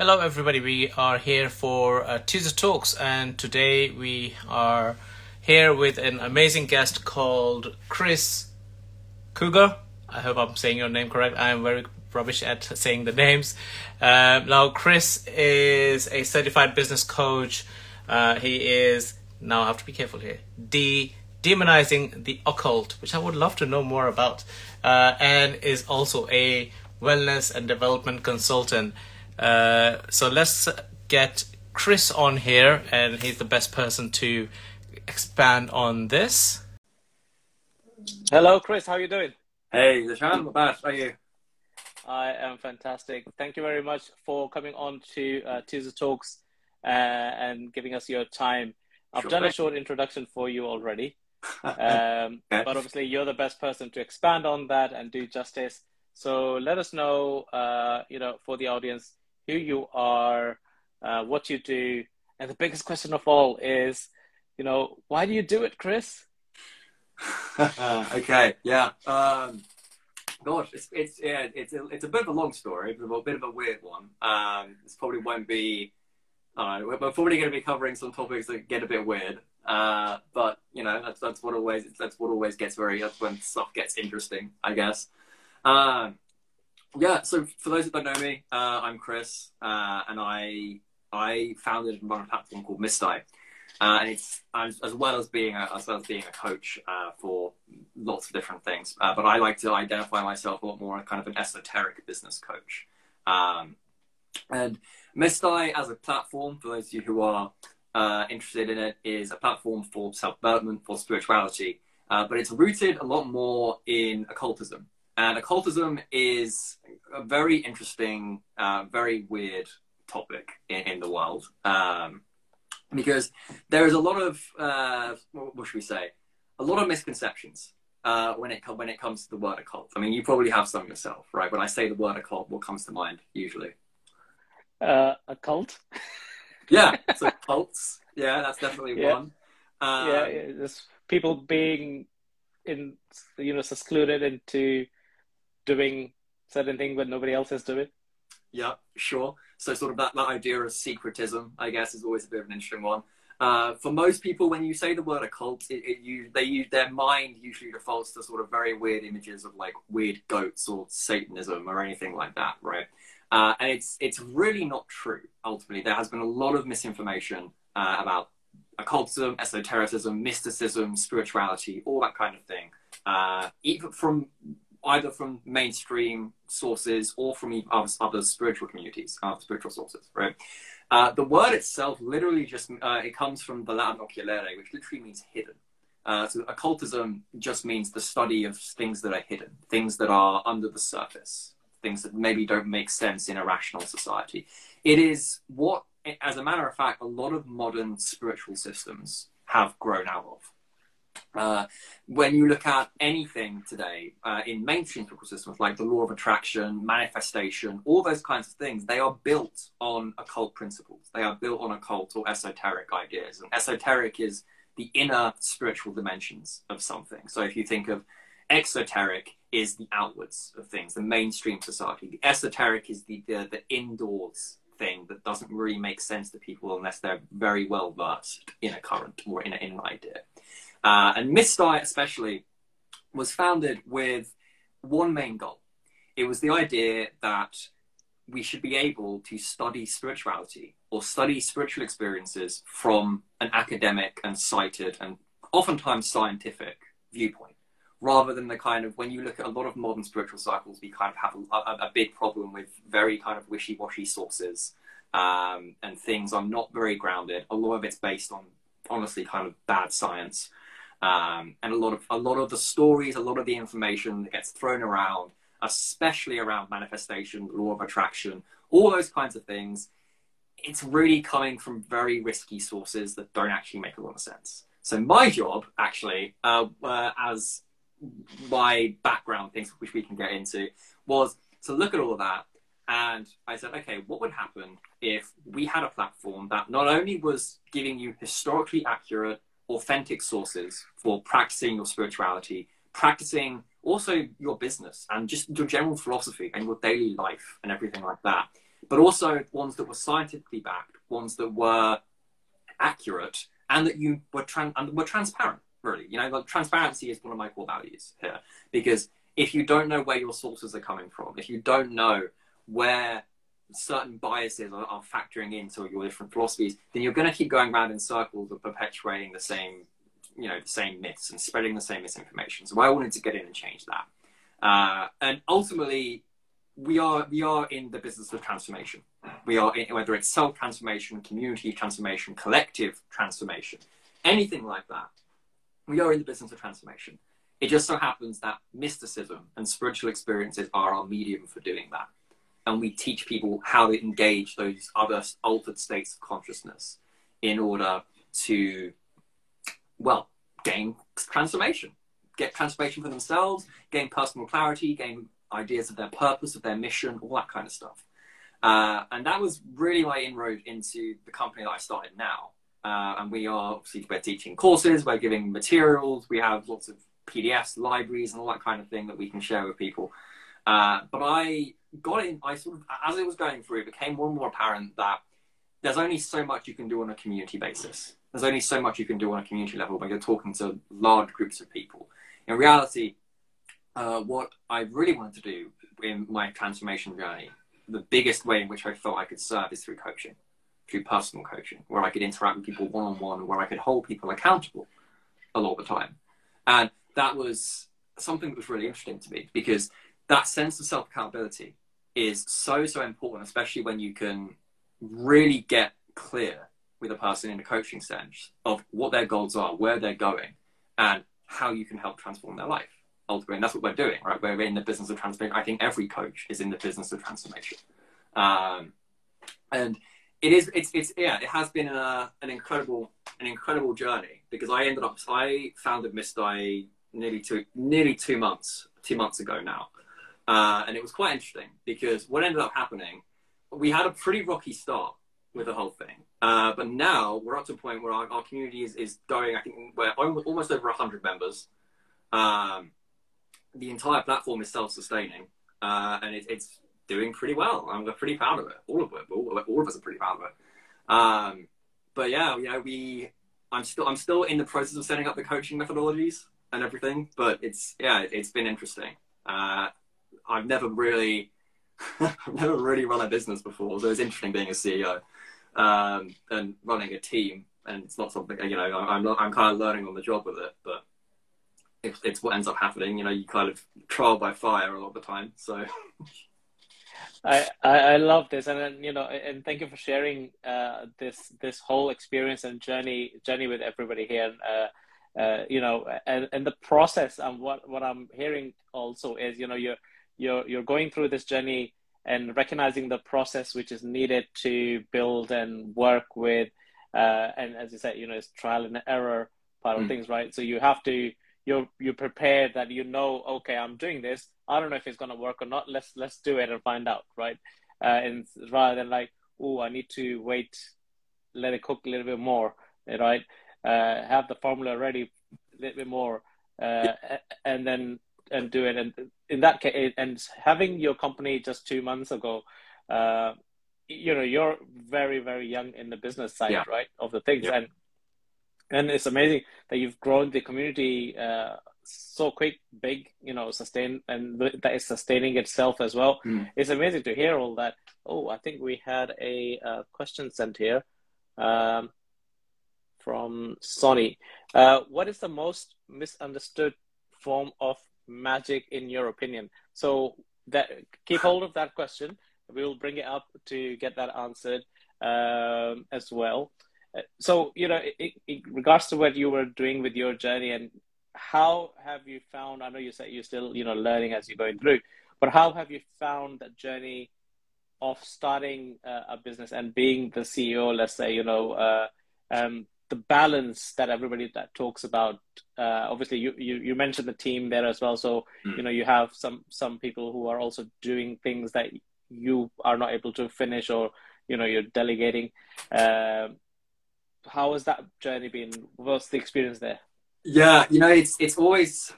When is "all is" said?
63.26-64.08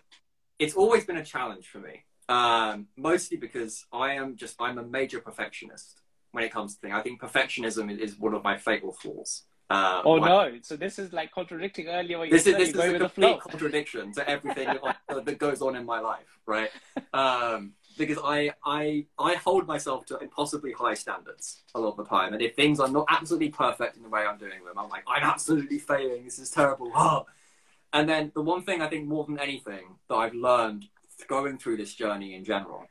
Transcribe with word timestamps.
it's 0.59 0.75
always 0.75 1.05
been 1.05 1.17
a 1.17 1.25
challenge 1.25 1.69
for 1.69 1.79
me 1.79 2.05
um, 2.29 2.87
mostly 2.97 3.37
because 3.37 3.87
i 3.93 4.15
am 4.15 4.37
just 4.37 4.57
i'm 4.61 4.79
a 4.79 4.83
major 4.83 5.21
perfectionist 5.21 6.01
when 6.33 6.45
it 6.45 6.53
comes 6.53 6.75
to 6.75 6.81
things. 6.81 6.95
I 6.95 7.03
think 7.03 7.21
perfectionism 7.21 7.97
is 7.99 8.19
one 8.19 8.35
of 8.35 8.45
my 8.45 8.57
fatal 8.57 8.93
flaws. 8.93 9.43
Uh, 9.71 10.03
oh 10.05 10.17
no! 10.17 10.59
So 10.62 10.77
this 10.77 10.99
is 10.99 11.12
like 11.12 11.31
contradicting 11.31 11.87
earlier 11.87 12.19
what 12.19 12.29
this. 12.29 12.45
Is, 12.45 12.57
this 12.57 12.69
is 12.71 12.75
a 12.75 12.99
complete 12.99 13.41
contradiction 13.41 14.12
to 14.15 14.29
everything 14.35 14.67
that 15.09 15.39
goes 15.39 15.62
on 15.62 15.77
in 15.77 15.87
my 15.87 16.00
life, 16.00 16.39
right? 16.47 16.71
Um, 17.12 17.73
because 17.99 18.19
I, 18.23 18.53
I, 18.65 19.05
I 19.19 19.35
hold 19.35 19.67
myself 19.67 20.07
to 20.07 20.19
impossibly 20.19 20.73
high 20.73 20.95
standards 20.95 21.62
a 21.75 21.81
lot 21.81 21.91
of 21.91 21.97
the 21.97 22.05
time, 22.05 22.33
and 22.33 22.41
if 22.41 22.55
things 22.55 22.79
are 22.79 22.89
not 22.89 23.07
absolutely 23.09 23.50
perfect 23.50 23.97
in 23.97 24.03
the 24.03 24.09
way 24.09 24.25
I'm 24.25 24.39
doing 24.39 24.65
them, 24.65 24.79
I'm 24.79 24.89
like, 24.89 25.03
I'm 25.07 25.25
absolutely 25.25 25.79
failing. 25.79 26.25
This 26.25 26.39
is 26.39 26.50
terrible. 26.50 26.91
Oh. 26.95 27.27
And 27.93 28.09
then 28.09 28.31
the 28.37 28.41
one 28.41 28.62
thing 28.62 28.83
I 28.83 28.87
think 28.87 29.09
more 29.09 29.25
than 29.25 29.41
anything 29.41 29.97
that 30.09 30.15
I've 30.15 30.33
learned 30.33 30.87
going 31.27 31.59
through 31.59 31.77
this 31.77 31.93
journey 31.93 32.37
in 32.37 32.45
general 32.45 32.87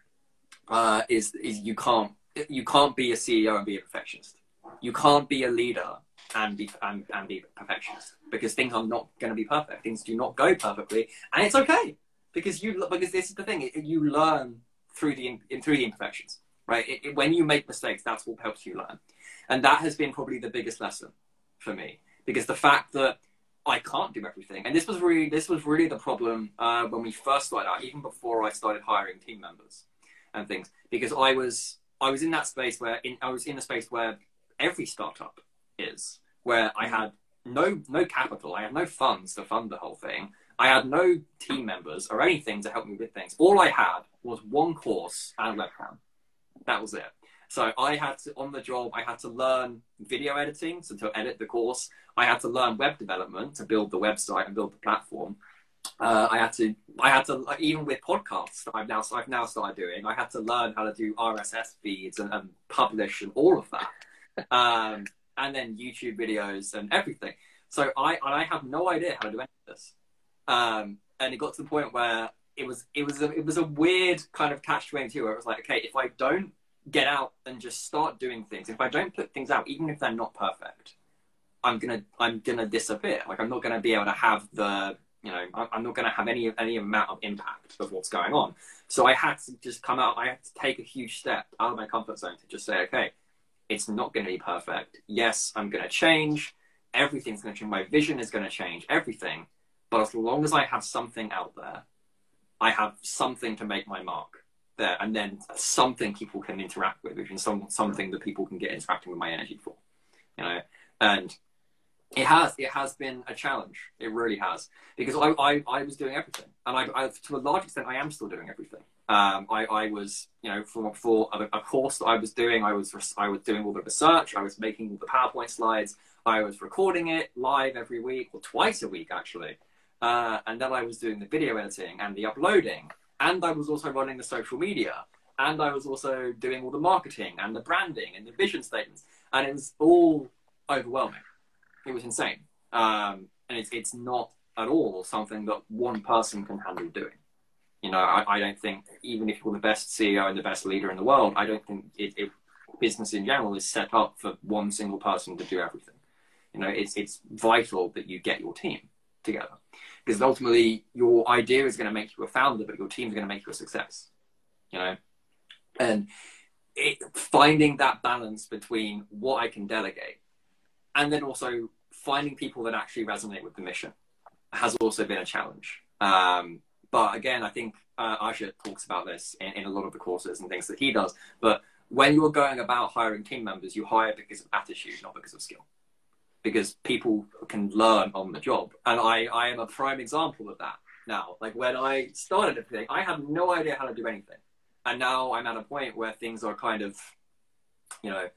uh, 0.67 1.03
is 1.07 1.33
is 1.35 1.59
you 1.59 1.73
can't 1.73 2.11
you 2.49 2.65
can't 2.65 2.97
be 2.97 3.13
a 3.13 3.15
CEO 3.15 3.55
and 3.55 3.65
be 3.65 3.77
a 3.77 3.79
perfectionist. 3.79 4.35
You 4.81 4.91
can't 4.91 5.29
be 5.29 5.45
a 5.45 5.49
leader 5.49 5.99
and 6.35 6.57
be 6.57 6.69
and, 6.81 7.05
and 7.13 7.27
be 7.27 7.43
perfectionist 7.55 8.13
because 8.31 8.53
things 8.53 8.73
are 8.73 8.85
not 8.85 9.07
going 9.19 9.31
to 9.31 9.35
be 9.35 9.45
perfect. 9.45 9.83
Things 9.83 10.03
do 10.03 10.15
not 10.15 10.35
go 10.35 10.55
perfectly, 10.55 11.09
and 11.33 11.45
it's 11.45 11.55
okay 11.55 11.95
because 12.33 12.61
you 12.61 12.85
because 12.89 13.11
this 13.11 13.29
is 13.29 13.35
the 13.35 13.43
thing. 13.43 13.69
You 13.75 14.09
learn 14.09 14.61
through 14.95 15.15
the 15.15 15.39
in, 15.49 15.61
through 15.61 15.77
the 15.77 15.85
imperfections, 15.85 16.39
right? 16.67 16.87
It, 16.87 17.05
it, 17.05 17.15
when 17.15 17.33
you 17.33 17.43
make 17.43 17.67
mistakes, 17.67 18.03
that's 18.03 18.25
what 18.27 18.39
helps 18.39 18.65
you 18.65 18.75
learn, 18.75 18.99
and 19.47 19.63
that 19.63 19.79
has 19.79 19.95
been 19.95 20.11
probably 20.11 20.39
the 20.39 20.49
biggest 20.49 20.81
lesson 20.81 21.09
for 21.57 21.73
me 21.73 21.99
because 22.25 22.45
the 22.45 22.55
fact 22.55 22.93
that 22.93 23.17
I 23.65 23.79
can't 23.79 24.13
do 24.13 24.25
everything, 24.25 24.65
and 24.65 24.75
this 24.75 24.87
was 24.87 24.99
really 24.99 25.29
this 25.29 25.49
was 25.49 25.65
really 25.65 25.87
the 25.87 25.97
problem 25.97 26.51
uh, 26.59 26.85
when 26.85 27.01
we 27.01 27.11
first 27.11 27.47
started 27.47 27.69
out, 27.69 27.83
even 27.83 28.01
before 28.01 28.43
I 28.43 28.51
started 28.51 28.83
hiring 28.85 29.19
team 29.19 29.41
members 29.41 29.83
and 30.33 30.47
things, 30.47 30.69
because 30.91 31.11
I 31.11 31.33
was 31.33 31.77
I 31.99 32.11
was 32.11 32.23
in 32.23 32.31
that 32.31 32.47
space 32.47 32.79
where 32.79 32.99
in, 33.03 33.17
I 33.21 33.29
was 33.29 33.45
in 33.45 33.57
a 33.57 33.61
space 33.61 33.89
where 33.89 34.19
every 34.59 34.85
startup 34.85 35.39
is, 35.79 36.19
where 36.43 36.71
I 36.77 36.87
had 36.87 37.11
no 37.45 37.81
no 37.87 38.05
capital, 38.05 38.55
I 38.55 38.63
had 38.63 38.73
no 38.73 38.85
funds 38.85 39.35
to 39.35 39.43
fund 39.43 39.69
the 39.69 39.77
whole 39.77 39.95
thing. 39.95 40.29
I 40.57 40.67
had 40.67 40.89
no 40.89 41.19
team 41.39 41.65
members 41.65 42.07
or 42.07 42.21
anything 42.21 42.61
to 42.63 42.69
help 42.69 42.85
me 42.85 42.97
with 42.97 43.13
things. 43.13 43.35
All 43.37 43.59
I 43.61 43.69
had 43.69 44.01
was 44.23 44.43
one 44.43 44.73
course 44.73 45.33
and 45.37 45.57
webcam. 45.57 45.97
That 46.65 46.81
was 46.81 46.93
it. 46.93 47.05
So 47.47 47.71
I 47.77 47.95
had 47.95 48.19
to, 48.19 48.33
on 48.35 48.51
the 48.51 48.61
job, 48.61 48.91
I 48.93 49.01
had 49.01 49.19
to 49.19 49.29
learn 49.29 49.81
video 49.99 50.35
editing, 50.35 50.83
so 50.83 50.95
to 50.97 51.17
edit 51.17 51.39
the 51.39 51.45
course. 51.45 51.89
I 52.15 52.25
had 52.25 52.41
to 52.41 52.49
learn 52.49 52.77
web 52.77 52.99
development 52.99 53.55
to 53.55 53.65
build 53.65 53.89
the 53.89 53.97
website 53.97 54.45
and 54.45 54.53
build 54.53 54.73
the 54.73 54.77
platform. 54.77 55.37
Uh, 55.99 56.27
I 56.29 56.37
had 56.37 56.53
to, 56.53 56.75
I 56.99 57.09
had 57.09 57.25
to, 57.25 57.43
even 57.57 57.85
with 57.85 58.01
podcasts 58.01 58.67
I've 58.73 58.87
now, 58.87 59.01
I've 59.13 59.29
now 59.29 59.45
started 59.45 59.77
doing, 59.77 60.05
I 60.05 60.13
had 60.13 60.29
to 60.31 60.39
learn 60.39 60.73
how 60.75 60.83
to 60.83 60.93
do 60.93 61.13
RSS 61.15 61.75
feeds 61.81 62.19
and, 62.19 62.31
and 62.33 62.49
publish 62.67 63.21
and 63.21 63.31
all 63.33 63.57
of 63.57 63.69
that. 63.71 64.47
Um, 64.51 65.05
and 65.39 65.55
then 65.55 65.77
YouTube 65.77 66.19
videos 66.19 66.73
and 66.75 66.93
everything. 66.93 67.33
So 67.69 67.91
I, 67.97 68.17
I 68.23 68.43
have 68.43 68.63
no 68.63 68.89
idea 68.89 69.15
how 69.15 69.29
to 69.29 69.31
do 69.31 69.39
any 69.39 69.47
of 69.67 69.73
this. 69.73 69.93
Um, 70.47 70.97
and 71.19 71.33
it 71.33 71.37
got 71.37 71.53
to 71.55 71.63
the 71.63 71.69
point 71.69 71.93
where 71.93 72.29
it 72.55 72.67
was 72.67 72.85
it 72.93 73.03
was 73.03 73.21
a, 73.21 73.31
it 73.31 73.45
was 73.45 73.57
a 73.57 73.63
weird 73.63 74.21
kind 74.33 74.53
of 74.53 74.61
catch 74.61 74.89
twenty 74.89 75.09
two 75.09 75.23
where 75.23 75.33
it 75.33 75.37
was 75.37 75.45
like, 75.45 75.59
okay, 75.59 75.77
if 75.77 75.95
I 75.95 76.09
don't 76.17 76.51
get 76.91 77.07
out 77.07 77.33
and 77.45 77.61
just 77.61 77.85
start 77.85 78.19
doing 78.19 78.45
things, 78.45 78.69
if 78.69 78.81
I 78.81 78.89
don't 78.89 79.15
put 79.15 79.33
things 79.33 79.49
out, 79.49 79.67
even 79.67 79.89
if 79.89 79.99
they're 79.99 80.11
not 80.11 80.33
perfect, 80.33 80.95
I'm 81.63 81.79
gonna 81.79 82.03
I'm 82.19 82.39
gonna 82.39 82.65
disappear. 82.65 83.21
Like 83.27 83.39
I'm 83.39 83.49
not 83.49 83.63
gonna 83.63 83.79
be 83.79 83.93
able 83.93 84.05
to 84.05 84.11
have 84.11 84.47
the 84.53 84.97
you 85.23 85.31
know 85.31 85.45
I'm 85.53 85.83
not 85.83 85.95
gonna 85.95 86.09
have 86.09 86.27
any 86.27 86.51
any 86.57 86.77
amount 86.77 87.09
of 87.11 87.19
impact 87.21 87.75
of 87.79 87.91
what's 87.91 88.09
going 88.09 88.33
on. 88.33 88.55
So 88.87 89.05
I 89.05 89.13
had 89.13 89.35
to 89.45 89.53
just 89.61 89.83
come 89.83 89.99
out. 89.99 90.17
I 90.17 90.27
had 90.27 90.43
to 90.43 90.53
take 90.55 90.79
a 90.79 90.83
huge 90.83 91.19
step 91.19 91.45
out 91.59 91.71
of 91.71 91.77
my 91.77 91.85
comfort 91.85 92.19
zone 92.19 92.37
to 92.37 92.47
just 92.47 92.65
say, 92.65 92.81
okay, 92.83 93.11
it's 93.69 93.87
not 93.87 94.13
going 94.13 94.25
to 94.25 94.31
be 94.31 94.37
perfect. 94.37 94.97
Yes, 95.07 95.53
I'm 95.55 95.69
going 95.69 95.83
to 95.83 95.89
change. 95.89 96.55
Everything's 96.93 97.41
going 97.41 97.53
to 97.53 97.59
change. 97.59 97.69
My 97.69 97.83
vision 97.83 98.19
is 98.19 98.31
going 98.31 98.43
to 98.43 98.49
change. 98.49 98.85
Everything 98.89 99.45
but 99.89 100.01
as 100.01 100.13
long 100.13 100.43
as 100.43 100.53
I 100.53 100.65
have 100.65 100.83
something 100.83 101.31
out 101.31 101.53
there, 101.55 101.83
I 102.61 102.71
have 102.71 102.97
something 103.01 103.55
to 103.57 103.65
make 103.65 103.87
my 103.87 104.03
mark 104.03 104.43
there, 104.77 104.97
and 104.99 105.15
then 105.15 105.39
something 105.55 106.13
people 106.13 106.41
can 106.41 106.59
interact 106.59 107.03
with, 107.03 107.17
which 107.17 107.31
is 107.31 107.41
some, 107.41 107.65
something 107.69 108.11
that 108.11 108.21
people 108.21 108.45
can 108.45 108.57
get 108.57 108.71
interacting 108.71 109.11
with 109.11 109.19
my 109.19 109.31
energy 109.31 109.59
for, 109.61 109.73
you 110.37 110.43
know. 110.43 110.59
And 111.01 111.35
it 112.15 112.25
has 112.25 112.53
it 112.57 112.69
has 112.71 112.95
been 112.95 113.23
a 113.27 113.33
challenge. 113.33 113.79
It 113.99 114.11
really 114.11 114.37
has 114.37 114.69
because 114.97 115.15
I 115.15 115.29
I, 115.39 115.63
I 115.67 115.83
was 115.83 115.95
doing 115.95 116.15
everything, 116.15 116.49
and 116.65 116.77
I, 116.77 116.87
I, 116.93 117.09
to 117.27 117.35
a 117.35 117.37
large 117.37 117.63
extent 117.63 117.87
I 117.87 117.95
am 117.95 118.11
still 118.11 118.27
doing 118.27 118.49
everything. 118.49 118.81
Um, 119.09 119.47
I, 119.49 119.65
I 119.65 119.87
was 119.89 120.27
you 120.43 120.51
know 120.51 120.63
for 120.63 120.93
for 120.93 121.29
a, 121.33 121.57
a, 121.57 121.61
course 121.61 121.97
that 121.97 122.05
I 122.05 122.17
was 122.17 122.31
doing, 122.31 122.63
I 122.63 122.73
was 122.73 122.93
I 123.17 123.27
was 123.27 123.41
doing 123.41 123.65
all 123.65 123.73
the 123.73 123.81
research, 123.81 124.35
I 124.35 124.43
was 124.43 124.59
making 124.59 124.91
all 124.91 124.97
the 124.97 125.07
PowerPoint 125.07 125.49
slides, 125.49 125.97
I 126.25 126.41
was 126.43 126.61
recording 126.61 127.07
it 127.07 127.31
live 127.35 127.75
every 127.75 128.01
week 128.01 128.29
or 128.33 128.41
twice 128.41 128.83
a 128.83 128.87
week 128.87 129.09
actually. 129.11 129.57
Uh, 130.01 130.39
and 130.47 130.61
then 130.61 130.71
I 130.71 130.83
was 130.83 130.97
doing 130.97 131.19
the 131.19 131.25
video 131.25 131.57
editing 131.57 131.99
and 131.99 132.15
the 132.15 132.25
uploading. 132.25 132.89
And 133.19 133.43
I 133.43 133.51
was 133.51 133.69
also 133.69 133.91
running 133.91 134.17
the 134.17 134.23
social 134.23 134.57
media. 134.57 135.05
And 135.37 135.61
I 135.61 135.73
was 135.73 135.85
also 135.85 136.33
doing 136.37 136.63
all 136.63 136.71
the 136.71 136.79
marketing 136.79 137.35
and 137.39 137.55
the 137.55 137.61
branding 137.61 138.13
and 138.15 138.25
the 138.25 138.31
vision 138.31 138.63
statements. 138.63 139.03
And 139.33 139.47
it 139.47 139.53
was 139.53 139.73
all 139.79 140.29
overwhelming. 140.69 141.19
It 141.85 141.93
was 141.93 142.03
insane. 142.03 142.41
Um, 142.71 143.27
and 143.49 143.57
it's, 143.57 143.69
it's 143.71 143.93
not 143.93 144.31
at 144.57 144.67
all 144.67 145.03
something 145.03 145.45
that 145.45 145.61
one 145.69 146.01
person 146.01 146.45
can 146.45 146.59
handle 146.59 146.87
doing. 146.87 147.18
You 147.81 147.91
know, 147.91 147.99
I, 147.99 148.35
I 148.35 148.39
don't 148.39 148.59
think, 148.59 148.85
even 149.03 149.29
if 149.29 149.39
you're 149.43 149.53
the 149.53 149.59
best 149.59 149.89
CEO 149.89 150.27
and 150.27 150.37
the 150.37 150.43
best 150.43 150.65
leader 150.65 150.91
in 150.91 150.97
the 150.97 151.03
world, 151.03 151.33
I 151.35 151.45
don't 151.45 151.65
think 151.65 151.85
it, 151.97 152.13
it, 152.17 152.31
business 152.79 153.13
in 153.13 153.25
general 153.25 153.55
is 153.55 153.65
set 153.65 153.93
up 153.93 154.15
for 154.17 154.37
one 154.41 154.71
single 154.71 154.99
person 154.99 155.37
to 155.37 155.43
do 155.43 155.59
everything. 155.59 155.95
You 156.53 156.61
know, 156.61 156.67
it's, 156.67 156.95
it's 156.95 157.21
vital 157.29 157.89
that 157.89 158.09
you 158.09 158.19
get 158.19 158.39
your 158.41 158.53
team 158.53 158.79
together 159.23 159.57
because 160.05 160.21
ultimately 160.21 160.85
your 160.93 161.29
idea 161.29 161.65
is 161.65 161.77
going 161.77 161.87
to 161.87 161.93
make 161.93 162.17
you 162.17 162.23
a 162.23 162.27
founder, 162.27 162.65
but 162.65 162.77
your 162.77 162.87
team 162.87 163.09
is 163.09 163.13
going 163.13 163.27
to 163.27 163.33
make 163.33 163.45
you 163.45 163.51
a 163.51 163.53
success. 163.55 164.07
You 164.71 164.79
know, 164.79 164.95
and 165.79 166.07
it, 166.75 166.99
finding 167.13 167.77
that 167.77 168.01
balance 168.01 168.45
between 168.45 169.05
what 169.09 169.41
I 169.41 169.47
can 169.47 169.67
delegate 169.67 170.19
and 170.95 171.11
then 171.11 171.23
also 171.23 171.69
finding 171.91 172.35
people 172.35 172.63
that 172.63 172.73
actually 172.73 173.05
resonate 173.05 173.43
with 173.43 173.55
the 173.55 173.61
mission 173.61 173.93
has 174.51 174.75
also 174.77 175.05
been 175.05 175.17
a 175.17 175.25
challenge. 175.25 175.79
Um, 176.01 176.61
but 176.91 177.15
again, 177.15 177.43
I 177.43 177.49
think 177.49 177.75
uh, 177.97 178.17
Aja 178.21 178.51
talks 178.63 178.85
about 178.85 179.05
this 179.05 179.35
in, 179.41 179.53
in 179.53 179.65
a 179.65 179.69
lot 179.69 179.85
of 179.85 179.93
the 179.93 179.99
courses 179.99 180.39
and 180.39 180.49
things 180.49 180.67
that 180.67 180.79
he 180.79 180.91
does. 180.91 181.13
But 181.41 181.61
when 181.89 182.13
you're 182.13 182.31
going 182.31 182.59
about 182.59 182.91
hiring 182.91 183.23
team 183.23 183.43
members, 183.43 183.75
you 183.75 183.85
hire 183.85 184.13
because 184.15 184.41
of 184.41 184.47
attitude, 184.53 184.95
not 185.03 185.13
because 185.15 185.33
of 185.33 185.41
skill 185.41 185.65
because 186.43 186.73
people 186.83 187.25
can 187.47 187.69
learn 187.69 188.11
on 188.13 188.31
the 188.31 188.39
job. 188.39 188.73
And 188.85 188.99
I, 188.99 189.25
I 189.25 189.49
am 189.49 189.59
a 189.59 189.67
prime 189.67 189.99
example 189.99 190.49
of 190.49 190.57
that 190.59 190.75
now. 191.07 191.35
Like 191.41 191.55
when 191.55 191.75
I 191.75 192.07
started 192.13 192.57
everything, 192.57 192.87
I 192.89 193.01
had 193.01 193.27
no 193.27 193.53
idea 193.53 193.75
how 193.77 193.87
to 193.87 193.93
do 193.93 194.07
anything. 194.07 194.37
And 194.85 194.99
now 194.99 195.33
I'm 195.33 195.45
at 195.45 195.57
a 195.57 195.63
point 195.63 195.97
where 195.97 196.13
things 196.13 196.43
are 196.43 196.55
kind 196.55 196.81
of, 196.81 196.95
you 198.03 198.09
know, 198.09 198.27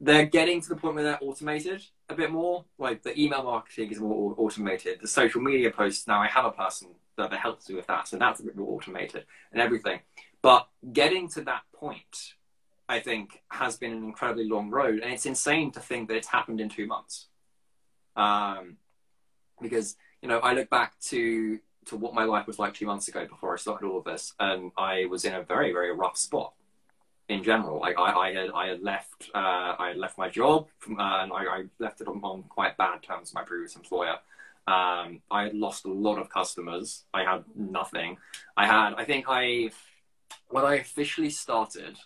they're 0.00 0.26
getting 0.26 0.60
to 0.60 0.68
the 0.68 0.76
point 0.76 0.94
where 0.94 1.04
they're 1.04 1.18
automated 1.20 1.84
a 2.08 2.14
bit 2.14 2.30
more. 2.30 2.64
Like 2.78 3.02
the 3.02 3.18
email 3.20 3.42
marketing 3.42 3.90
is 3.90 4.00
more 4.00 4.34
automated. 4.38 5.00
The 5.00 5.08
social 5.08 5.40
media 5.40 5.70
posts 5.70 6.06
now, 6.06 6.20
I 6.20 6.28
have 6.28 6.44
a 6.44 6.52
person 6.52 6.88
that 7.16 7.32
helps 7.32 7.68
me 7.68 7.74
with 7.74 7.88
that. 7.88 8.06
So 8.06 8.16
that's 8.16 8.40
a 8.40 8.44
bit 8.44 8.56
more 8.56 8.76
automated 8.76 9.24
and 9.52 9.60
everything. 9.60 10.00
But 10.40 10.68
getting 10.92 11.28
to 11.30 11.40
that 11.42 11.62
point 11.74 12.34
I 12.88 13.00
think, 13.00 13.42
has 13.50 13.76
been 13.76 13.92
an 13.92 14.02
incredibly 14.02 14.48
long 14.48 14.70
road. 14.70 15.00
And 15.00 15.12
it's 15.12 15.26
insane 15.26 15.70
to 15.72 15.80
think 15.80 16.08
that 16.08 16.16
it's 16.16 16.28
happened 16.28 16.60
in 16.60 16.68
two 16.68 16.86
months. 16.86 17.26
Um, 18.16 18.78
because, 19.60 19.96
you 20.22 20.28
know, 20.28 20.38
I 20.38 20.54
look 20.54 20.70
back 20.70 20.98
to, 21.08 21.58
to 21.86 21.96
what 21.96 22.14
my 22.14 22.24
life 22.24 22.46
was 22.46 22.58
like 22.58 22.74
two 22.74 22.86
months 22.86 23.08
ago 23.08 23.26
before 23.26 23.52
I 23.52 23.56
started 23.56 23.86
all 23.86 23.98
of 23.98 24.04
this, 24.04 24.32
and 24.40 24.72
I 24.76 25.04
was 25.04 25.24
in 25.24 25.34
a 25.34 25.42
very, 25.42 25.72
very 25.72 25.94
rough 25.94 26.16
spot 26.16 26.54
in 27.28 27.42
general. 27.42 27.80
Like 27.80 27.98
I, 27.98 28.12
I 28.12 28.32
had, 28.32 28.50
I 28.54 28.66
had 28.68 28.82
left, 28.82 29.30
uh, 29.34 29.74
I 29.78 29.88
had 29.88 29.98
left 29.98 30.18
my 30.18 30.28
job, 30.28 30.68
from, 30.78 30.98
uh, 30.98 31.22
and 31.22 31.32
I, 31.32 31.44
I, 31.44 31.64
left 31.78 32.00
it 32.00 32.08
on, 32.08 32.20
on, 32.22 32.44
quite 32.44 32.76
bad 32.76 33.02
terms 33.02 33.30
with 33.30 33.34
my 33.34 33.42
previous 33.42 33.76
employer. 33.76 34.16
Um, 34.66 35.20
I 35.30 35.44
had 35.44 35.54
lost 35.54 35.84
a 35.84 35.92
lot 35.92 36.18
of 36.18 36.28
customers. 36.28 37.04
I 37.14 37.24
had 37.24 37.44
nothing. 37.54 38.18
I 38.56 38.66
had, 38.66 38.94
I 38.94 39.04
think 39.04 39.26
I, 39.28 39.70
when 40.48 40.64
I 40.64 40.76
officially 40.76 41.30
started, 41.30 41.96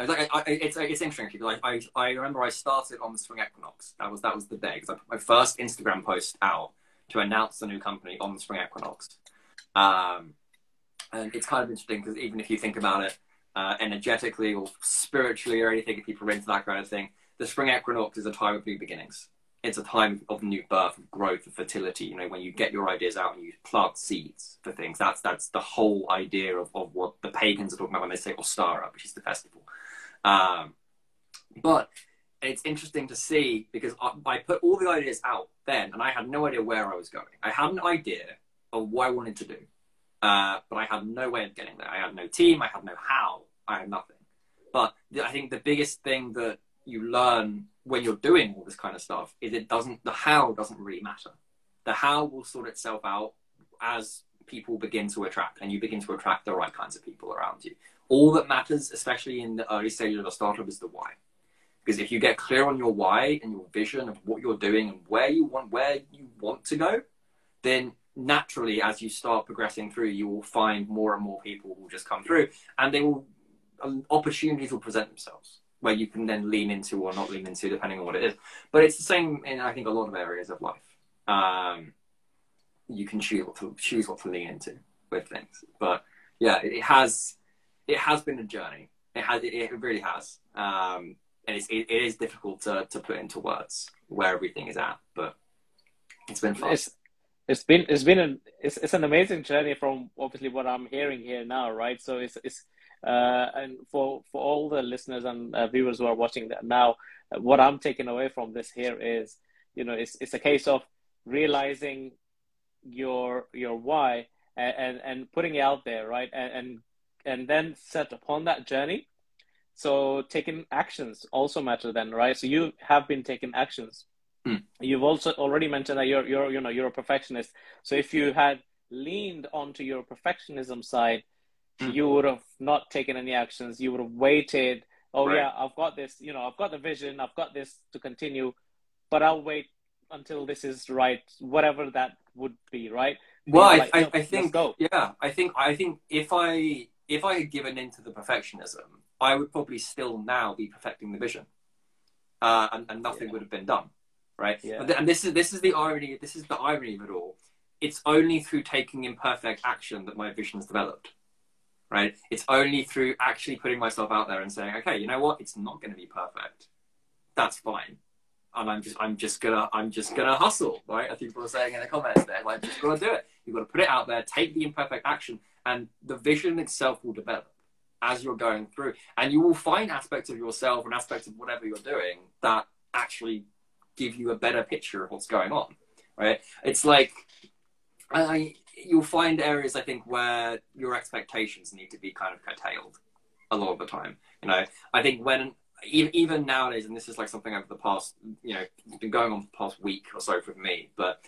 like, 0.00 0.30
I, 0.32 0.44
it's 0.46 0.76
it's 0.76 1.02
interesting 1.02 1.28
because 1.32 1.58
I, 1.64 1.68
I, 1.68 1.80
I 1.96 2.10
remember 2.10 2.40
I 2.40 2.50
started 2.50 2.98
on 3.02 3.12
the 3.12 3.18
spring 3.18 3.42
equinox. 3.44 3.94
That 3.98 4.12
was 4.12 4.20
that 4.20 4.32
was 4.32 4.46
the 4.46 4.56
day 4.56 4.74
because 4.74 4.90
I 4.90 4.94
put 4.94 5.08
my 5.10 5.16
first 5.18 5.58
Instagram 5.58 6.04
post 6.04 6.38
out 6.40 6.70
to 7.08 7.18
announce 7.18 7.58
the 7.58 7.66
new 7.66 7.80
company 7.80 8.16
on 8.20 8.32
the 8.32 8.40
spring 8.40 8.60
equinox. 8.64 9.18
Um, 9.74 10.34
and 11.12 11.34
it's 11.34 11.46
kind 11.46 11.64
of 11.64 11.70
interesting 11.70 12.02
because 12.02 12.16
even 12.16 12.38
if 12.38 12.48
you 12.48 12.58
think 12.58 12.76
about 12.76 13.02
it 13.02 13.18
uh, 13.58 13.74
energetically 13.86 14.52
or 14.58 14.66
spiritually 14.80 15.60
or 15.64 15.70
anything, 15.74 15.96
if 15.98 16.06
people 16.06 16.24
are 16.26 16.34
into 16.36 16.46
that 16.52 16.64
kind 16.68 16.80
of 16.82 16.88
thing, 16.94 17.06
the 17.40 17.46
spring 17.52 17.68
equinox 17.76 18.10
is 18.20 18.26
a 18.32 18.36
time 18.42 18.54
of 18.58 18.64
new 18.68 18.78
beginnings. 18.84 19.16
It's 19.66 19.78
a 19.78 19.82
time 19.98 20.14
of 20.32 20.42
new 20.42 20.62
birth, 20.74 20.96
of 21.00 21.06
growth, 21.18 21.44
of 21.48 21.54
fertility. 21.60 22.04
You 22.10 22.16
know, 22.18 22.28
when 22.32 22.42
you 22.46 22.52
get 22.62 22.72
your 22.76 22.86
ideas 22.96 23.16
out 23.22 23.34
and 23.34 23.44
you 23.46 23.52
plant 23.70 23.94
seeds 24.06 24.58
for 24.62 24.72
things, 24.80 24.96
that's 25.04 25.20
that's 25.28 25.48
the 25.56 25.64
whole 25.76 26.02
idea 26.22 26.52
of, 26.62 26.68
of 26.80 26.94
what 26.98 27.12
the 27.24 27.32
pagans 27.42 27.70
are 27.72 27.78
talking 27.78 27.94
about 27.94 28.02
when 28.06 28.14
they 28.14 28.24
say 28.26 28.34
Ostara, 28.42 28.86
which 28.92 29.04
is 29.08 29.14
the 29.14 29.24
festival. 29.30 29.62
Um, 30.24 30.66
But 31.70 31.84
it's 32.48 32.62
interesting 32.64 33.06
to 33.08 33.16
see 33.16 33.68
because 33.72 33.94
I, 34.00 34.08
I 34.34 34.36
put 34.38 34.62
all 34.62 34.76
the 34.78 34.88
ideas 34.88 35.20
out 35.24 35.46
then, 35.66 35.86
and 35.92 36.00
I 36.08 36.10
had 36.10 36.26
no 36.36 36.46
idea 36.46 36.62
where 36.62 36.86
I 36.92 36.96
was 37.02 37.08
going. 37.18 37.34
I 37.42 37.50
had 37.50 37.70
an 37.76 37.80
idea 37.96 38.26
of 38.72 38.82
what 38.94 39.08
I 39.08 39.10
wanted 39.10 39.36
to 39.42 39.46
do, 39.56 39.60
uh, 40.28 40.54
but 40.68 40.76
I 40.76 40.86
had 40.92 41.02
no 41.06 41.26
way 41.34 41.42
of 41.46 41.52
getting 41.58 41.76
there. 41.78 41.90
I 41.96 41.98
had 42.04 42.14
no 42.14 42.26
team. 42.40 42.62
I 42.62 42.68
had 42.74 42.84
no 42.84 42.96
how. 43.12 43.32
I 43.68 43.80
had 43.80 43.90
nothing. 43.90 44.16
But 44.72 44.94
I 45.22 45.30
think 45.30 45.50
the 45.50 45.58
biggest 45.58 46.02
thing 46.02 46.32
that 46.34 46.58
you 46.84 47.02
learn 47.10 47.66
when 47.84 48.02
you're 48.02 48.16
doing 48.16 48.54
all 48.56 48.64
this 48.64 48.76
kind 48.76 48.94
of 48.94 49.02
stuff 49.02 49.34
is 49.40 49.52
it 49.52 49.68
doesn't 49.68 50.04
the 50.04 50.10
how 50.10 50.52
doesn't 50.52 50.80
really 50.80 51.02
matter. 51.02 51.30
The 51.84 51.92
how 51.92 52.24
will 52.24 52.44
sort 52.44 52.68
itself 52.68 53.02
out 53.04 53.32
as 53.80 54.22
people 54.46 54.78
begin 54.78 55.08
to 55.08 55.24
attract 55.24 55.58
and 55.60 55.70
you 55.70 55.80
begin 55.80 56.00
to 56.00 56.12
attract 56.14 56.44
the 56.44 56.54
right 56.54 56.72
kinds 56.72 56.96
of 56.96 57.04
people 57.04 57.32
around 57.32 57.64
you. 57.64 57.74
All 58.08 58.32
that 58.32 58.48
matters, 58.48 58.90
especially 58.90 59.40
in 59.40 59.56
the 59.56 59.72
early 59.72 59.90
stages 59.90 60.18
of 60.18 60.26
a 60.26 60.30
startup, 60.30 60.66
is 60.68 60.78
the 60.78 60.86
why. 60.86 61.12
Because 61.84 61.98
if 62.00 62.10
you 62.10 62.18
get 62.18 62.36
clear 62.36 62.66
on 62.66 62.78
your 62.78 62.92
why 62.92 63.40
and 63.42 63.52
your 63.52 63.66
vision 63.72 64.08
of 64.08 64.18
what 64.26 64.42
you're 64.42 64.56
doing 64.56 64.88
and 64.88 65.00
where 65.08 65.28
you 65.28 65.44
want 65.44 65.70
where 65.70 65.98
you 66.10 66.28
want 66.40 66.64
to 66.66 66.76
go, 66.76 67.02
then 67.62 67.92
naturally 68.16 68.82
as 68.82 69.00
you 69.00 69.08
start 69.08 69.46
progressing 69.46 69.90
through, 69.90 70.08
you 70.08 70.28
will 70.28 70.42
find 70.42 70.88
more 70.88 71.14
and 71.14 71.22
more 71.22 71.40
people 71.40 71.74
who 71.74 71.82
will 71.82 71.88
just 71.88 72.08
come 72.08 72.24
through 72.24 72.48
and 72.78 72.92
they 72.92 73.00
will 73.00 73.24
opportunities 74.10 74.72
will 74.72 74.80
present 74.80 75.08
themselves 75.08 75.58
where 75.80 75.94
you 75.94 76.06
can 76.06 76.26
then 76.26 76.50
lean 76.50 76.70
into 76.70 77.02
or 77.02 77.12
not 77.12 77.30
lean 77.30 77.46
into 77.46 77.68
depending 77.68 78.00
on 78.00 78.06
what 78.06 78.16
it 78.16 78.24
is. 78.24 78.34
But 78.72 78.84
it's 78.84 78.96
the 78.96 79.02
same 79.02 79.42
in 79.44 79.60
I 79.60 79.72
think 79.72 79.86
a 79.86 79.90
lot 79.90 80.08
of 80.08 80.14
areas 80.14 80.50
of 80.50 80.60
life. 80.60 80.82
Um, 81.26 81.92
you 82.88 83.06
can 83.06 83.20
choose 83.20 83.46
what 83.46 83.56
to 83.56 83.76
choose 83.78 84.08
what 84.08 84.18
to 84.20 84.30
lean 84.30 84.48
into 84.48 84.78
with 85.10 85.28
things. 85.28 85.64
But 85.78 86.04
yeah, 86.40 86.60
it 86.62 86.82
has 86.82 87.36
it 87.86 87.98
has 87.98 88.22
been 88.22 88.38
a 88.38 88.44
journey. 88.44 88.90
It 89.14 89.24
has 89.24 89.42
it, 89.42 89.80
really 89.80 90.00
has. 90.00 90.38
Um, 90.54 91.16
and 91.46 91.56
it's, 91.56 91.66
it, 91.68 91.86
it 91.88 92.02
is 92.02 92.16
difficult 92.16 92.60
to, 92.62 92.86
to 92.90 93.00
put 93.00 93.16
into 93.16 93.40
words 93.40 93.90
where 94.08 94.34
everything 94.34 94.68
is 94.68 94.76
at, 94.76 94.98
but 95.14 95.34
it's 96.28 96.40
been 96.40 96.54
fun. 96.54 96.72
It's, 96.72 96.90
it's 97.48 97.64
been 97.64 97.86
it's 97.88 98.04
been 98.04 98.18
an 98.18 98.40
it's, 98.62 98.76
it's 98.76 98.92
an 98.92 99.04
amazing 99.04 99.42
journey 99.42 99.74
from 99.74 100.10
obviously 100.18 100.50
what 100.50 100.66
I'm 100.66 100.86
hearing 100.86 101.20
here 101.20 101.44
now, 101.44 101.70
right? 101.70 102.00
So 102.00 102.18
it's 102.18 102.36
it's 102.44 102.64
and 103.04 103.78
for 103.90 104.22
for 104.32 104.40
all 104.40 104.68
the 104.68 104.82
listeners 104.82 105.24
and 105.24 105.54
uh, 105.54 105.66
viewers 105.68 105.98
who 105.98 106.06
are 106.06 106.14
watching 106.14 106.48
that 106.48 106.64
now, 106.64 106.96
uh, 107.34 107.40
what 107.40 107.60
I'm 107.60 107.78
taking 107.78 108.08
away 108.08 108.28
from 108.28 108.52
this 108.52 108.70
here 108.70 108.98
is, 109.00 109.36
you 109.74 109.84
know, 109.84 109.92
it's 109.92 110.16
it's 110.20 110.34
a 110.34 110.38
case 110.38 110.66
of 110.66 110.82
realizing 111.24 112.12
your 112.82 113.46
your 113.52 113.76
why 113.76 114.26
and 114.56 114.74
and, 114.76 115.00
and 115.04 115.32
putting 115.32 115.54
it 115.54 115.60
out 115.60 115.84
there, 115.84 116.08
right? 116.08 116.30
And, 116.32 116.52
and 116.52 116.78
and 117.24 117.48
then 117.48 117.76
set 117.78 118.12
upon 118.12 118.44
that 118.44 118.66
journey. 118.66 119.08
So 119.74 120.22
taking 120.22 120.66
actions 120.72 121.24
also 121.30 121.62
matter 121.62 121.92
then, 121.92 122.10
right? 122.10 122.36
So 122.36 122.48
you 122.48 122.72
have 122.80 123.06
been 123.06 123.22
taking 123.22 123.52
actions. 123.54 124.06
Mm. 124.44 124.62
You've 124.80 125.04
also 125.04 125.32
already 125.32 125.68
mentioned 125.68 125.98
that 125.98 126.06
you're 126.06 126.26
you're 126.26 126.50
you 126.50 126.60
know 126.60 126.70
you're 126.70 126.88
a 126.88 126.90
perfectionist. 126.90 127.52
So 127.84 127.94
if 127.94 128.12
you 128.12 128.32
had 128.32 128.60
leaned 128.90 129.46
onto 129.52 129.84
your 129.84 130.02
perfectionism 130.02 130.84
side 130.84 131.22
mm. 131.80 131.92
you 131.92 132.08
would 132.08 132.24
have 132.24 132.42
not 132.58 132.90
taken 132.90 133.16
any 133.16 133.32
actions. 133.32 133.80
You 133.80 133.92
would 133.92 134.00
have 134.00 134.12
waited. 134.12 134.84
Oh 135.14 135.26
right. 135.26 135.36
yeah, 135.36 135.50
I've 135.56 135.74
got 135.74 135.96
this. 135.96 136.16
You 136.20 136.32
know, 136.32 136.42
I've 136.42 136.56
got 136.56 136.70
the 136.70 136.78
vision. 136.78 137.20
I've 137.20 137.34
got 137.34 137.54
this 137.54 137.74
to 137.92 137.98
continue, 137.98 138.52
but 139.10 139.22
I'll 139.22 139.42
wait 139.42 139.66
until 140.10 140.46
this 140.46 140.64
is 140.64 140.88
right, 140.88 141.22
whatever 141.40 141.90
that 141.90 142.12
would 142.34 142.54
be. 142.70 142.90
Right. 142.90 143.16
Well, 143.46 143.68
I, 143.68 143.76
like, 143.76 143.90
I, 143.94 144.10
I 144.14 144.22
think 144.22 144.54
yeah, 144.78 145.12
I 145.20 145.30
think 145.30 145.52
I 145.56 145.74
think 145.74 146.00
if 146.10 146.28
I 146.32 146.88
if 147.08 147.24
I 147.24 147.38
had 147.38 147.50
given 147.50 147.78
into 147.78 148.02
the 148.02 148.10
perfectionism, 148.10 148.84
I 149.20 149.34
would 149.34 149.50
probably 149.50 149.78
still 149.78 150.18
now 150.18 150.54
be 150.54 150.66
perfecting 150.66 151.12
the 151.12 151.18
vision, 151.18 151.46
uh, 152.42 152.68
and, 152.72 152.86
and 152.88 153.02
nothing 153.02 153.28
yeah. 153.28 153.32
would 153.32 153.42
have 153.42 153.50
been 153.50 153.64
done, 153.64 153.90
right? 154.36 154.60
Yeah. 154.62 154.82
And 154.82 155.08
this 155.08 155.24
is 155.24 155.32
this 155.32 155.52
is 155.52 155.62
the 155.62 155.72
irony. 155.72 156.18
This 156.20 156.36
is 156.36 156.44
the 156.44 156.56
irony 156.56 156.96
of 156.96 157.02
it 157.02 157.10
all. 157.10 157.36
It's 157.80 158.02
only 158.04 158.40
through 158.40 158.64
taking 158.64 159.04
imperfect 159.04 159.62
action 159.64 160.04
that 160.06 160.16
my 160.16 160.32
vision 160.32 160.58
has 160.58 160.66
developed 160.66 161.12
right? 161.90 162.16
It's 162.30 162.44
only 162.48 162.84
through 162.84 163.14
actually 163.20 163.56
putting 163.56 163.78
myself 163.78 164.10
out 164.10 164.28
there 164.28 164.42
and 164.42 164.52
saying, 164.52 164.76
okay, 164.76 164.98
you 164.98 165.06
know 165.06 165.20
what? 165.20 165.40
It's 165.40 165.56
not 165.56 165.80
going 165.80 165.90
to 165.90 165.96
be 165.96 166.06
perfect. 166.06 166.68
That's 167.36 167.58
fine. 167.58 167.96
And 168.54 168.70
I'm 168.70 168.82
just, 168.82 168.96
I'm 168.98 169.16
just 169.16 169.40
gonna, 169.40 169.68
I'm 169.72 169.90
just 169.90 170.16
gonna 170.16 170.34
hustle, 170.34 170.82
right? 170.88 171.10
I 171.10 171.14
think 171.14 171.30
people 171.30 171.44
are 171.44 171.48
saying 171.48 171.74
in 171.74 171.80
the 171.80 171.86
comments 171.86 172.24
there, 172.24 172.40
like, 172.44 172.62
just 172.62 172.80
gotta 172.80 172.98
do 172.98 173.12
it. 173.12 173.26
You've 173.44 173.54
got 173.54 173.60
to 173.60 173.66
put 173.66 173.80
it 173.82 173.88
out 173.88 174.08
there, 174.08 174.22
take 174.22 174.54
the 174.54 174.64
imperfect 174.64 175.02
action, 175.04 175.38
and 175.64 175.88
the 176.04 176.16
vision 176.16 176.58
itself 176.58 177.04
will 177.04 177.12
develop 177.12 177.46
as 178.02 178.24
you're 178.24 178.36
going 178.36 178.66
through. 178.66 178.94
And 179.16 179.32
you 179.32 179.40
will 179.40 179.54
find 179.54 179.90
aspects 179.90 180.30
of 180.30 180.38
yourself 180.38 180.84
and 180.84 180.94
aspects 180.94 181.26
of 181.26 181.34
whatever 181.36 181.66
you're 181.66 181.76
doing 181.78 182.18
that 182.42 182.66
actually 182.94 183.44
give 183.96 184.16
you 184.16 184.30
a 184.30 184.36
better 184.36 184.62
picture 184.62 185.04
of 185.04 185.10
what's 185.10 185.26
going 185.26 185.52
on, 185.52 185.76
right? 186.16 186.40
It's 186.64 186.84
like, 186.84 187.12
I, 188.10 188.54
you'll 188.86 189.02
find 189.02 189.40
areas 189.40 189.76
I 189.76 189.82
think 189.82 190.04
where 190.06 190.60
your 190.74 190.94
expectations 190.94 191.72
need 191.72 191.90
to 191.90 191.98
be 191.98 192.12
kind 192.12 192.34
of 192.34 192.42
curtailed 192.42 192.98
a 193.50 193.56
lot 193.56 193.72
of 193.72 193.78
the 193.78 193.86
time. 193.86 194.16
You 194.42 194.48
know, 194.48 194.64
I 194.92 195.02
think 195.02 195.24
when 195.24 195.52
even 195.84 196.44
nowadays, 196.44 196.86
and 196.86 196.96
this 196.96 197.08
is 197.08 197.18
like 197.18 197.28
something 197.28 197.54
over 197.54 197.66
the 197.68 197.76
past, 197.76 198.14
you 198.42 198.54
know, 198.54 198.64
it's 198.86 198.98
been 198.98 199.10
going 199.10 199.32
on 199.32 199.42
for 199.42 199.46
the 199.46 199.56
past 199.56 199.82
week 199.82 200.06
or 200.14 200.20
so 200.20 200.40
for 200.40 200.54
me, 200.54 200.90
but 200.96 201.20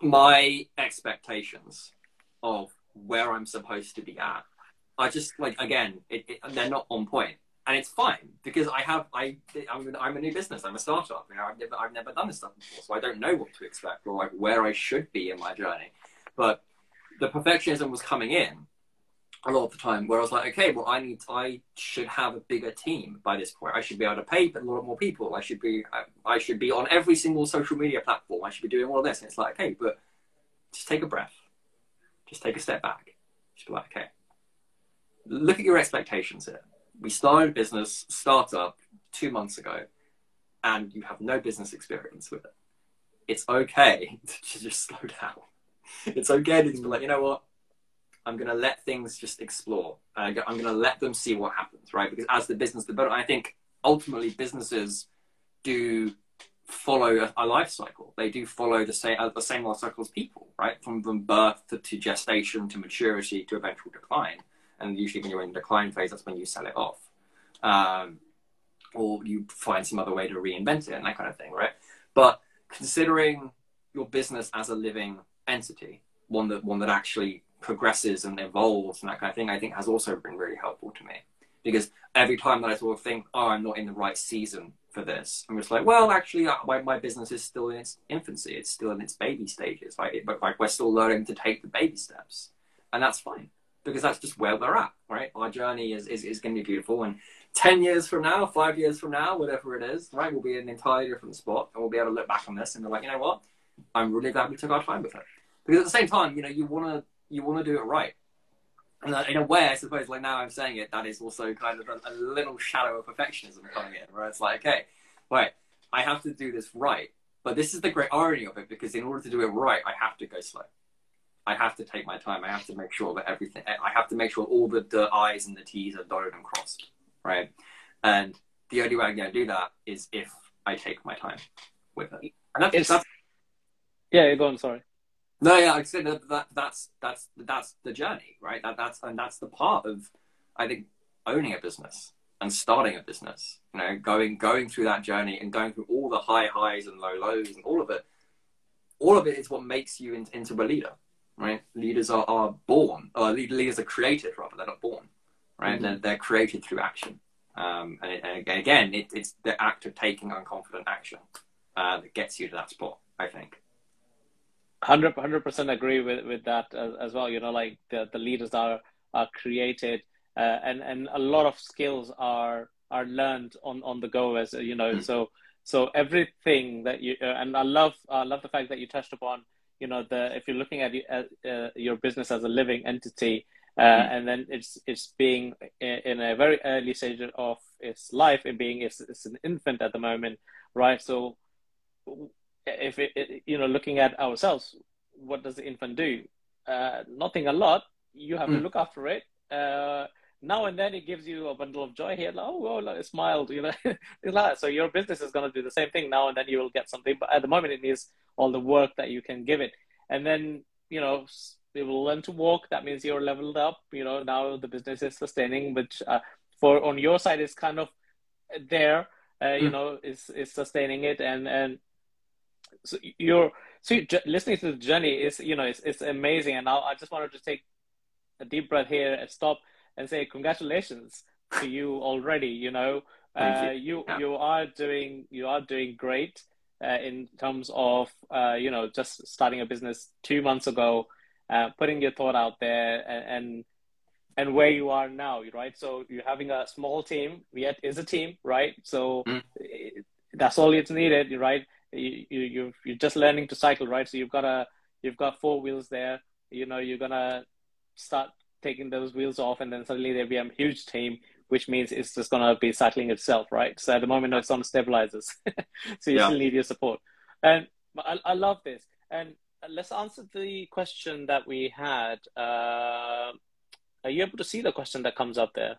my 0.00 0.66
expectations 0.76 1.92
of 2.42 2.70
where 2.94 3.32
I'm 3.32 3.46
supposed 3.46 3.94
to 3.96 4.02
be 4.02 4.18
at, 4.18 4.44
I 4.96 5.08
just 5.08 5.32
like 5.38 5.60
again, 5.60 6.00
it, 6.08 6.24
it, 6.28 6.38
they're 6.50 6.70
not 6.70 6.86
on 6.88 7.06
point 7.06 7.36
and 7.68 7.76
it's 7.76 7.90
fine 7.90 8.30
because 8.42 8.66
I 8.66 8.80
have 8.80 9.06
I 9.12 9.36
I'm, 9.70 9.94
I'm 10.00 10.16
a 10.16 10.20
new 10.20 10.32
business. 10.32 10.64
I'm 10.64 10.74
a 10.74 10.78
startup. 10.78 11.26
You 11.30 11.36
know, 11.36 11.44
I've 11.44 11.58
never 11.58 11.76
I've 11.78 11.92
never 11.92 12.12
done 12.12 12.26
this 12.26 12.38
stuff 12.38 12.52
before, 12.56 12.82
so 12.82 12.94
I 12.94 13.00
don't 13.00 13.20
know 13.20 13.36
what 13.36 13.52
to 13.58 13.64
expect 13.64 14.06
or 14.06 14.16
like 14.16 14.30
where 14.30 14.64
I 14.64 14.72
should 14.72 15.12
be 15.12 15.30
in 15.30 15.38
my 15.38 15.54
journey. 15.54 15.92
But 16.38 16.62
the 17.18 17.28
perfectionism 17.28 17.90
was 17.90 18.00
coming 18.00 18.30
in 18.30 18.68
a 19.44 19.50
lot 19.50 19.64
of 19.64 19.72
the 19.72 19.78
time 19.78 20.06
where 20.06 20.20
I 20.20 20.22
was 20.22 20.30
like, 20.30 20.52
okay, 20.52 20.70
well, 20.70 20.86
I 20.86 21.00
need, 21.00 21.20
I 21.28 21.60
should 21.76 22.06
have 22.06 22.36
a 22.36 22.40
bigger 22.40 22.70
team 22.70 23.18
by 23.24 23.36
this 23.36 23.50
point. 23.50 23.74
I 23.74 23.80
should 23.80 23.98
be 23.98 24.04
able 24.04 24.16
to 24.16 24.22
pay 24.22 24.52
a 24.54 24.60
lot 24.60 24.86
more 24.86 24.96
people. 24.96 25.34
I 25.34 25.40
should 25.40 25.60
be, 25.60 25.84
I, 25.92 26.04
I 26.24 26.38
should 26.38 26.60
be 26.60 26.70
on 26.70 26.86
every 26.90 27.16
single 27.16 27.44
social 27.44 27.76
media 27.76 28.00
platform. 28.00 28.44
I 28.44 28.50
should 28.50 28.62
be 28.62 28.68
doing 28.68 28.86
all 28.88 29.00
of 29.00 29.04
this. 29.04 29.20
And 29.20 29.28
it's 29.28 29.36
like, 29.36 29.54
okay, 29.54 29.76
but 29.78 29.98
just 30.72 30.86
take 30.86 31.02
a 31.02 31.06
breath. 31.06 31.34
Just 32.28 32.42
take 32.42 32.56
a 32.56 32.60
step 32.60 32.82
back. 32.82 33.16
Just 33.56 33.66
be 33.66 33.72
like, 33.72 33.86
okay, 33.86 34.06
look 35.26 35.58
at 35.58 35.64
your 35.64 35.78
expectations 35.78 36.46
here. 36.46 36.60
We 37.00 37.10
started 37.10 37.50
a 37.50 37.52
business 37.52 38.06
startup 38.08 38.78
two 39.12 39.32
months 39.32 39.58
ago 39.58 39.82
and 40.62 40.94
you 40.94 41.02
have 41.02 41.20
no 41.20 41.40
business 41.40 41.72
experience 41.72 42.30
with 42.30 42.44
it. 42.44 42.54
It's 43.26 43.44
okay 43.48 44.20
to 44.26 44.60
just 44.60 44.86
slow 44.86 44.98
down 45.20 45.40
it's 46.06 46.30
okay 46.30 46.62
to 46.62 46.70
be 46.70 46.78
like, 46.78 47.02
you 47.02 47.08
know 47.08 47.22
what? 47.22 47.42
I'm 48.26 48.36
going 48.36 48.48
to 48.48 48.54
let 48.54 48.84
things 48.84 49.16
just 49.16 49.40
explore. 49.40 49.96
Uh, 50.16 50.32
I'm 50.46 50.58
going 50.58 50.64
to 50.64 50.72
let 50.72 51.00
them 51.00 51.14
see 51.14 51.34
what 51.34 51.54
happens, 51.54 51.94
right? 51.94 52.10
Because 52.10 52.26
as 52.28 52.46
the 52.46 52.54
business 52.54 52.84
develops, 52.84 53.14
I 53.14 53.22
think 53.22 53.56
ultimately 53.82 54.30
businesses 54.30 55.06
do 55.62 56.12
follow 56.64 57.16
a, 57.16 57.32
a, 57.36 57.46
life 57.46 57.70
cycle. 57.70 58.12
They 58.16 58.30
do 58.30 58.44
follow 58.44 58.84
the 58.84 58.92
same 58.92 59.16
uh, 59.18 59.30
the 59.30 59.40
same 59.40 59.64
life 59.64 59.78
cycle 59.78 60.02
as 60.02 60.08
people, 60.08 60.48
right? 60.58 60.76
From 60.82 61.02
from 61.02 61.20
birth 61.20 61.66
to, 61.70 61.78
to, 61.78 61.96
gestation 61.96 62.68
to 62.68 62.78
maturity 62.78 63.44
to 63.44 63.56
eventual 63.56 63.92
decline. 63.92 64.38
And 64.78 64.98
usually, 64.98 65.22
when 65.22 65.30
you're 65.30 65.42
in 65.42 65.52
the 65.52 65.60
decline 65.60 65.90
phase, 65.90 66.10
that's 66.10 66.26
when 66.26 66.36
you 66.36 66.46
sell 66.46 66.66
it 66.66 66.76
off, 66.76 66.98
um, 67.62 68.18
or 68.94 69.24
you 69.24 69.46
find 69.48 69.86
some 69.86 69.98
other 69.98 70.14
way 70.14 70.28
to 70.28 70.34
reinvent 70.34 70.88
it 70.88 70.94
and 70.94 71.06
that 71.06 71.16
kind 71.16 71.28
of 71.28 71.36
thing, 71.36 71.50
right? 71.52 71.72
But 72.14 72.40
considering 72.68 73.50
your 73.94 74.06
business 74.06 74.50
as 74.54 74.68
a 74.68 74.74
living 74.74 75.18
entity, 75.48 76.00
one 76.28 76.48
that 76.48 76.64
one 76.64 76.78
that 76.80 76.88
actually 76.88 77.42
progresses 77.60 78.24
and 78.24 78.38
evolves 78.38 79.02
and 79.02 79.10
that 79.10 79.20
kind 79.20 79.30
of 79.30 79.34
thing, 79.34 79.50
I 79.50 79.58
think 79.58 79.74
has 79.74 79.88
also 79.88 80.16
been 80.16 80.36
really 80.36 80.56
helpful 80.56 80.92
to 80.92 81.04
me. 81.04 81.14
Because 81.64 81.90
every 82.14 82.36
time 82.36 82.62
that 82.62 82.68
I 82.68 82.76
sort 82.76 82.98
of 82.98 83.02
think, 83.02 83.26
oh, 83.34 83.48
I'm 83.48 83.62
not 83.62 83.78
in 83.78 83.86
the 83.86 83.92
right 83.92 84.16
season 84.16 84.72
for 84.90 85.04
this, 85.04 85.44
I'm 85.48 85.58
just 85.58 85.70
like, 85.70 85.84
well, 85.84 86.10
actually, 86.10 86.46
uh, 86.46 86.54
my, 86.64 86.80
my 86.82 86.98
business 86.98 87.32
is 87.32 87.42
still 87.42 87.70
in 87.70 87.78
its 87.78 87.98
infancy. 88.08 88.54
It's 88.54 88.70
still 88.70 88.92
in 88.92 89.00
its 89.00 89.14
baby 89.14 89.46
stages. 89.46 89.96
Right? 89.98 90.24
But 90.24 90.40
like, 90.40 90.58
we're 90.58 90.68
still 90.68 90.92
learning 90.92 91.26
to 91.26 91.34
take 91.34 91.62
the 91.62 91.68
baby 91.68 91.96
steps. 91.96 92.50
And 92.92 93.02
that's 93.02 93.20
fine 93.20 93.50
because 93.84 94.02
that's 94.02 94.18
just 94.18 94.38
where 94.38 94.56
we're 94.56 94.76
at, 94.76 94.92
right? 95.08 95.30
Our 95.34 95.50
journey 95.50 95.92
is, 95.92 96.06
is, 96.08 96.24
is 96.24 96.40
going 96.40 96.54
to 96.54 96.60
be 96.60 96.64
beautiful. 96.64 97.04
And 97.04 97.16
10 97.54 97.82
years 97.82 98.06
from 98.06 98.22
now, 98.22 98.44
five 98.46 98.78
years 98.78 99.00
from 99.00 99.12
now, 99.12 99.38
whatever 99.38 99.76
it 99.76 99.82
is, 99.82 100.10
right, 100.12 100.32
we'll 100.32 100.42
be 100.42 100.56
in 100.56 100.62
an 100.62 100.68
entirely 100.68 101.08
different 101.08 101.36
spot 101.36 101.70
and 101.74 101.80
we'll 101.80 101.90
be 101.90 101.96
able 101.96 102.08
to 102.08 102.14
look 102.14 102.28
back 102.28 102.44
on 102.48 102.54
this 102.54 102.74
and 102.74 102.84
be 102.84 102.90
like, 102.90 103.02
you 103.02 103.10
know 103.10 103.18
what? 103.18 103.40
I'm 103.94 104.12
really 104.12 104.32
glad 104.32 104.50
we 104.50 104.56
took 104.56 104.70
our 104.70 104.82
time 104.82 105.02
with 105.02 105.14
it 105.14 105.22
because 105.68 105.80
at 105.80 105.84
the 105.84 105.90
same 105.98 106.08
time, 106.08 106.34
you 106.34 106.40
know, 106.42 106.48
you 106.48 106.64
want 106.64 106.86
to 106.86 107.04
you 107.28 107.42
want 107.44 107.62
to 107.62 107.70
do 107.70 107.78
it 107.78 107.82
right. 107.82 108.14
And 109.02 109.14
uh, 109.14 109.24
in 109.28 109.36
a 109.36 109.42
way, 109.42 109.68
I 109.68 109.74
suppose, 109.74 110.08
like 110.08 110.22
now 110.22 110.38
I'm 110.38 110.50
saying 110.50 110.78
it, 110.78 110.90
that 110.90 111.06
is 111.06 111.20
also 111.20 111.52
kind 111.52 111.78
of 111.78 111.86
a, 111.88 112.10
a 112.10 112.12
little 112.14 112.56
shadow 112.58 112.98
of 112.98 113.06
perfectionism 113.06 113.70
coming 113.72 113.92
in, 113.94 114.12
where 114.12 114.26
it's 114.26 114.40
like, 114.40 114.60
okay, 114.60 114.86
wait, 115.30 115.50
I 115.92 116.02
have 116.02 116.22
to 116.22 116.32
do 116.32 116.50
this 116.50 116.70
right. 116.74 117.10
But 117.44 117.54
this 117.54 117.74
is 117.74 117.80
the 117.82 117.90
great 117.90 118.08
irony 118.10 118.46
of 118.46 118.56
it, 118.58 118.68
because 118.68 118.94
in 118.94 119.04
order 119.04 119.22
to 119.22 119.30
do 119.30 119.42
it 119.42 119.46
right, 119.48 119.82
I 119.86 119.92
have 120.00 120.16
to 120.18 120.26
go 120.26 120.40
slow. 120.40 120.62
I 121.46 121.54
have 121.54 121.76
to 121.76 121.84
take 121.84 122.06
my 122.06 122.18
time. 122.18 122.42
I 122.44 122.48
have 122.48 122.66
to 122.66 122.74
make 122.74 122.92
sure 122.92 123.14
that 123.14 123.26
everything, 123.28 123.62
I 123.66 123.90
have 123.94 124.08
to 124.08 124.16
make 124.16 124.32
sure 124.32 124.44
all 124.44 124.68
the, 124.68 124.80
the 124.80 125.08
I's 125.12 125.46
and 125.46 125.56
the 125.56 125.62
T's 125.62 125.94
are 125.96 126.04
dotted 126.04 126.34
and 126.34 126.42
crossed, 126.42 126.90
right? 127.24 127.50
And 128.02 128.34
the 128.70 128.82
only 128.82 128.96
way 128.96 129.04
I'm 129.04 129.16
going 129.16 129.32
to 129.32 129.38
do 129.38 129.46
that 129.46 129.70
is 129.86 130.08
if 130.12 130.30
I 130.66 130.74
take 130.74 131.04
my 131.04 131.14
time 131.14 131.38
with 131.94 132.12
it. 132.14 132.32
And 132.54 132.64
that's, 132.64 132.74
It's- 132.74 132.88
that's 132.88 133.04
Yeah, 134.10 134.34
go 134.34 134.48
on. 134.48 134.58
Sorry. 134.58 134.82
No, 135.40 135.56
yeah, 135.56 135.72
I 135.74 135.82
said 135.82 136.06
that, 136.06 136.28
that 136.28 136.46
that's 136.54 136.90
that's 137.00 137.28
that's 137.36 137.74
the 137.84 137.92
journey, 137.92 138.36
right? 138.40 138.62
That 138.62 138.76
that's 138.76 139.00
and 139.02 139.18
that's 139.18 139.38
the 139.38 139.46
part 139.46 139.86
of 139.86 140.10
I 140.56 140.66
think 140.66 140.86
owning 141.26 141.54
a 141.54 141.60
business 141.60 142.12
and 142.40 142.52
starting 142.52 142.96
a 142.96 143.02
business. 143.02 143.58
You 143.74 143.80
know, 143.80 143.96
going 143.98 144.38
going 144.38 144.68
through 144.68 144.84
that 144.84 145.02
journey 145.02 145.38
and 145.40 145.52
going 145.52 145.72
through 145.72 145.86
all 145.88 146.08
the 146.08 146.18
high 146.18 146.46
highs 146.46 146.86
and 146.86 146.98
low 146.98 147.14
lows 147.18 147.48
and 147.50 147.64
all 147.64 147.80
of 147.80 147.90
it. 147.90 148.04
All 149.00 149.16
of 149.16 149.28
it 149.28 149.38
is 149.38 149.48
what 149.48 149.62
makes 149.62 150.00
you 150.00 150.14
in, 150.14 150.26
into 150.32 150.54
a 150.54 150.64
leader, 150.64 150.90
right? 151.36 151.62
Leaders 151.76 152.10
are, 152.10 152.24
are 152.26 152.56
born, 152.66 153.12
or 153.14 153.30
leaders 153.30 153.78
are 153.78 153.84
created 153.84 154.32
rather. 154.36 154.56
They're 154.56 154.66
not 154.66 154.80
born, 154.80 155.08
right? 155.56 155.78
Mhm. 155.78 155.82
They're, 155.82 155.96
they're 155.98 156.18
created 156.18 156.64
through 156.64 156.80
action. 156.80 157.20
Um, 157.54 158.00
and, 158.02 158.10
it, 158.12 158.24
and 158.24 158.58
again, 158.58 158.94
it, 158.94 159.08
it's 159.12 159.36
the 159.44 159.60
act 159.62 159.86
of 159.86 159.94
taking 159.94 160.30
unconfident 160.30 160.84
action 160.88 161.20
uh, 161.76 162.00
that 162.00 162.12
gets 162.12 162.40
you 162.40 162.48
to 162.48 162.56
that 162.56 162.70
spot. 162.70 162.98
I 163.20 163.28
think. 163.28 163.62
Hundred 164.82 165.14
hundred 165.14 165.42
percent 165.42 165.70
agree 165.70 166.00
with 166.00 166.24
with 166.24 166.44
that 166.44 166.72
as, 166.72 166.92
as 167.00 167.12
well. 167.12 167.28
You 167.28 167.40
know, 167.40 167.50
like 167.50 167.78
the 167.90 168.08
the 168.12 168.18
leaders 168.18 168.54
are 168.54 168.80
are 169.12 169.28
created, 169.34 170.02
uh, 170.36 170.58
and 170.62 170.80
and 170.82 171.08
a 171.12 171.18
lot 171.18 171.46
of 171.46 171.58
skills 171.58 172.12
are 172.16 172.70
are 172.90 173.04
learned 173.04 173.56
on 173.64 173.82
on 173.82 174.00
the 174.00 174.08
go. 174.08 174.36
As 174.36 174.52
you 174.52 174.76
know, 174.76 174.94
Mm. 174.94 175.02
so 175.02 175.30
so 175.64 175.90
everything 175.94 176.84
that 176.84 177.00
you 177.02 177.16
uh, 177.20 177.24
and 177.42 177.56
I 177.56 177.62
love 177.62 177.94
I 178.08 178.22
love 178.22 178.42
the 178.42 178.48
fact 178.48 178.68
that 178.68 178.78
you 178.78 178.86
touched 178.86 179.12
upon. 179.12 179.42
You 179.80 179.88
know, 179.88 180.04
the 180.08 180.36
if 180.36 180.46
you're 180.46 180.56
looking 180.56 180.82
at 180.82 180.92
uh, 181.10 181.48
uh, 181.48 181.70
your 181.74 181.96
business 181.96 182.30
as 182.30 182.44
a 182.44 182.48
living 182.48 182.86
entity, 182.86 183.46
uh, 183.76 183.82
Mm. 183.82 184.12
and 184.12 184.28
then 184.28 184.46
it's 184.48 184.78
it's 184.86 185.12
being 185.18 185.54
in, 185.80 185.98
in 186.04 186.20
a 186.20 186.36
very 186.36 186.60
early 186.64 186.94
stage 186.94 187.20
of 187.34 187.58
its 187.80 188.12
life, 188.12 188.42
it 188.46 188.58
being 188.58 188.82
it's, 188.82 189.00
it's 189.00 189.26
an 189.26 189.38
infant 189.42 189.82
at 189.82 189.92
the 189.92 189.98
moment, 189.98 190.38
right? 190.74 191.02
So 191.02 191.36
if 192.80 192.98
it, 192.98 193.12
it, 193.16 193.42
you 193.46 193.58
know 193.58 193.66
looking 193.66 193.98
at 193.98 194.18
ourselves 194.20 194.74
what 195.14 195.42
does 195.42 195.56
the 195.56 195.64
infant 195.66 195.96
do 195.96 196.22
uh, 196.66 197.02
nothing 197.08 197.46
a 197.48 197.52
lot 197.52 197.82
you 198.14 198.36
have 198.36 198.52
to 198.52 198.58
Mm. 198.58 198.62
look 198.62 198.76
after 198.76 199.06
it 199.08 199.22
uh, 199.50 200.06
now 200.42 200.66
and 200.66 200.78
then 200.78 200.94
it 200.94 201.06
gives 201.06 201.26
you 201.26 201.48
a 201.48 201.54
bundle 201.54 201.82
of 201.82 201.94
joy 201.94 202.14
here 202.16 202.30
like, 202.32 202.46
oh 202.46 202.60
well 202.60 202.82
like, 202.82 202.98
it 202.98 203.06
smiled 203.06 203.50
you 203.50 203.62
know 203.62 203.72
It's 203.84 204.34
like 204.34 204.34
that. 204.52 204.60
so 204.60 204.66
your 204.66 204.88
business 204.88 205.20
is 205.20 205.32
going 205.32 205.50
to 205.50 205.56
do 205.58 205.62
the 205.62 205.70
same 205.70 205.90
thing 205.90 206.10
now 206.10 206.28
and 206.28 206.36
then 206.36 206.46
you 206.48 206.58
will 206.58 206.70
get 206.70 206.88
something 206.90 207.16
but 207.18 207.32
at 207.32 207.42
the 207.42 207.48
moment 207.48 207.72
it 207.72 207.82
needs 207.82 208.08
all 208.36 208.52
the 208.52 208.60
work 208.60 208.90
that 208.96 209.10
you 209.10 209.22
can 209.22 209.44
give 209.44 209.60
it 209.60 209.72
and 210.10 210.24
then 210.26 210.62
you 210.90 211.00
know 211.00 211.26
it 211.74 211.82
will 211.82 212.04
learn 212.04 212.22
to 212.22 212.32
walk 212.32 212.62
that 212.70 212.84
means 212.84 213.04
you're 213.04 213.20
leveled 213.20 213.56
up 213.56 213.78
you 213.92 214.04
know 214.04 214.22
now 214.22 214.56
the 214.56 214.68
business 214.68 215.02
is 215.02 215.16
sustaining 215.16 215.74
which 215.74 216.02
uh, 216.06 216.20
for 216.60 216.84
on 216.84 216.98
your 216.98 217.18
side 217.18 217.40
is 217.40 217.54
kind 217.54 217.78
of 217.78 217.88
there 218.68 219.08
uh, 219.42 219.54
you 219.54 219.68
Mm. 219.68 219.72
know 219.72 219.98
is 220.02 220.30
is 220.30 220.52
sustaining 220.52 221.04
it 221.04 221.20
and 221.20 221.48
and 221.48 221.78
so 222.84 222.96
you're 223.18 223.50
so 223.82 223.96
listening 224.26 224.56
to 224.58 224.72
the 224.72 224.78
journey 224.78 225.14
is 225.14 225.40
you 225.40 225.56
know 225.56 225.64
it's, 225.64 225.80
it's 225.80 226.00
amazing 226.02 226.56
and 226.56 226.64
now 226.64 226.80
i 226.80 226.94
just 226.94 227.12
wanted 227.12 227.32
to 227.32 227.40
take 227.40 227.62
a 228.40 228.44
deep 228.44 228.68
breath 228.68 228.88
here 228.88 229.14
and 229.14 229.30
stop 229.30 229.58
and 229.96 230.08
say 230.08 230.24
congratulations 230.24 231.24
to 231.60 231.68
you 231.68 231.96
already 231.96 232.48
you 232.48 232.70
know 232.70 233.02
uh, 233.38 233.70
you. 233.72 233.98
you 233.98 234.04
Yeah. 234.08 234.18
you 234.18 234.34
are 234.34 234.66
doing 234.66 235.26
you 235.30 235.46
are 235.46 235.60
doing 235.60 235.94
great 235.96 236.42
uh, 236.84 236.98
in 237.02 237.28
terms 237.38 237.70
of 237.74 238.10
uh, 238.30 238.54
you 238.58 238.70
know 238.70 238.88
just 238.88 239.26
starting 239.26 239.60
a 239.60 239.66
business 239.66 240.10
two 240.22 240.42
months 240.42 240.66
ago 240.66 241.06
uh, 241.50 241.70
putting 241.78 242.02
your 242.02 242.12
thought 242.12 242.36
out 242.36 242.54
there 242.60 243.08
and, 243.08 243.24
and 243.46 243.64
and 244.36 244.54
where 244.54 244.70
you 244.70 244.90
are 244.90 245.08
now 245.08 245.42
right 245.52 245.76
so 245.76 246.04
you're 246.08 246.22
having 246.24 246.50
a 246.50 246.66
small 246.66 247.02
team 247.02 247.42
yet 247.52 247.76
is 247.82 247.98
a 247.98 248.04
team 248.04 248.36
right 248.44 248.74
so 248.82 249.24
Mm. 249.26 249.42
it, 249.56 250.04
that's 250.34 250.58
all 250.58 250.72
it's 250.72 250.90
needed 250.90 251.32
right 251.40 251.66
you, 251.92 252.26
you 252.30 252.40
you 252.40 252.72
you're 252.84 252.96
just 252.96 253.16
learning 253.16 253.48
to 253.48 253.54
cycle 253.54 253.86
right? 253.86 254.08
So 254.08 254.16
you've 254.16 254.30
got 254.30 254.44
a 254.44 254.66
you've 255.02 255.16
got 255.16 255.40
four 255.40 255.60
wheels 255.60 255.88
there. 255.88 256.20
You 256.50 256.66
know 256.66 256.78
you're 256.78 256.98
gonna 256.98 257.44
start 257.94 258.30
taking 258.62 258.90
those 258.90 259.14
wheels 259.14 259.38
off 259.38 259.60
and 259.60 259.72
then 259.72 259.84
suddenly 259.86 260.12
there'll 260.12 260.28
be 260.28 260.36
a 260.36 260.50
huge 260.56 260.86
team 260.86 261.18
which 261.48 261.68
means 261.68 261.92
it's 261.92 262.14
just 262.14 262.30
gonna 262.30 262.56
be 262.60 262.72
cycling 262.72 263.10
itself 263.10 263.46
right? 263.52 263.78
So 263.80 263.94
at 263.94 264.00
the 264.00 264.06
moment 264.06 264.34
it's 264.34 264.50
on 264.50 264.64
stabilizers. 264.64 265.28
So 266.00 266.10
you 266.10 266.18
Yeah. 266.18 266.26
still 266.26 266.38
need 266.38 266.52
your 266.52 266.64
support. 266.64 267.00
And 267.42 267.66
I, 267.98 268.18
I 268.24 268.34
love 268.34 268.58
this. 268.64 268.84
And 269.10 269.34
let's 269.68 269.92
answer 269.92 270.24
the 270.34 270.66
question 270.70 271.26
that 271.26 271.46
we 271.46 271.72
had. 271.74 272.18
Uh, 272.36 273.32
are 274.04 274.10
you 274.10 274.22
able 274.22 274.38
to 274.38 274.44
see 274.44 274.60
the 274.60 274.72
question 274.72 275.02
that 275.04 275.14
comes 275.16 275.38
up 275.38 275.52
there? 275.54 275.76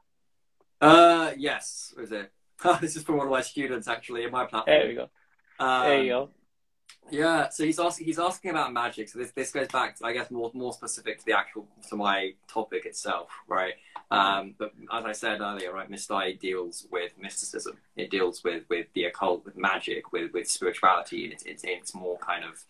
Uh, 0.82 1.32
yes. 1.38 1.94
Is 2.00 2.12
it? 2.12 2.32
this 2.82 2.96
is 2.96 3.04
from 3.04 3.18
one 3.18 3.28
of 3.28 3.32
my 3.32 3.42
students 3.42 3.88
actually 3.88 4.24
in 4.24 4.32
my 4.32 4.46
platform. 4.46 4.78
there 4.80 4.88
we 4.88 4.96
go 4.96 5.10
Um, 5.60 5.84
there 5.84 6.02
you 6.04 6.10
go 6.10 6.30
Yeah, 7.12 7.50
so 7.50 7.64
he's 7.66 7.80
asking 7.80 8.06
he's 8.06 8.20
asking 8.20 8.52
about 8.52 8.72
magic. 8.74 9.10
So 9.10 9.20
this 9.20 9.32
this 9.32 9.52
goes 9.52 9.68
back, 9.68 9.98
to, 9.98 10.06
I 10.06 10.14
guess, 10.14 10.32
more 10.32 10.52
more 10.54 10.74
specific 10.74 11.20
to 11.20 11.26
the 11.26 11.34
actual 11.34 11.68
to 11.90 11.96
my 11.96 12.34
topic 12.48 12.86
itself, 12.86 13.30
right? 13.48 13.74
Um, 14.12 14.56
but 14.58 14.74
as 14.92 15.06
I 15.06 15.12
said 15.12 15.42
earlier, 15.42 15.72
right, 15.74 15.90
Mistai 15.90 16.40
deals 16.40 16.88
with 16.92 17.12
mysticism. 17.20 17.78
It 17.96 18.10
deals 18.10 18.44
with 18.44 18.64
with 18.70 18.88
the 18.94 19.06
occult, 19.06 19.46
with 19.46 19.58
magic, 19.58 20.12
with 20.12 20.32
with 20.34 20.50
spirituality. 20.50 21.26
It's 21.26 21.44
it's, 21.44 21.64
it's 21.64 21.94
more 21.94 22.18
kind 22.18 22.44
of 22.44 22.64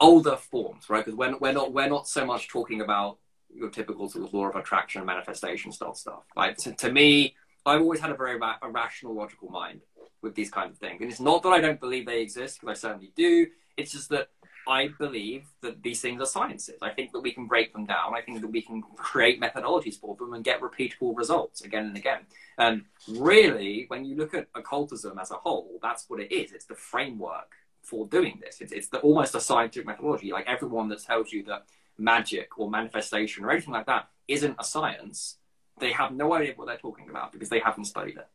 older 0.00 0.36
forms, 0.36 0.88
right? 0.88 1.04
Because 1.04 1.16
we're 1.16 1.36
we're 1.38 1.52
not 1.52 1.72
we're 1.72 1.88
not 1.88 2.08
so 2.08 2.24
much 2.24 2.48
talking 2.48 2.80
about 2.80 3.18
your 3.52 3.70
typical 3.70 4.08
sort 4.08 4.26
of 4.26 4.34
law 4.34 4.48
of 4.48 4.56
attraction, 4.56 5.04
manifestation 5.04 5.72
style 5.72 5.94
stuff. 5.94 6.22
Like 6.36 6.56
to, 6.58 6.72
to 6.72 6.92
me, 6.92 7.34
I've 7.64 7.80
always 7.80 8.00
had 8.00 8.10
a 8.10 8.16
very 8.16 8.36
ra- 8.36 8.58
a 8.62 8.68
rational, 8.68 9.14
logical 9.14 9.50
mind 9.50 9.80
with 10.22 10.34
these 10.34 10.50
kinds 10.50 10.72
of 10.72 10.78
things. 10.78 11.00
And 11.00 11.10
it's 11.10 11.20
not 11.20 11.42
that 11.42 11.50
I 11.50 11.60
don't 11.60 11.80
believe 11.80 12.06
they 12.06 12.20
exist, 12.20 12.60
because 12.60 12.78
I 12.78 12.88
certainly 12.88 13.12
do. 13.16 13.46
It's 13.76 13.92
just 13.92 14.10
that 14.10 14.28
I 14.66 14.88
believe 14.98 15.46
that 15.62 15.82
these 15.82 16.00
things 16.00 16.20
are 16.20 16.26
sciences. 16.26 16.76
I 16.82 16.90
think 16.90 17.12
that 17.12 17.20
we 17.20 17.32
can 17.32 17.46
break 17.46 17.72
them 17.72 17.86
down. 17.86 18.14
I 18.14 18.20
think 18.20 18.42
that 18.42 18.50
we 18.50 18.60
can 18.60 18.82
create 18.96 19.40
methodologies 19.40 19.98
for 19.98 20.14
them 20.16 20.34
and 20.34 20.44
get 20.44 20.60
repeatable 20.60 21.16
results 21.16 21.62
again 21.62 21.86
and 21.86 21.96
again. 21.96 22.20
And 22.58 22.84
really, 23.08 23.86
when 23.88 24.04
you 24.04 24.16
look 24.16 24.34
at 24.34 24.48
occultism 24.54 25.18
as 25.18 25.30
a 25.30 25.36
whole, 25.36 25.78
that's 25.80 26.04
what 26.08 26.20
it 26.20 26.30
is. 26.32 26.52
It's 26.52 26.66
the 26.66 26.74
framework 26.74 27.52
for 27.82 28.06
doing 28.06 28.40
this. 28.42 28.60
It's, 28.60 28.72
it's 28.72 28.88
the, 28.88 28.98
almost 28.98 29.34
a 29.34 29.40
scientific 29.40 29.86
methodology. 29.86 30.32
Like 30.32 30.46
everyone 30.46 30.88
that 30.88 31.02
tells 31.02 31.32
you 31.32 31.44
that 31.44 31.64
magic 31.96 32.58
or 32.58 32.68
manifestation 32.68 33.44
or 33.44 33.50
anything 33.50 33.72
like 33.72 33.86
that 33.86 34.08
isn't 34.26 34.56
a 34.58 34.64
science, 34.64 35.38
they 35.78 35.92
have 35.92 36.12
no 36.12 36.34
idea 36.34 36.52
what 36.56 36.66
they're 36.66 36.76
talking 36.76 37.08
about 37.08 37.32
because 37.32 37.48
they 37.48 37.60
haven't 37.60 37.86
studied 37.86 38.18
it 38.18 38.28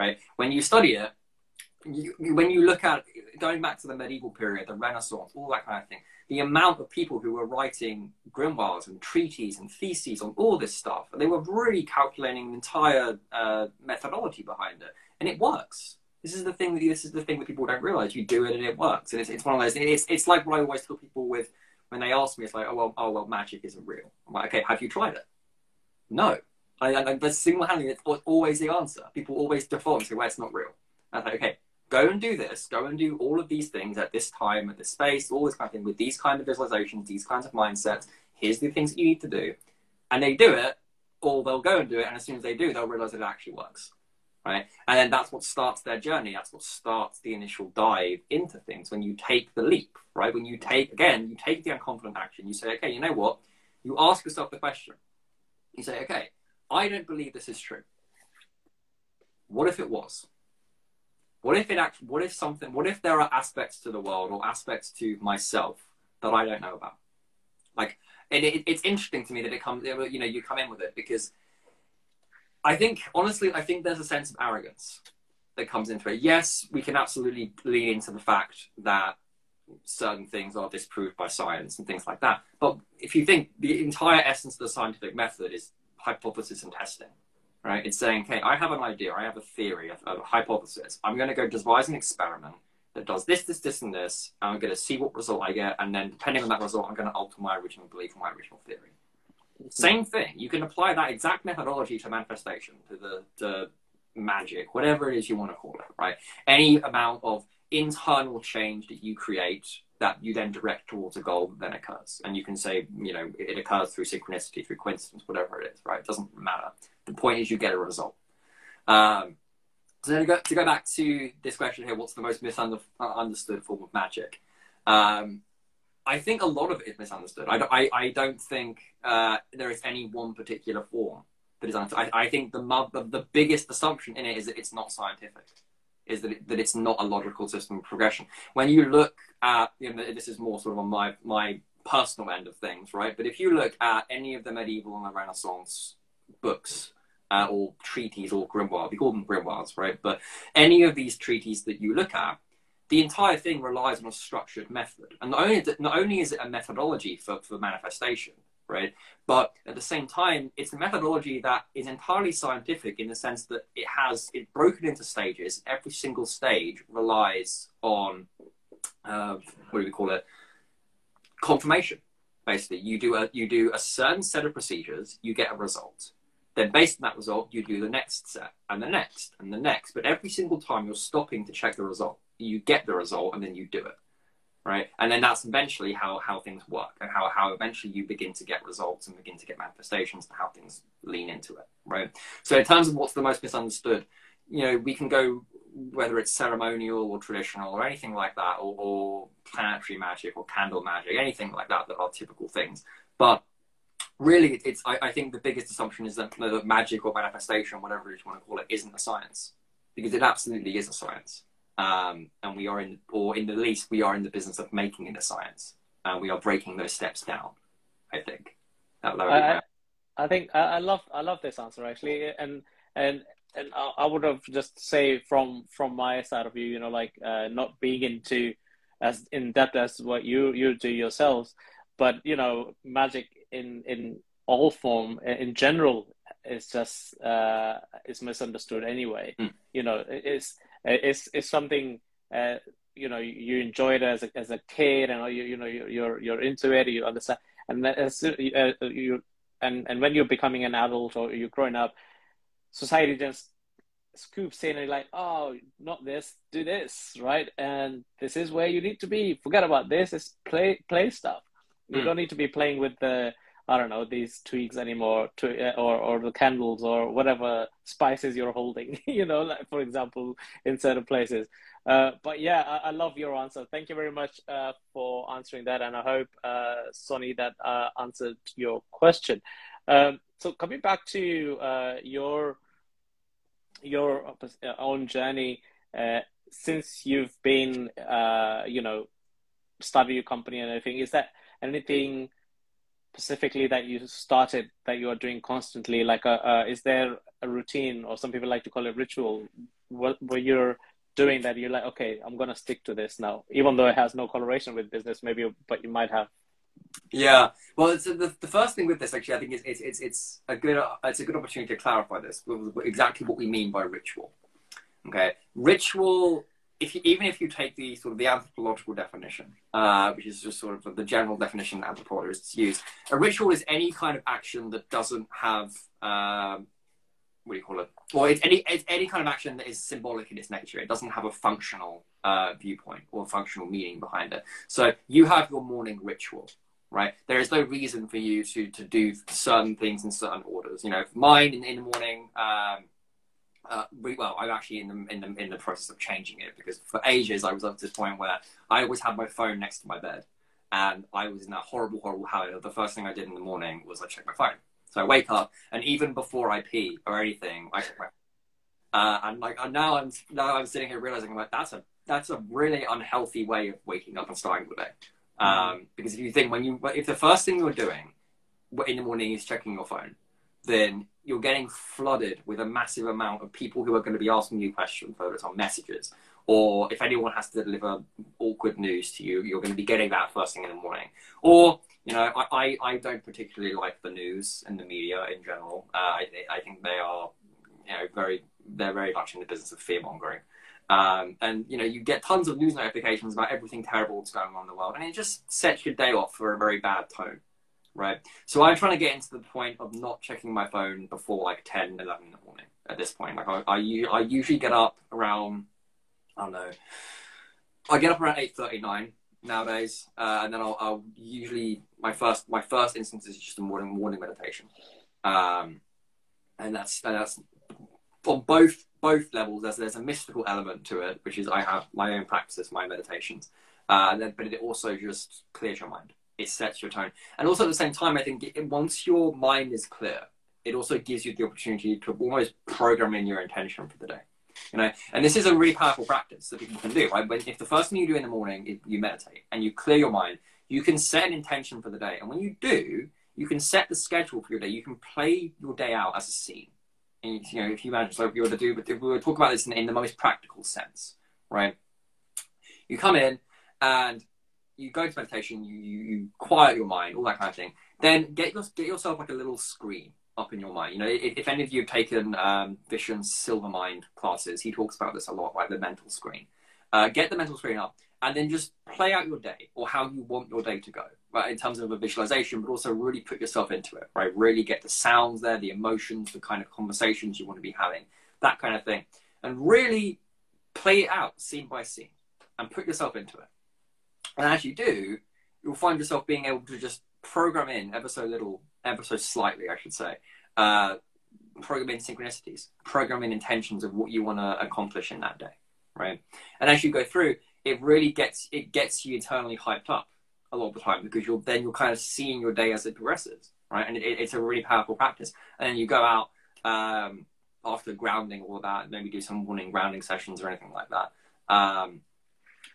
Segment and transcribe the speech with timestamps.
[0.00, 0.18] right?
[0.36, 1.10] When you study it,
[1.84, 3.04] you, when you look at
[3.38, 6.80] going back to the medieval period, the Renaissance, all that kind of thing, the amount
[6.80, 11.26] of people who were writing grimoires and treaties and theses on all this stuff, they
[11.26, 15.96] were really calculating an entire uh, methodology behind it, and it works.
[16.22, 16.74] This is the thing.
[16.74, 18.14] That, this is the thing that people don't realize.
[18.14, 19.74] You do it and it works, and it's, it's one of those.
[19.76, 21.48] It's it's like what I always tell people with
[21.88, 22.44] when they ask me.
[22.44, 24.12] It's like, oh well, oh well, magic isn't real.
[24.26, 25.26] I'm like, okay, have you tried it?
[26.10, 26.38] No.
[26.80, 29.02] I, I, but single-handedly, it's always the answer.
[29.14, 30.70] People always default and say, well, it's not real.
[31.12, 31.58] I'm like, okay,
[31.90, 32.66] go and do this.
[32.66, 35.56] Go and do all of these things at this time, at this space, all this
[35.56, 38.06] kind of thing, with these kind of visualizations, these kinds of mindsets.
[38.34, 39.54] Here's the things that you need to do.
[40.10, 40.78] And they do it,
[41.20, 43.20] or they'll go and do it, and as soon as they do, they'll realize it
[43.20, 43.92] actually works.
[44.46, 44.68] Right?
[44.88, 46.32] And then that's what starts their journey.
[46.32, 50.32] That's what starts the initial dive into things when you take the leap, right?
[50.32, 52.46] When you take, again, you take the unconfident action.
[52.46, 53.38] You say, okay, you know what?
[53.84, 54.94] You ask yourself the question.
[55.76, 56.30] You say, okay,
[56.70, 57.82] I don't believe this is true.
[59.48, 60.26] What if it was?
[61.42, 64.30] What if it actually, what if something, what if there are aspects to the world
[64.30, 65.84] or aspects to myself
[66.22, 66.96] that I don't know about?
[67.76, 67.98] Like,
[68.30, 70.80] and it, it's interesting to me that it comes, you know, you come in with
[70.80, 71.32] it because
[72.62, 75.00] I think, honestly, I think there's a sense of arrogance
[75.56, 76.20] that comes into it.
[76.20, 79.16] Yes, we can absolutely lean into the fact that
[79.84, 82.42] certain things are disproved by science and things like that.
[82.60, 85.72] But if you think the entire essence of the scientific method is
[86.04, 87.08] hypothesis and testing,
[87.64, 87.84] right?
[87.84, 90.98] It's saying, okay, I have an idea, I have a theory, a, a hypothesis.
[91.04, 92.56] I'm going to go devise an experiment
[92.94, 94.32] that does this, this, this, and this.
[94.42, 96.86] And I'm going to see what result I get, and then depending on that result,
[96.88, 98.92] I'm going to alter my original belief or my original theory.
[99.60, 99.68] Mm-hmm.
[99.70, 100.34] Same thing.
[100.36, 103.70] You can apply that exact methodology to manifestation, to the, the
[104.14, 106.16] magic, whatever it is you want to call it, right?
[106.46, 109.66] Any amount of internal change that you create
[110.00, 112.22] that you then direct towards a goal that then occurs.
[112.24, 115.80] And you can say, you know, it occurs through synchronicity, through coincidence, whatever it is,
[115.84, 116.00] right?
[116.00, 116.72] It doesn't matter.
[117.04, 118.14] The point is you get a result.
[118.88, 119.36] Um,
[120.02, 123.82] so to go, to go back to this question here, what's the most misunderstood form
[123.82, 124.40] of magic?
[124.86, 125.42] Um,
[126.06, 127.46] I think a lot of it is misunderstood.
[127.48, 131.24] I, I, I don't think uh, there is any one particular form
[131.60, 132.08] that is understood.
[132.14, 135.44] I, I think the, the, the biggest assumption in it is that it's not scientific
[136.10, 138.26] is that, it, that it's not a logical system of progression.
[138.54, 142.30] When you look at, you know, this is more sort of on my, my personal
[142.30, 143.16] end of things, right?
[143.16, 145.96] But if you look at any of the medieval and the Renaissance
[146.40, 146.92] books,
[147.30, 149.98] uh, or treaties or grimoires, we call them grimoires, right?
[150.02, 150.20] But
[150.54, 152.38] any of these treaties that you look at,
[152.88, 155.14] the entire thing relies on a structured method.
[155.22, 158.34] And not only, not only is it a methodology for, for manifestation,
[158.70, 158.94] right?
[159.26, 163.44] But at the same time, it's a methodology that is entirely scientific in the sense
[163.46, 165.62] that it has it broken into stages.
[165.66, 168.26] Every single stage relies on
[169.04, 169.36] uh,
[169.70, 170.24] what do we call it?
[171.42, 171.98] Confirmation.
[172.46, 176.12] Basically, you do a you do a certain set of procedures, you get a result.
[176.56, 179.58] Then, based on that result, you do the next set and the next and the
[179.58, 179.92] next.
[179.92, 182.18] But every single time, you're stopping to check the result.
[182.38, 183.96] You get the result, and then you do it
[184.64, 184.88] right?
[184.98, 188.44] And then that's eventually how, how things work and how, how eventually you begin to
[188.44, 192.10] get results and begin to get manifestations and how things lean into it, right?
[192.42, 194.04] So in terms of what's the most misunderstood,
[194.48, 198.74] you know, we can go whether it's ceremonial or traditional or anything like that, or,
[198.78, 202.84] or planetary magic or candle magic, anything like that that are typical things.
[203.18, 203.42] But
[204.18, 208.10] really, it's I, I think the biggest assumption is that, that magic or manifestation, whatever
[208.10, 209.52] you want to call it, isn't a science
[209.94, 211.44] because it absolutely is a science.
[211.80, 214.72] Um, and we are in, or in the least, we are in the business of
[214.72, 215.74] making it a science.
[216.04, 217.50] And uh, we are breaking those steps down.
[218.12, 218.56] I think.
[219.02, 219.60] I,
[220.16, 222.62] I, think I, I love I love this answer actually, and
[222.94, 223.22] and
[223.54, 227.14] and I, would have just say from from my side of view, you know, like
[227.24, 228.54] uh, not being into
[229.00, 231.54] as in depth as what you you do yourselves,
[231.96, 236.08] but you know, magic in in all form in general
[236.44, 239.34] is just uh, is misunderstood anyway.
[239.38, 239.52] Mm.
[239.72, 242.00] You know, it's it's it's something
[242.34, 242.56] uh,
[242.94, 246.20] you know you enjoy it as a, as a kid and you you know you're
[246.20, 247.38] you're into it you understand.
[247.68, 249.22] And as uh, you
[249.62, 251.94] and and when you're becoming an adult or you're growing up
[252.72, 253.48] society just
[254.16, 257.48] scoops in and like oh not this do this right?
[257.56, 259.38] And this is where you need to be.
[259.42, 261.42] Forget about this it's play play stuff.
[261.88, 262.04] You mm.
[262.04, 263.32] don't need to be playing with the
[263.70, 268.50] I don't know these twigs anymore, uh, or or the candles or whatever spices you're
[268.50, 268.98] holding.
[269.06, 271.46] you know, like for example, in certain places.
[271.86, 273.64] Uh, but yeah, I, I, love your answer.
[273.70, 277.90] Thank you very much uh, for answering that, and I hope uh, Sonny that uh,
[277.98, 279.40] answered your question.
[279.86, 282.56] Um, so coming back to uh, your
[283.82, 284.34] your
[284.78, 285.62] own journey
[286.50, 287.88] since you've been,
[288.66, 289.06] you know,
[289.80, 291.28] started your company and everything, is that
[291.62, 292.30] anything?
[293.12, 296.04] Specifically that you started that you are doing constantly?
[296.04, 298.96] Like, a, uh, uh, is there a routine, or some people like to call it
[298.96, 299.46] ritual,
[299.88, 300.78] what, where you're
[301.16, 301.56] doing that?
[301.56, 304.74] You're like, okay, I'm gonna stick to this now, even though it has no correlation
[304.74, 306.28] with business, maybe, but you might have.
[307.12, 310.00] Yeah, well, it's, the, the first thing with this actually, I think it's it's it's,
[310.00, 312.42] it's a good it's a good opportunity to clarify this
[312.84, 314.32] exactly what we mean by ritual.
[315.06, 316.44] Okay, ritual
[316.80, 320.40] if you, even if you take the sort of the anthropological definition, uh, which is
[320.40, 324.70] just sort of the general definition anthropologists use, a ritual is any kind of action
[324.70, 326.66] that doesn't have um,
[327.44, 327.90] what do you call it?
[328.14, 330.78] Or it's any it's any kind of action that is symbolic in its nature.
[330.78, 334.44] It doesn't have a functional uh, viewpoint or functional meaning behind it.
[334.68, 336.48] So you have your morning ritual,
[336.90, 337.14] right?
[337.26, 340.84] There is no reason for you to to do certain things in certain orders.
[340.84, 342.28] You know, mine in, in the morning.
[342.36, 342.84] Um,
[343.70, 343.84] uh,
[344.18, 347.00] well, I'm actually in the, in the in the process of changing it because for
[347.06, 349.88] ages I was up to this point where I always had my phone next to
[349.88, 350.24] my bed,
[350.72, 353.34] and I was in that horrible, horrible habit of the first thing I did in
[353.34, 354.56] the morning was I check my phone.
[354.90, 358.06] So I wake up, and even before I pee or anything, I check my.
[358.92, 362.28] Uh, and like and now I'm now I'm sitting here realizing like that's a that's
[362.28, 364.88] a really unhealthy way of waking up and starting the day.
[365.38, 368.12] Um, because if you think when you if the first thing you're doing
[368.88, 370.16] in the morning is checking your phone,
[370.64, 374.28] then you're getting flooded with a massive amount of people who are going to be
[374.28, 376.12] asking you questions, whether it's on messages
[376.46, 378.02] or if anyone has to deliver
[378.40, 381.08] awkward news to you, you're going to be getting that first thing in the morning.
[381.42, 385.44] Or, you know, I, I, I don't particularly like the news and the media in
[385.44, 385.86] general.
[385.94, 387.30] Uh, I, I think they are
[387.86, 390.40] you know very they're very much in the business of fear mongering.
[390.88, 394.54] Um, and you know you get tons of news notifications about everything terrible that's going
[394.54, 397.04] on in the world, and it just sets your day off for a very bad
[397.14, 397.40] tone,
[397.94, 398.18] right?
[398.46, 401.62] So I'm trying to get into the point of not checking my phone before like
[401.64, 402.66] 10, 11 in the morning.
[402.88, 403.76] At this point, like I, I,
[404.10, 405.66] I usually get up around
[406.40, 406.70] I don't know.
[407.90, 412.12] I get up around eight thirty nine nowadays, uh, and then I'll, I'll, usually my
[412.12, 414.66] first my first instance is just a morning morning meditation,
[415.24, 415.80] um,
[416.58, 417.38] and that's and that's
[418.26, 419.62] on both both levels.
[419.62, 422.86] There's there's a mystical element to it, which is I have my own practices, my
[422.86, 423.50] meditations,
[423.88, 426.12] uh, then, but it also just clears your mind.
[426.40, 428.38] It sets your tone, and also at the same time, I think
[428.70, 430.20] once your mind is clear,
[430.64, 434.20] it also gives you the opportunity to almost program in your intention for the day.
[434.72, 437.08] You know, and this is a really powerful practice that people can do.
[437.08, 439.62] Right, when if the first thing you do in the morning is you meditate and
[439.64, 442.56] you clear your mind, you can set an intention for the day, and when you
[442.60, 444.68] do, you can set the schedule for your day.
[444.68, 446.72] You can play your day out as a scene.
[447.22, 449.18] And, you know, if you imagine, so if you were to do, but we were
[449.18, 451.16] to talk about this in, in the most practical sense,
[451.50, 451.76] right?
[452.88, 453.38] You come in
[453.80, 454.24] and
[454.80, 457.72] you go to meditation, you, you, you quiet your mind, all that kind of thing.
[458.00, 460.94] Then get your, get yourself like a little screen up in your mind.
[460.94, 464.72] You know, if, if any of you have taken um, Vishen's Silva Mind classes, he
[464.72, 466.46] talks about this a lot, like the mental screen.
[466.92, 470.10] Uh, get the mental screen up and then just play out your day or how
[470.10, 471.50] you want your day to go, right?
[471.50, 474.36] In terms of a visualization, but also really put yourself into it, right?
[474.36, 477.74] Really get the sounds there, the emotions, the kind of conversations you want to be
[477.78, 478.04] having,
[478.42, 479.04] that kind of thing.
[479.42, 480.20] And really
[480.74, 482.10] play it out scene by scene
[482.58, 483.48] and put yourself into it.
[484.36, 485.18] And as you do,
[485.62, 489.68] you'll find yourself being able to just program in ever so little, ever so slightly,
[489.68, 490.16] I should say,
[490.56, 490.96] uh,
[491.60, 495.54] program in synchronicities, program in intentions of what you want to accomplish in that day,
[495.96, 496.22] right?
[496.60, 500.08] And as you go through, it really gets it gets you internally hyped up
[500.52, 502.86] a lot of the time because you're then you're kind of seeing your day as
[502.86, 503.86] it progresses, right?
[503.86, 505.32] And it, it's a really powerful practice.
[505.58, 506.30] And then you go out
[506.64, 507.26] um,
[507.64, 511.12] after grounding all that, maybe do some morning grounding sessions or anything like that.
[511.52, 512.00] Um,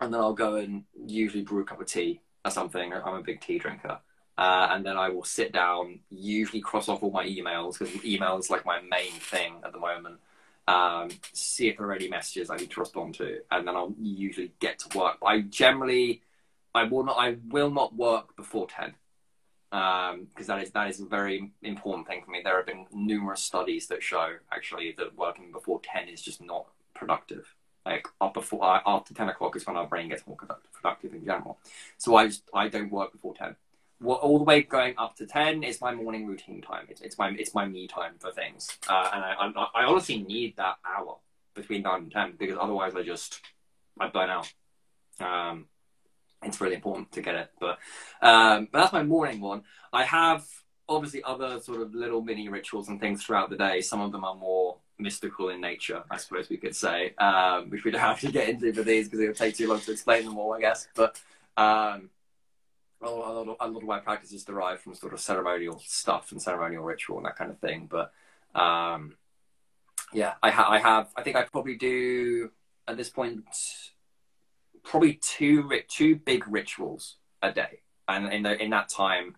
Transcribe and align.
and 0.02 0.14
then 0.14 0.22
I'll 0.22 0.34
go 0.34 0.56
and 0.56 0.84
usually 1.06 1.44
brew 1.44 1.62
a 1.62 1.66
cup 1.66 1.82
of 1.82 1.88
tea 1.88 2.22
or 2.44 2.52
something. 2.52 2.94
I'm 2.94 3.16
a 3.16 3.22
big 3.22 3.42
tea 3.42 3.60
drinker. 3.60 4.00
Uh, 4.38 4.68
and 4.72 4.86
then 4.86 4.98
I 4.98 5.10
will 5.10 5.24
sit 5.24 5.54
down, 5.54 6.00
usually 6.10 6.62
cross 6.62 6.90
off 6.90 7.04
all 7.04 7.12
my 7.12 7.26
emails 7.26 7.80
because 7.80 8.04
email 8.04 8.38
is 8.38 8.50
like 8.50 8.66
my 8.66 8.82
main 8.82 9.14
thing 9.14 9.62
at 9.64 9.72
the 9.72 9.80
moment. 9.80 10.20
Um, 10.68 11.10
see 11.32 11.70
if 11.70 11.78
there 11.78 11.88
are 11.88 11.94
any 11.94 12.10
messages 12.10 12.50
I 12.50 12.58
need 12.58 12.72
to 12.72 12.80
respond 12.80 13.14
to, 13.16 13.40
and 13.52 13.68
then 13.68 13.76
I'll 13.76 13.94
usually 14.02 14.52
get 14.60 14.80
to 14.80 14.98
work. 14.98 15.18
But 15.22 15.28
I 15.28 15.42
generally, 15.42 16.22
I 16.74 16.84
will 16.84 17.04
not, 17.04 17.18
I 17.18 17.38
will 17.50 17.70
not 17.70 17.96
work 17.96 18.36
before 18.36 18.68
ten 18.68 18.96
because 19.70 20.14
um, 20.14 20.58
that 20.58 20.64
is 20.64 20.72
that 20.72 20.90
is 20.90 21.00
a 21.02 21.06
very 21.06 21.52
important 21.62 22.08
thing 22.08 22.24
for 22.24 22.32
me. 22.32 22.42
There 22.44 22.56
have 22.58 22.66
been 22.66 22.88
numerous 22.92 23.44
studies 23.44 23.88
that 23.88 24.02
show 24.02 24.36
actually 24.52 24.96
that 24.98 25.18
working 25.18 25.52
before 25.52 25.82
ten 25.84 26.08
is 26.08 26.22
just 26.22 26.42
not 26.42 26.66
productive. 26.94 27.54
Like 27.86 28.08
before 28.34 28.64
uh, 28.64 28.82
after 28.86 29.14
ten 29.14 29.30
o'clock 29.30 29.56
is 29.56 29.68
when 29.68 29.78
our 29.78 29.88
brain 29.88 30.10
gets 30.10 30.26
more 30.26 30.38
productive 30.74 31.14
in 31.14 31.24
general. 31.24 31.60
So 31.98 32.16
I 32.16 32.28
just 32.28 32.44
I 32.54 32.68
don't 32.68 32.92
work 32.92 33.12
before 33.12 33.36
ten 33.36 33.56
well, 34.02 34.18
all 34.18 34.38
the 34.38 34.44
way 34.44 34.62
going 34.62 34.96
up 34.98 35.16
to 35.18 35.26
10 35.26 35.64
is 35.64 35.80
my 35.80 35.94
morning 35.94 36.26
routine 36.26 36.62
time. 36.62 36.86
It's, 36.90 37.02
it's 37.02 37.18
my 37.18 37.30
it's 37.30 37.54
my 37.54 37.66
me 37.66 37.88
time 37.88 38.16
for 38.20 38.32
things. 38.32 38.78
Uh, 38.90 39.10
and 39.14 39.24
I, 39.24 39.34
I, 39.56 39.84
I 39.84 39.86
honestly 39.86 40.22
need 40.22 40.58
that 40.58 40.76
hour 40.86 41.18
between 41.56 41.84
9 41.84 41.96
and 41.96 42.12
10 42.12 42.34
because 42.38 42.58
otherwise 42.60 42.96
I 42.96 43.04
just, 43.04 43.42
I 44.00 44.10
burn 44.10 44.30
out. 44.30 44.54
Um, 45.20 45.68
it's 46.44 46.60
really 46.60 46.76
important 46.76 47.12
to 47.14 47.22
get 47.22 47.36
it. 47.36 47.52
But, 47.60 47.80
um, 48.22 48.68
but 48.72 48.80
that's 48.80 48.94
my 48.94 49.04
morning 49.04 49.40
one. 49.40 49.64
I 49.94 50.04
have 50.04 50.46
obviously 50.88 51.24
other 51.24 51.60
sort 51.62 51.82
of 51.82 51.96
little 51.96 52.22
mini 52.22 52.50
rituals 52.50 52.90
and 52.90 53.00
things 53.00 53.24
throughout 53.24 53.50
the 53.50 53.56
day. 53.56 53.82
Some 53.82 54.02
of 54.02 54.12
them 54.12 54.26
are 54.26 54.36
more 54.36 54.78
mystical 54.98 55.50
in 55.50 55.62
nature, 55.62 56.04
I 56.10 56.18
suppose 56.18 56.50
we 56.50 56.58
could 56.58 56.76
say, 56.76 57.14
um, 57.18 57.70
which 57.70 57.84
we 57.84 57.92
don't 57.92 58.02
have 58.02 58.20
to 58.22 58.32
get 58.32 58.50
into 58.50 58.74
for 58.74 58.84
these 58.84 59.08
because 59.08 59.20
it 59.20 59.28
would 59.28 59.36
take 59.36 59.56
too 59.56 59.68
long 59.68 59.80
to 59.82 59.92
explain 59.92 60.26
them 60.26 60.38
all, 60.38 60.54
I 60.54 60.62
guess. 60.62 60.88
But 60.96 61.22
um, 61.58 62.10
a 63.02 63.10
lot, 63.10 63.48
of, 63.48 63.56
a 63.60 63.68
lot 63.68 63.82
of 63.82 63.88
my 63.88 64.00
practices 64.00 64.44
derive 64.44 64.82
from 64.82 64.96
sort 64.96 65.14
of 65.14 65.20
ceremonial 65.20 65.82
stuff 65.86 66.32
and 66.32 66.42
ceremonial 66.42 66.84
ritual 66.84 67.18
and 67.18 67.26
that 67.26 67.36
kind 67.36 67.52
of 67.52 67.60
thing. 67.60 67.90
But 67.90 68.14
um, 68.60 69.16
yeah, 70.14 70.34
I, 70.42 70.50
ha- 70.52 70.70
I 70.70 70.80
have. 70.80 71.10
I 71.16 71.22
think 71.24 71.36
I 71.36 71.44
probably 71.44 71.76
do 71.76 72.52
at 72.88 72.98
this 72.98 73.10
point 73.10 73.46
probably 74.84 75.14
two 75.16 75.70
two 75.90 76.16
big 76.16 76.48
rituals 76.48 77.18
a 77.42 77.52
day, 77.52 77.82
and 78.08 78.32
in 78.32 78.44
the, 78.44 78.62
in 78.62 78.70
that 78.70 78.90
time, 78.90 79.36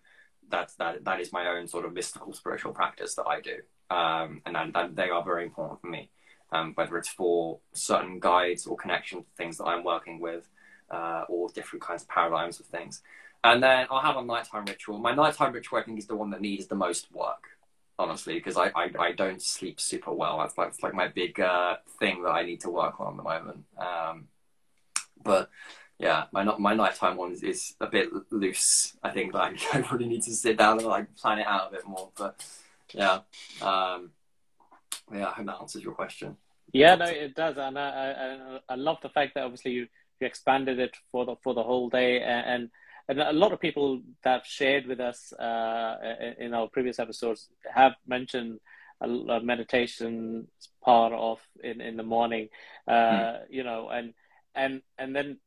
that 0.50 0.72
that 0.78 1.04
that 1.04 1.20
is 1.20 1.32
my 1.32 1.48
own 1.48 1.66
sort 1.66 1.84
of 1.84 1.92
mystical 1.92 2.32
spiritual 2.32 2.72
practice 2.72 3.14
that 3.16 3.26
I 3.26 3.40
do, 3.40 3.56
um, 3.90 4.42
and 4.46 4.96
they 4.96 5.10
are 5.10 5.24
very 5.24 5.44
important 5.44 5.80
for 5.80 5.88
me. 5.88 6.10
Um, 6.50 6.72
whether 6.76 6.96
it's 6.96 7.08
for 7.08 7.58
certain 7.74 8.20
guides 8.20 8.66
or 8.66 8.74
connection 8.74 9.18
to 9.18 9.26
things 9.36 9.58
that 9.58 9.64
I'm 9.64 9.84
working 9.84 10.18
with, 10.18 10.48
uh, 10.90 11.24
or 11.28 11.50
different 11.50 11.82
kinds 11.82 12.02
of 12.02 12.08
paradigms 12.08 12.58
of 12.58 12.66
things. 12.66 13.02
And 13.44 13.62
then 13.62 13.86
I'll 13.90 14.00
have 14.00 14.16
a 14.16 14.22
nighttime 14.22 14.64
ritual. 14.64 14.98
My 14.98 15.14
nighttime 15.14 15.52
ritual, 15.52 15.78
I 15.78 15.82
think, 15.82 15.98
is 15.98 16.06
the 16.06 16.16
one 16.16 16.30
that 16.30 16.40
needs 16.40 16.66
the 16.66 16.74
most 16.74 17.12
work, 17.12 17.44
honestly, 17.98 18.34
because 18.34 18.56
I, 18.56 18.70
I, 18.74 18.90
I, 18.98 19.12
don't 19.12 19.40
sleep 19.40 19.80
super 19.80 20.12
well. 20.12 20.38
That's 20.38 20.58
like, 20.58 20.82
like 20.82 20.94
my 20.94 21.08
big 21.08 21.38
uh, 21.38 21.76
thing 22.00 22.22
that 22.24 22.30
I 22.30 22.44
need 22.44 22.60
to 22.62 22.70
work 22.70 23.00
on 23.00 23.12
at 23.12 23.16
the 23.16 23.22
moment. 23.22 23.64
Um, 23.78 24.28
but 25.22 25.50
yeah, 25.98 26.24
my 26.32 26.44
my 26.58 26.74
nighttime 26.74 27.16
one 27.16 27.32
is, 27.32 27.42
is 27.42 27.74
a 27.80 27.86
bit 27.86 28.08
loose. 28.30 28.96
I 29.02 29.10
think 29.10 29.34
like 29.34 29.60
I 29.72 29.82
probably 29.82 30.08
need 30.08 30.22
to 30.22 30.32
sit 30.32 30.56
down 30.56 30.78
and 30.78 30.86
like 30.86 31.14
plan 31.16 31.38
it 31.38 31.46
out 31.46 31.68
a 31.68 31.72
bit 31.72 31.86
more. 31.86 32.10
But 32.16 32.44
yeah, 32.94 33.20
um, 33.62 34.10
yeah, 35.12 35.26
I 35.26 35.30
hope 35.30 35.46
that 35.46 35.60
answers 35.60 35.82
your 35.82 35.94
question. 35.94 36.36
Yeah, 36.72 36.96
no, 36.96 37.06
it 37.06 37.34
does, 37.34 37.56
and 37.56 37.78
I, 37.78 37.88
I, 37.88 38.58
I 38.68 38.74
love 38.74 38.98
the 39.02 39.08
fact 39.08 39.34
that 39.34 39.44
obviously 39.44 39.72
you, 39.72 39.86
you 40.20 40.26
expanded 40.26 40.78
it 40.78 40.96
for 41.10 41.24
the 41.24 41.36
for 41.42 41.54
the 41.54 41.62
whole 41.62 41.88
day, 41.88 42.20
and, 42.20 42.70
and 43.08 43.20
a 43.20 43.32
lot 43.32 43.52
of 43.52 43.60
people 43.60 44.02
that 44.22 44.44
shared 44.44 44.86
with 44.86 45.00
us 45.00 45.32
uh, 45.32 45.96
in 46.38 46.52
our 46.52 46.68
previous 46.68 46.98
episodes 46.98 47.48
have 47.72 47.94
mentioned 48.06 48.60
a, 49.00 49.40
meditation 49.40 50.48
part 50.82 51.12
of 51.12 51.40
in, 51.62 51.80
in 51.80 51.96
the 51.96 52.02
morning, 52.02 52.48
uh, 52.86 52.92
mm. 52.92 53.40
you 53.48 53.64
know, 53.64 53.88
and 53.88 54.12
and 54.54 54.82
and 54.98 55.14
then 55.14 55.38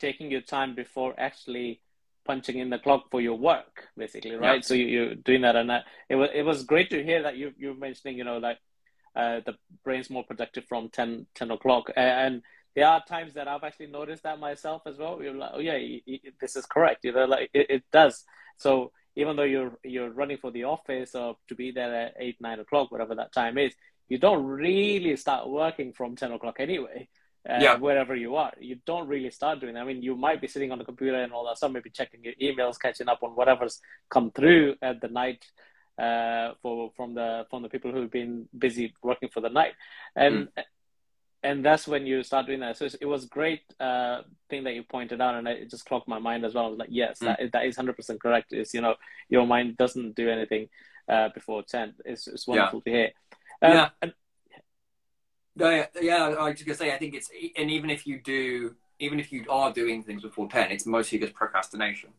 taking 0.00 0.30
your 0.30 0.40
time 0.40 0.74
before 0.74 1.14
actually 1.18 1.80
punching 2.26 2.58
in 2.58 2.70
the 2.70 2.78
clock 2.78 3.10
for 3.10 3.20
your 3.20 3.38
work, 3.38 3.88
basically, 3.96 4.34
right? 4.34 4.56
Yeah. 4.56 4.60
So 4.62 4.74
you, 4.74 4.86
you're 4.86 5.14
doing 5.14 5.42
that, 5.42 5.56
and 5.56 5.70
it 6.08 6.16
was 6.16 6.30
it 6.34 6.42
was 6.42 6.64
great 6.64 6.90
to 6.90 7.02
hear 7.02 7.22
that 7.22 7.36
you 7.36 7.52
you're 7.56 7.74
mentioning, 7.74 8.18
you 8.18 8.24
know, 8.24 8.38
like 8.38 8.58
uh, 9.16 9.40
the 9.46 9.54
brain's 9.82 10.10
more 10.10 10.24
productive 10.24 10.64
from 10.66 10.90
10, 10.90 11.26
10 11.34 11.50
o'clock, 11.50 11.90
and 11.96 12.42
there 12.74 12.86
are 12.86 13.02
times 13.02 13.32
that 13.34 13.48
I've 13.48 13.64
actually 13.64 13.86
noticed 13.86 14.24
that 14.24 14.38
myself 14.38 14.82
as 14.84 14.98
well. 14.98 15.18
You're 15.22 15.34
like, 15.34 15.52
oh 15.54 15.60
yeah, 15.60 15.78
this 16.38 16.56
is 16.56 16.66
correct. 16.66 17.04
You 17.04 17.12
know, 17.12 17.24
like 17.24 17.50
it, 17.54 17.66
it, 17.70 17.84
does. 17.90 18.24
So 18.58 18.92
even 19.16 19.34
though 19.34 19.44
you're 19.44 19.78
you're 19.82 20.10
running 20.10 20.36
for 20.36 20.50
the 20.50 20.64
office 20.64 21.14
or 21.14 21.36
to 21.48 21.54
be 21.54 21.70
there 21.70 21.94
at 21.94 22.14
eight 22.20 22.36
nine 22.38 22.60
o'clock, 22.60 22.92
whatever 22.92 23.14
that 23.14 23.32
time 23.32 23.56
is, 23.56 23.72
you 24.10 24.18
don't 24.18 24.44
really 24.44 25.16
start 25.16 25.48
working 25.48 25.94
from 25.94 26.16
ten 26.16 26.32
o'clock 26.32 26.56
anyway. 26.58 27.08
Uh, 27.48 27.58
yeah. 27.60 27.76
Wherever 27.76 28.16
you 28.16 28.34
are, 28.34 28.52
you 28.58 28.76
don't 28.84 29.06
really 29.06 29.30
start 29.30 29.60
doing 29.60 29.74
that. 29.74 29.80
I 29.80 29.84
mean, 29.84 30.02
you 30.02 30.16
might 30.16 30.40
be 30.40 30.48
sitting 30.48 30.72
on 30.72 30.78
the 30.78 30.84
computer 30.84 31.22
and 31.22 31.32
all 31.32 31.46
that 31.46 31.56
stuff, 31.58 31.70
maybe 31.70 31.90
checking 31.90 32.24
your 32.24 32.34
emails, 32.42 32.80
catching 32.80 33.08
up 33.08 33.22
on 33.22 33.30
whatever's 33.30 33.80
come 34.10 34.32
through 34.32 34.74
at 34.82 35.00
the 35.00 35.06
night 35.06 35.44
uh, 35.98 36.52
for 36.60 36.90
from 36.96 37.14
the 37.14 37.46
from 37.50 37.62
the 37.62 37.68
people 37.68 37.92
who've 37.92 38.10
been 38.10 38.48
busy 38.56 38.94
working 39.02 39.28
for 39.28 39.40
the 39.40 39.48
night, 39.48 39.74
and 40.14 40.48
mm. 40.48 40.64
and 41.42 41.64
that's 41.64 41.86
when 41.86 42.06
you 42.06 42.22
start 42.22 42.46
doing 42.46 42.60
that. 42.60 42.76
So 42.76 42.88
it 43.00 43.06
was 43.06 43.26
great 43.26 43.62
uh, 43.80 44.22
thing 44.50 44.64
that 44.64 44.74
you 44.74 44.82
pointed 44.82 45.20
out, 45.20 45.36
and 45.36 45.48
it 45.48 45.70
just 45.70 45.86
clocked 45.86 46.08
my 46.08 46.18
mind 46.18 46.44
as 46.44 46.54
well. 46.54 46.66
I 46.66 46.68
was 46.68 46.78
like, 46.78 46.88
yes, 46.90 47.20
mm. 47.20 47.26
that 47.26 47.52
that 47.52 47.64
is 47.66 47.76
hundred 47.76 47.96
percent 47.96 48.20
correct. 48.20 48.52
Is 48.52 48.74
you 48.74 48.80
know 48.80 48.96
your 49.28 49.46
mind 49.46 49.76
doesn't 49.76 50.16
do 50.16 50.28
anything 50.28 50.68
uh, 51.08 51.28
before 51.30 51.62
ten. 51.62 51.94
It's 52.04 52.26
it's 52.26 52.46
wonderful 52.46 52.82
yeah. 52.84 52.92
to 52.92 52.98
hear. 52.98 53.10
Um, 53.62 53.72
yeah. 53.72 53.88
And, 54.02 54.14
yeah, 55.56 55.86
yeah, 56.00 56.34
I 56.38 56.48
was 56.48 56.54
just 56.54 56.66
gonna 56.66 56.76
say, 56.76 56.92
I 56.92 56.98
think 56.98 57.14
it's, 57.14 57.30
and 57.56 57.70
even 57.70 57.90
if 57.90 58.06
you 58.06 58.20
do, 58.20 58.74
even 58.98 59.20
if 59.20 59.32
you 59.32 59.44
are 59.48 59.72
doing 59.72 60.02
things 60.02 60.22
before 60.22 60.48
ten, 60.48 60.70
it's 60.70 60.86
mostly 60.86 61.18
just 61.18 61.34
procrastination 61.34 62.10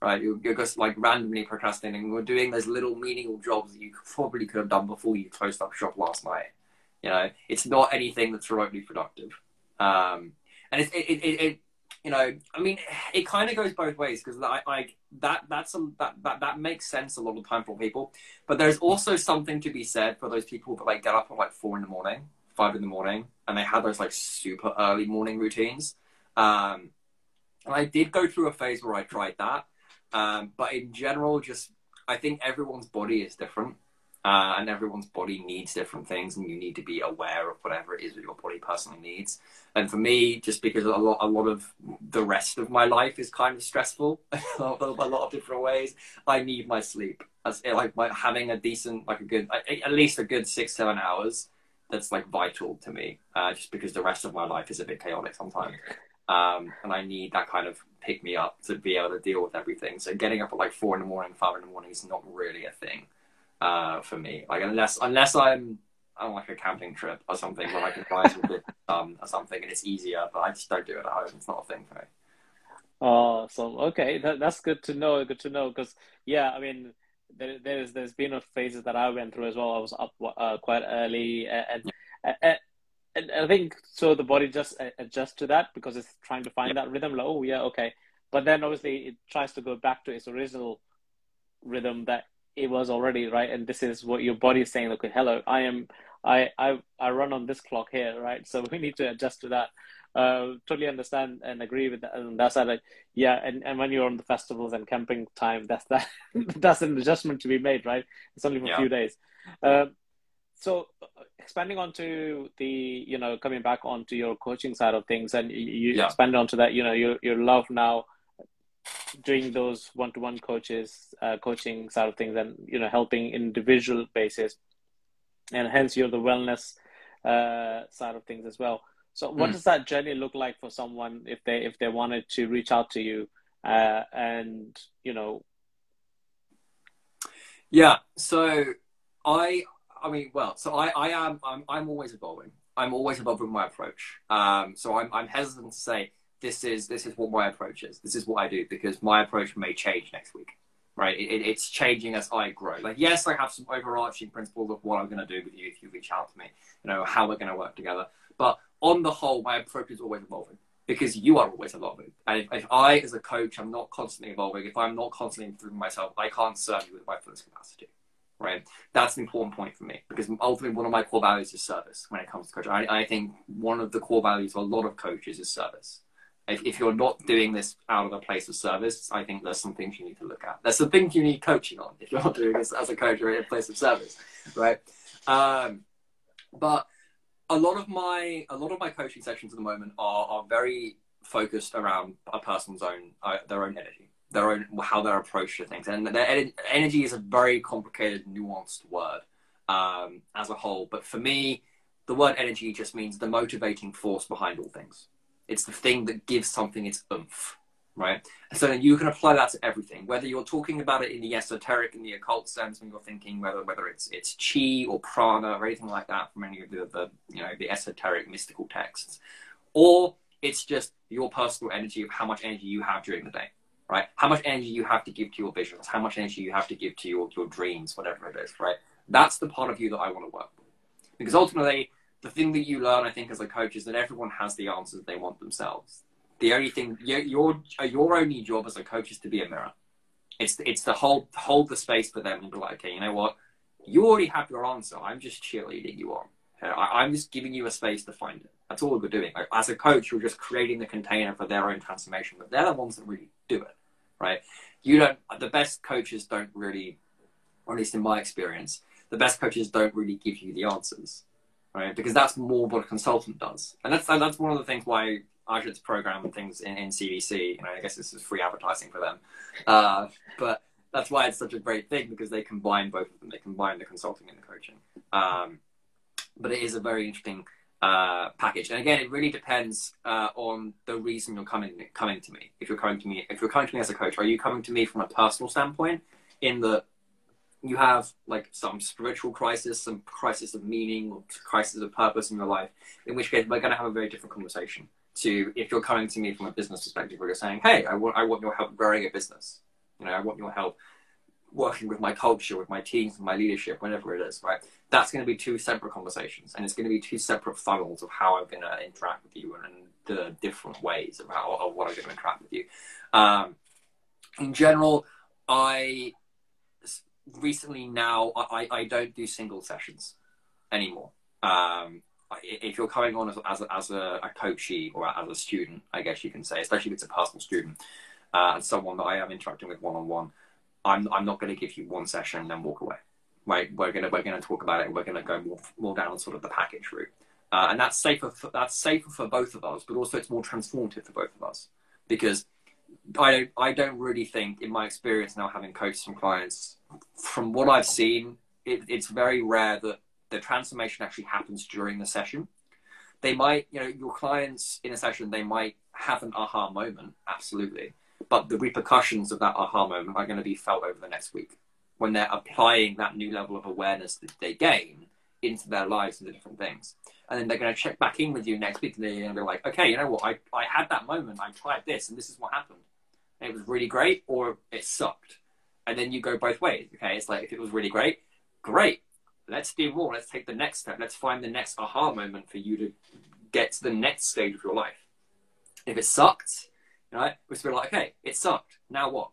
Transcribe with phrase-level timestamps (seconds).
[0.00, 0.22] right?
[0.22, 2.10] You're, you're just like randomly procrastinating.
[2.10, 5.60] We're doing those little menial jobs that you probably could have done before you closed
[5.60, 6.52] up shop last night.
[7.02, 9.30] You know, it's not anything that's remotely productive.
[9.78, 10.32] Um,
[10.70, 11.58] and it, it, it, it,
[12.04, 12.78] you know, I mean,
[13.12, 16.86] it kind of goes both ways because like that, that's a, that, that, that makes
[16.86, 18.12] sense a lot of time for people.
[18.46, 21.36] But there's also something to be said for those people that like get up at
[21.36, 22.28] like four in the morning,
[22.58, 25.96] five in the morning, and they had those like super early morning routines.
[26.36, 26.90] Um,
[27.64, 29.64] and I did go through a phase where I tried that
[30.12, 31.70] um, but in general, just
[32.06, 33.76] I think everyone's body is different.
[34.24, 37.94] Uh, and everyone's body needs different things, and you need to be aware of whatever
[37.94, 39.38] it is that your body personally needs.
[39.76, 41.72] And for me, just because a lot, a lot of
[42.10, 44.20] the rest of my life is kind of stressful,
[44.58, 45.94] a lot of different ways,
[46.26, 47.22] I need my sleep.
[47.46, 50.98] As like my, having a decent, like a good, at least a good six, seven
[50.98, 51.48] hours.
[51.90, 54.84] That's like vital to me, uh, just because the rest of my life is a
[54.84, 55.76] bit chaotic sometimes.
[56.28, 59.42] Um, and I need that kind of pick me up to be able to deal
[59.42, 59.98] with everything.
[59.98, 62.22] So getting up at like four in the morning, five in the morning is not
[62.30, 63.06] really a thing
[63.62, 64.44] uh, for me.
[64.48, 65.78] Like unless unless I'm
[66.18, 69.26] on like a camping trip or something where I can fly to bit um, or
[69.26, 71.28] something and it's easier, but I just don't do it at home.
[71.34, 72.04] It's not a thing for me.
[73.00, 73.78] Awesome.
[73.78, 75.24] Okay, that, that's good to know.
[75.24, 75.94] Good to know because
[76.26, 76.92] yeah, I mean.
[77.36, 79.72] There, there's there's been a phases that I went through as well.
[79.72, 81.84] I was up uh, quite early, and,
[82.42, 82.58] and
[83.14, 86.76] and I think so the body just adjusts to that because it's trying to find
[86.76, 87.14] that rhythm.
[87.14, 87.92] Like, oh yeah, okay.
[88.30, 90.80] But then obviously it tries to go back to its original
[91.64, 92.24] rhythm that
[92.56, 93.50] it was already right.
[93.50, 94.92] And this is what your body is saying.
[94.92, 95.88] Okay, hello, I am,
[96.24, 98.46] I, I, I run on this clock here, right?
[98.46, 99.68] So we need to adjust to that.
[100.18, 102.14] Uh, totally understand and agree with that.
[102.14, 102.80] And that's like,
[103.14, 103.38] yeah.
[103.42, 106.08] And, and when you're on the festivals and camping time, that's that.
[106.56, 108.04] that's an adjustment to be made, right?
[108.34, 108.74] It's only for yeah.
[108.74, 109.16] a few days.
[109.62, 109.86] Uh,
[110.54, 110.88] so
[111.38, 115.94] expanding onto the you know coming back onto your coaching side of things and you
[115.94, 116.06] yeah.
[116.06, 118.04] expand onto that you know your your love now
[119.24, 124.56] doing those one-to-one coaches uh, coaching side of things and you know helping individual basis
[125.52, 126.74] and hence you're the wellness
[127.24, 128.82] uh, side of things as well
[129.18, 129.52] so what mm.
[129.52, 132.90] does that journey look like for someone if they if they wanted to reach out
[132.90, 133.28] to you
[133.64, 135.42] uh, and you know
[137.70, 138.64] yeah so
[139.24, 139.62] i
[140.02, 142.52] I mean, well, so I, I am, I'm, I'm always evolving.
[142.76, 144.18] I'm always evolving my approach.
[144.30, 147.98] Um, so I'm, I'm hesitant to say this is, this is what my approach is.
[147.98, 150.50] This is what I do because my approach may change next week,
[150.94, 151.18] right?
[151.18, 152.76] It, it's changing as I grow.
[152.80, 155.66] Like, yes, I have some overarching principles of what I'm going to do with you
[155.66, 156.44] if you reach out to me,
[156.84, 158.06] you know, how we're going to work together.
[158.36, 162.12] But on the whole, my approach is always evolving because you are always evolving.
[162.26, 165.50] And if, if I, as a coach, I'm not constantly evolving, if I'm not constantly
[165.50, 167.88] improving myself, I can't serve you with my fullest capacity
[168.40, 168.64] right?
[168.92, 172.06] That's an important point for me because ultimately one of my core values is service
[172.08, 172.72] when it comes to coaching.
[172.72, 176.00] I, I think one of the core values of a lot of coaches is service.
[176.46, 179.60] If, if, you're not doing this out of a place of service, I think there's
[179.60, 180.60] some things you need to look at.
[180.62, 183.20] There's some things you need coaching on if you're not doing this as a coach
[183.20, 184.16] or in a place of service,
[184.54, 184.78] right?
[185.26, 185.80] Um,
[186.58, 186.86] but
[187.50, 190.44] a lot of my a lot of my coaching sessions at the moment are, are
[190.48, 195.56] very focused around a person's own uh, their own energy their own how their approach
[195.56, 195.88] to things.
[195.88, 199.20] And their energy is a very complicated, nuanced word
[199.68, 200.86] um, as a whole.
[200.90, 201.62] But for me,
[202.06, 205.08] the word energy just means the motivating force behind all things.
[205.46, 207.57] It's the thing that gives something its oomph,
[207.98, 208.26] right?
[208.54, 211.94] So you can apply that to everything, whether you're talking about it in the esoteric
[211.94, 215.66] and the occult sense, when you're thinking whether whether it's it's chi or prana or
[215.66, 219.20] anything like that from any of the, the you know the esoteric mystical texts,
[219.74, 223.50] or it's just your personal energy of how much energy you have during the day
[223.88, 224.06] right?
[224.16, 226.68] How much energy you have to give to your visions, how much energy you have
[226.68, 228.76] to give to your, your dreams, whatever it is, right?
[229.08, 230.66] That's the part of you that I want to work with.
[231.16, 231.90] Because ultimately,
[232.22, 234.68] the thing that you learn, I think, as a coach is that everyone has the
[234.68, 236.02] answers they want themselves.
[236.40, 239.72] The only thing, your, your only job as a coach is to be a mirror.
[240.38, 243.12] It's, it's to hold, hold the space for them and be like, okay, you know
[243.12, 243.36] what?
[243.84, 244.96] You already have your answer.
[244.98, 246.26] I'm just cheerleading you on.
[246.62, 248.50] I, am just giving you a space to find it.
[248.68, 249.32] That's all we're doing.
[249.52, 252.72] As a coach, you're just creating the container for their own transformation, but they're the
[252.72, 253.76] ones that really do it
[254.20, 254.40] right?
[254.82, 255.18] You don't.
[255.38, 256.98] The best coaches don't really,
[257.66, 261.24] or at least in my experience, the best coaches don't really give you the answers,
[261.74, 261.94] right?
[261.94, 265.20] Because that's more what a consultant does, and that's that's one of the things why
[265.48, 267.56] Ajit's program and things in, in CVC.
[267.56, 269.18] You know, I guess this is free advertising for them,
[269.66, 273.30] uh, but that's why it's such a great thing because they combine both of them.
[273.30, 274.76] They combine the consulting and the coaching.
[275.12, 275.58] Um,
[276.38, 277.44] but it is a very interesting
[277.82, 278.70] uh, package.
[278.70, 282.50] And again, it really depends uh, on the reason you're coming coming to me.
[282.60, 284.38] If you're coming to me, if you're coming to me as a coach, are you
[284.38, 286.02] coming to me from a personal standpoint?
[286.40, 286.84] In the
[287.62, 292.36] you have like some spiritual crisis, some crisis of meaning, or crisis of purpose in
[292.36, 292.70] your life.
[293.06, 294.88] In which case, we're going to have a very different conversation.
[295.22, 297.94] To if you're coming to me from a business perspective, where you're saying, "Hey, I
[297.94, 299.60] want I want your help growing a business.
[299.98, 300.78] You know, I want your help
[301.52, 304.60] working with my culture, with my teams, with my leadership, whatever it is, right?
[304.90, 308.02] That's going to be two separate conversations, and it's going to be two separate funnels
[308.02, 309.74] of how I'm going to interact with you and,
[310.08, 312.64] the different ways of how of what I'm going to interact with you.
[313.12, 313.56] Um,
[314.38, 315.04] in general,
[315.46, 316.14] I
[317.40, 320.14] recently now I, I don't do single sessions
[320.72, 321.10] anymore.
[321.42, 322.02] Um,
[322.42, 325.82] if you're coming on as, as, a, as a, a coachee or as a student,
[325.92, 327.78] I guess you can say, especially if it's a personal student
[328.34, 330.32] uh, and someone that I am interacting with one on one,
[330.84, 332.96] I'm I'm not going to give you one session and then walk away.
[333.46, 333.74] Right?
[333.74, 334.86] We're gonna we're gonna talk about it.
[334.86, 337.08] and We're gonna go more more down sort of the package route,
[337.50, 338.30] uh, and that's safer.
[338.30, 341.48] For, that's safer for both of us, but also it's more transformative for both of
[341.48, 341.68] us
[342.08, 342.44] because
[343.18, 346.76] I don't I don't really think, in my experience now having coached some clients,
[347.16, 350.00] from what I've seen, it, it's very rare that
[350.30, 352.48] the transformation actually happens during the session.
[353.20, 357.14] They might, you know, your clients in a session, they might have an aha moment,
[357.26, 357.94] absolutely
[358.28, 361.32] but the repercussions of that aha moment are going to be felt over the next
[361.32, 361.58] week
[361.98, 365.06] when they're applying that new level of awareness that they gain
[365.42, 366.94] into their lives and the different things.
[367.28, 369.28] And then they're going to check back in with you next week and they're going
[369.28, 370.24] to be like, okay, you know what?
[370.24, 371.40] I, I had that moment.
[371.40, 372.78] I tried this and this is what happened.
[373.40, 375.38] And it was really great or it sucked.
[375.86, 376.88] And then you go both ways.
[376.94, 377.16] Okay.
[377.16, 378.20] It's like, if it was really great,
[378.62, 379.02] great.
[379.48, 380.12] Let's do more.
[380.12, 380.98] Let's take the next step.
[381.00, 382.92] Let's find the next aha moment for you to
[383.52, 385.06] get to the next stage of your life.
[385.86, 386.68] If it sucked,
[387.12, 387.34] right?
[387.48, 388.78] We're like, okay, it sucked.
[388.90, 389.30] Now what?